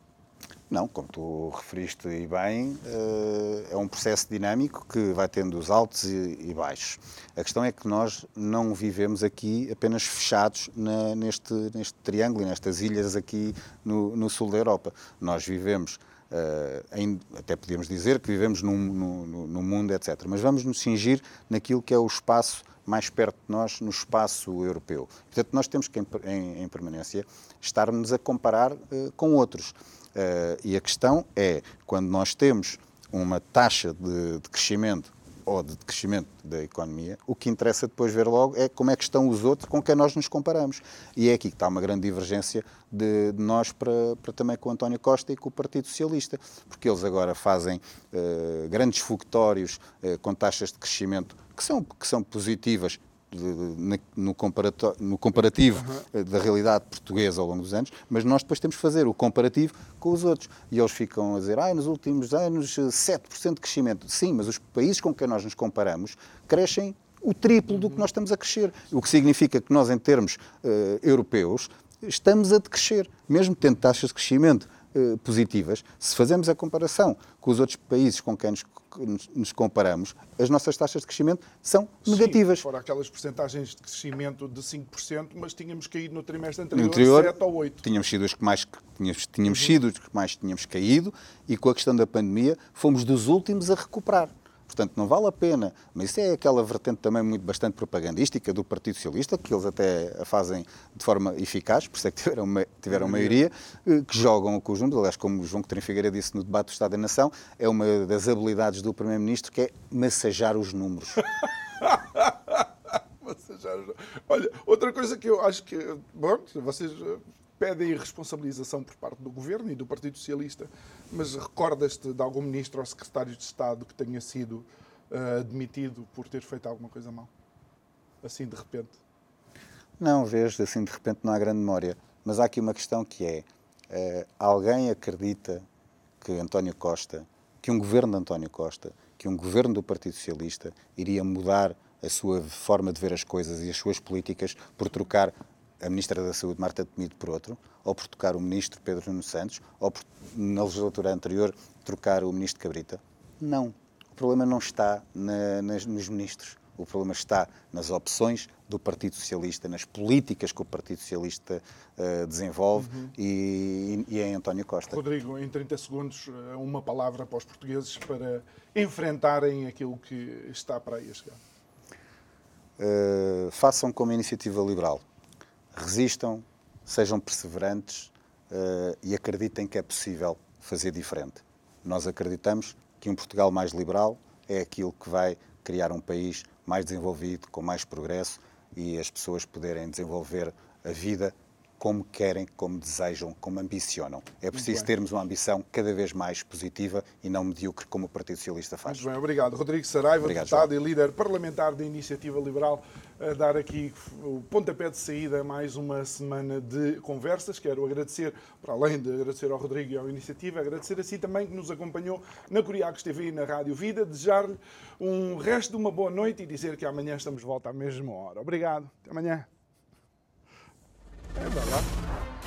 Não, 0.70 0.86
como 0.86 1.08
tu 1.08 1.48
referiste 1.48 2.06
e 2.08 2.28
bem, 2.28 2.78
eh, 2.86 3.72
é 3.72 3.76
um 3.76 3.88
processo 3.88 4.28
dinâmico 4.30 4.86
que 4.88 5.12
vai 5.12 5.28
tendo 5.28 5.58
os 5.58 5.68
altos 5.68 6.04
e 6.04 6.54
baixos. 6.54 6.96
A 7.36 7.42
questão 7.42 7.64
é 7.64 7.72
que 7.72 7.88
nós 7.88 8.24
não 8.36 8.72
vivemos 8.72 9.24
aqui 9.24 9.68
apenas 9.72 10.04
fechados 10.04 10.70
neste, 11.16 11.52
neste 11.74 11.94
triângulo, 12.04 12.46
nestas 12.46 12.80
ilhas 12.80 13.16
aqui 13.16 13.52
no, 13.84 14.14
no 14.14 14.30
sul 14.30 14.48
da 14.48 14.58
Europa. 14.58 14.92
Nós 15.20 15.44
vivemos 15.44 15.98
Uh, 16.30 17.18
até 17.36 17.56
podíamos 17.56 17.88
dizer 17.88 18.20
que 18.20 18.30
vivemos 18.30 18.62
num, 18.62 18.76
mundo, 18.76 19.92
etc. 19.92 20.26
Mas 20.28 20.40
vamos 20.40 20.64
nos 20.64 20.78
cingir 20.80 21.20
naquilo 21.48 21.82
que 21.82 21.92
é 21.92 21.98
o 21.98 22.06
espaço 22.06 22.62
mais 22.86 23.10
perto 23.10 23.34
de 23.34 23.52
nós, 23.52 23.80
no 23.80 23.90
espaço 23.90 24.64
europeu. 24.64 25.08
Portanto, 25.24 25.48
nós 25.52 25.66
temos 25.66 25.88
que, 25.88 25.98
em, 25.98 26.62
em, 26.62 26.68
permanência, 26.68 27.26
estarmos 27.60 28.12
a 28.12 28.18
comparar 28.18 28.72
uh, 28.72 29.12
com 29.16 29.34
outros. 29.34 29.74
Uh, 30.14 30.58
e 30.64 30.76
a 30.76 30.80
questão 30.80 31.24
é, 31.36 31.62
quando 31.86 32.08
nós 32.08 32.34
temos 32.34 32.78
uma 33.12 33.40
taxa 33.40 33.94
de, 33.94 34.38
de 34.40 34.48
crescimento 34.48 35.12
ou 35.44 35.62
de 35.62 35.76
crescimento 35.78 36.28
da 36.44 36.62
economia, 36.62 37.18
o 37.26 37.34
que 37.34 37.50
interessa 37.50 37.88
depois 37.88 38.12
ver 38.12 38.28
logo 38.28 38.56
é 38.56 38.68
como 38.68 38.90
é 38.90 38.96
que 38.96 39.02
estão 39.02 39.28
os 39.28 39.42
outros 39.42 39.68
com 39.68 39.82
quem 39.82 39.96
nós 39.96 40.14
nos 40.14 40.28
comparamos. 40.28 40.80
E 41.16 41.28
é 41.28 41.34
aqui 41.34 41.48
que 41.48 41.56
está 41.56 41.66
uma 41.66 41.80
grande 41.80 42.02
divergência 42.02 42.64
de, 42.90 43.32
de 43.32 43.42
nós 43.42 43.72
para, 43.72 43.90
para, 44.22 44.32
também 44.32 44.56
com 44.56 44.70
António 44.70 44.98
Costa 44.98 45.32
e 45.32 45.36
com 45.36 45.48
o 45.48 45.52
Partido 45.52 45.88
Socialista, 45.88 46.38
porque 46.68 46.88
eles 46.88 47.02
agora 47.02 47.34
fazem 47.34 47.80
uh, 48.12 48.68
grandes 48.68 49.00
fogotórios 49.00 49.80
uh, 50.02 50.18
com 50.20 50.34
taxas 50.34 50.70
de 50.70 50.78
crescimento 50.78 51.36
que 51.56 51.64
são, 51.64 51.82
que 51.82 52.06
são 52.06 52.22
positivas 52.22 53.00
no, 54.16 54.34
no 54.98 55.18
comparativo 55.18 55.84
uhum. 56.12 56.24
da 56.24 56.38
realidade 56.38 56.84
portuguesa 56.90 57.40
ao 57.40 57.46
longo 57.46 57.62
dos 57.62 57.72
anos, 57.72 57.92
mas 58.08 58.24
nós 58.24 58.42
depois 58.42 58.58
temos 58.58 58.76
que 58.76 58.82
fazer 58.82 59.06
o 59.06 59.14
comparativo 59.14 59.74
com 59.98 60.10
os 60.10 60.24
outros. 60.24 60.48
E 60.70 60.78
eles 60.78 60.92
ficam 60.92 61.36
a 61.36 61.38
dizer, 61.38 61.58
ah, 61.58 61.72
nos 61.74 61.86
últimos 61.86 62.34
anos 62.34 62.76
7% 62.76 63.54
de 63.54 63.60
crescimento. 63.60 64.08
Sim, 64.08 64.32
mas 64.32 64.48
os 64.48 64.58
países 64.58 65.00
com 65.00 65.14
quem 65.14 65.28
nós 65.28 65.44
nos 65.44 65.54
comparamos 65.54 66.16
crescem 66.48 66.94
o 67.22 67.34
triplo 67.34 67.78
do 67.78 67.90
que 67.90 67.98
nós 67.98 68.08
estamos 68.10 68.32
a 68.32 68.36
crescer. 68.36 68.72
O 68.90 69.00
que 69.00 69.08
significa 69.08 69.60
que 69.60 69.72
nós, 69.72 69.90
em 69.90 69.98
termos 69.98 70.36
uh, 70.64 70.98
europeus, 71.02 71.68
estamos 72.02 72.52
a 72.52 72.58
decrescer, 72.58 73.08
mesmo 73.28 73.54
tendo 73.54 73.76
taxas 73.76 74.08
de 74.08 74.14
crescimento 74.14 74.68
uh, 74.94 75.18
positivas. 75.18 75.84
Se 75.98 76.14
fazemos 76.16 76.48
a 76.48 76.54
comparação 76.54 77.16
com 77.40 77.50
os 77.50 77.60
outros 77.60 77.76
países 77.76 78.20
com 78.20 78.36
quem 78.36 78.50
nos 78.50 78.64
nos 79.34 79.52
comparamos, 79.52 80.14
as 80.38 80.50
nossas 80.50 80.76
taxas 80.76 81.02
de 81.02 81.06
crescimento 81.06 81.46
são 81.62 81.88
Sim, 82.02 82.12
negativas. 82.12 82.60
Fora 82.60 82.78
aquelas 82.78 83.08
percentagens 83.08 83.70
de 83.70 83.76
crescimento 83.76 84.48
de 84.48 84.60
5%, 84.60 85.30
mas 85.34 85.54
tínhamos 85.54 85.86
caído 85.86 86.14
no 86.14 86.22
trimestre 86.22 86.64
anterior, 86.64 86.84
no 86.84 86.90
anterior 86.90 87.24
7 87.24 87.36
ou 87.40 87.52
8%. 87.54 87.72
Tínhamos 87.82 88.08
sido 88.08 88.24
os 88.24 88.34
que 88.34 88.44
mais 88.44 88.66
tínhamos, 88.96 89.26
tínhamos 89.26 89.60
uhum. 89.60 89.66
sido 89.66 89.86
os 89.86 89.98
que 89.98 90.08
mais 90.12 90.36
tínhamos 90.36 90.66
caído 90.66 91.14
e 91.48 91.56
com 91.56 91.70
a 91.70 91.74
questão 91.74 91.94
da 91.94 92.06
pandemia 92.06 92.56
fomos 92.72 93.04
dos 93.04 93.28
últimos 93.28 93.70
a 93.70 93.74
recuperar. 93.74 94.28
Portanto, 94.70 94.92
não 94.94 95.08
vale 95.08 95.26
a 95.26 95.32
pena. 95.32 95.74
Mas 95.92 96.10
isso 96.10 96.20
é 96.20 96.30
aquela 96.30 96.62
vertente 96.62 96.98
também 96.98 97.24
muito 97.24 97.42
bastante 97.42 97.74
propagandística 97.74 98.52
do 98.52 98.62
Partido 98.62 98.94
Socialista, 98.94 99.36
que 99.36 99.52
eles 99.52 99.66
até 99.66 100.16
a 100.16 100.24
fazem 100.24 100.64
de 100.94 101.04
forma 101.04 101.34
eficaz, 101.36 101.88
por 101.88 101.96
isso 101.96 102.06
é 102.06 102.10
que 102.12 102.22
tiveram, 102.22 102.46
tiveram 102.80 103.08
maioria, 103.08 103.50
eh, 103.84 104.02
que 104.06 104.16
jogam 104.16 104.60
com 104.60 104.72
os 104.72 104.80
números. 104.80 105.00
Aliás, 105.00 105.16
como 105.16 105.42
o 105.42 105.44
João 105.44 105.60
Coutinho 105.60 105.82
Figueira 105.82 106.08
disse 106.08 106.36
no 106.36 106.44
debate 106.44 106.66
do 106.66 106.72
Estado 106.72 106.92
da 106.92 106.98
Nação, 106.98 107.32
é 107.58 107.68
uma 107.68 108.06
das 108.06 108.28
habilidades 108.28 108.80
do 108.80 108.94
Primeiro-Ministro 108.94 109.50
que 109.50 109.62
é 109.62 109.70
massajar 109.90 110.56
os 110.56 110.72
números. 110.72 111.16
Olha, 114.28 114.50
outra 114.64 114.92
coisa 114.92 115.16
que 115.16 115.28
eu 115.28 115.40
acho 115.42 115.62
que. 115.64 115.76
Bom, 116.14 116.38
vocês 116.54 116.92
pedem 117.60 117.94
responsabilização 117.94 118.82
por 118.82 118.96
parte 118.96 119.20
do 119.20 119.30
governo 119.30 119.70
e 119.70 119.74
do 119.74 119.84
Partido 119.84 120.16
Socialista, 120.16 120.66
mas 121.12 121.34
recordas-te 121.34 122.10
de 122.10 122.22
algum 122.22 122.40
ministro 122.40 122.80
ou 122.80 122.86
secretário 122.86 123.36
de 123.36 123.42
Estado 123.42 123.84
que 123.84 123.92
tenha 123.92 124.18
sido 124.18 124.64
uh, 125.10 125.44
demitido 125.44 126.08
por 126.14 126.26
ter 126.26 126.40
feito 126.40 126.66
alguma 126.66 126.88
coisa 126.88 127.12
mal? 127.12 127.28
Assim 128.24 128.46
de 128.46 128.56
repente? 128.56 128.88
Não, 130.00 130.24
vês, 130.24 130.58
assim 130.58 130.82
de 130.82 130.90
repente 130.90 131.20
não 131.22 131.34
há 131.34 131.38
grande 131.38 131.58
memória. 131.58 131.98
Mas 132.24 132.40
há 132.40 132.46
aqui 132.46 132.60
uma 132.60 132.72
questão 132.72 133.04
que 133.04 133.26
é: 133.26 133.44
uh, 133.90 134.26
alguém 134.38 134.88
acredita 134.88 135.62
que 136.18 136.32
António 136.32 136.74
Costa, 136.74 137.26
que 137.60 137.70
um 137.70 137.78
governo 137.78 138.12
de 138.12 138.18
António 138.20 138.48
Costa, 138.48 138.90
que 139.18 139.28
um 139.28 139.36
governo 139.36 139.74
do 139.74 139.82
Partido 139.82 140.14
Socialista 140.14 140.72
iria 140.96 141.22
mudar 141.22 141.76
a 142.02 142.08
sua 142.08 142.40
forma 142.40 142.90
de 142.90 142.98
ver 142.98 143.12
as 143.12 143.22
coisas 143.22 143.60
e 143.60 143.68
as 143.68 143.76
suas 143.76 144.00
políticas 144.00 144.56
por 144.78 144.88
trocar 144.88 145.34
a 145.80 145.88
Ministra 145.88 146.22
da 146.22 146.32
Saúde, 146.32 146.60
Marta 146.60 146.84
Temido, 146.84 147.16
por 147.16 147.30
outro, 147.30 147.56
ou 147.84 147.94
por 147.94 148.06
tocar 148.06 148.36
o 148.36 148.40
Ministro 148.40 148.80
Pedro 148.82 149.10
Nuno 149.10 149.22
Santos, 149.22 149.60
ou 149.78 149.90
por, 149.90 150.02
na 150.36 150.62
legislatura 150.62 151.12
anterior, 151.12 151.54
trocar 151.84 152.22
o 152.24 152.32
Ministro 152.32 152.60
Cabrita? 152.60 153.00
Não. 153.40 153.74
O 154.10 154.14
problema 154.14 154.44
não 154.44 154.58
está 154.58 155.02
na, 155.14 155.62
nas, 155.62 155.86
nos 155.86 156.08
ministros. 156.08 156.58
O 156.76 156.86
problema 156.86 157.12
está 157.12 157.48
nas 157.72 157.90
opções 157.90 158.48
do 158.68 158.78
Partido 158.78 159.14
Socialista, 159.14 159.68
nas 159.68 159.84
políticas 159.84 160.52
que 160.52 160.62
o 160.62 160.64
Partido 160.64 160.98
Socialista 160.98 161.62
uh, 161.98 162.26
desenvolve 162.26 162.88
uhum. 162.96 163.10
e, 163.18 164.04
e, 164.08 164.20
em 164.20 164.34
António 164.34 164.64
Costa. 164.64 164.94
Rodrigo, 164.96 165.38
em 165.38 165.48
30 165.48 165.76
segundos, 165.76 166.28
eh, 166.28 166.56
uma 166.56 166.80
palavra 166.80 167.26
para 167.26 167.36
os 167.36 167.44
portugueses 167.44 167.98
para 167.98 168.42
enfrentarem 168.74 169.66
aquilo 169.66 169.98
que 169.98 170.46
está 170.50 170.80
para 170.80 170.98
aí 170.98 171.10
a 171.10 171.14
chegar. 171.14 171.36
Uh, 172.78 173.50
façam 173.50 173.92
como 173.92 174.12
iniciativa 174.12 174.62
liberal 174.62 175.02
resistam, 175.74 176.42
sejam 176.84 177.20
perseverantes 177.20 178.10
uh, 178.50 178.96
e 179.02 179.14
acreditem 179.14 179.66
que 179.66 179.78
é 179.78 179.82
possível 179.82 180.36
fazer 180.58 180.90
diferente. 180.90 181.42
Nós 181.84 182.06
acreditamos 182.06 182.76
que 182.98 183.08
um 183.08 183.14
Portugal 183.14 183.50
mais 183.50 183.72
liberal 183.72 184.18
é 184.48 184.60
aquilo 184.60 184.92
que 184.92 185.08
vai 185.08 185.36
criar 185.64 185.92
um 185.92 186.00
país 186.00 186.44
mais 186.66 186.84
desenvolvido, 186.84 187.48
com 187.50 187.62
mais 187.62 187.84
progresso 187.84 188.40
e 188.76 188.98
as 188.98 189.10
pessoas 189.10 189.44
poderem 189.44 189.88
desenvolver 189.88 190.52
a 190.84 190.90
vida 190.90 191.34
como 191.80 192.04
querem, 192.04 192.46
como 192.58 192.78
desejam, 192.78 193.34
como 193.40 193.58
ambicionam. 193.58 194.22
É 194.42 194.50
preciso 194.50 194.84
termos 194.84 195.12
uma 195.12 195.22
ambição 195.22 195.64
cada 195.72 195.94
vez 195.94 196.12
mais 196.12 196.42
positiva 196.42 197.02
e 197.24 197.30
não 197.30 197.42
medíocre 197.42 197.86
como 197.86 198.04
o 198.04 198.08
Partido 198.08 198.36
Socialista 198.36 198.76
faz. 198.76 198.98
Muito 198.98 199.08
bem, 199.08 199.18
obrigado. 199.18 199.56
Rodrigo 199.56 199.86
Saraiva, 199.86 200.24
obrigado, 200.24 200.44
deputado 200.44 200.74
João. 200.74 200.82
e 200.82 200.88
líder 200.88 201.12
parlamentar 201.12 201.74
da 201.74 201.82
Iniciativa 201.82 202.38
Liberal, 202.38 202.84
a 203.20 203.34
dar 203.34 203.54
aqui 203.54 203.92
o 204.22 204.42
pontapé 204.48 204.88
de 204.88 204.96
saída 204.96 205.42
a 205.42 205.44
mais 205.44 205.76
uma 205.76 206.04
semana 206.06 206.58
de 206.58 206.94
conversas. 207.02 207.58
Quero 207.58 207.84
agradecer, 207.84 208.32
para 208.62 208.72
além 208.72 208.98
de 208.98 209.12
agradecer 209.12 209.50
ao 209.50 209.58
Rodrigo 209.58 209.92
e 209.92 209.98
à 209.98 210.02
iniciativa, 210.04 210.58
agradecer 210.58 210.98
a 210.98 211.02
si 211.02 211.18
também 211.18 211.46
que 211.46 211.54
nos 211.54 211.70
acompanhou 211.70 212.22
na 212.50 212.62
Curiacos 212.62 213.02
TV 213.02 213.28
e 213.28 213.32
na 213.32 213.44
Rádio 213.44 213.74
Vida, 213.74 214.06
desejar-lhe 214.06 214.58
um 214.98 215.36
resto 215.36 215.72
de 215.72 215.76
uma 215.76 215.90
boa 215.90 216.10
noite 216.10 216.42
e 216.42 216.46
dizer 216.46 216.78
que 216.78 216.86
amanhã 216.86 217.14
estamos 217.14 217.40
de 217.40 217.46
volta 217.46 217.68
à 217.68 217.72
mesma 217.72 218.10
hora. 218.12 218.40
Obrigado. 218.40 218.90
Até 219.02 219.10
amanhã. 219.10 219.46
É, 221.36 221.48
vai 221.48 221.70
lá. 221.70 222.39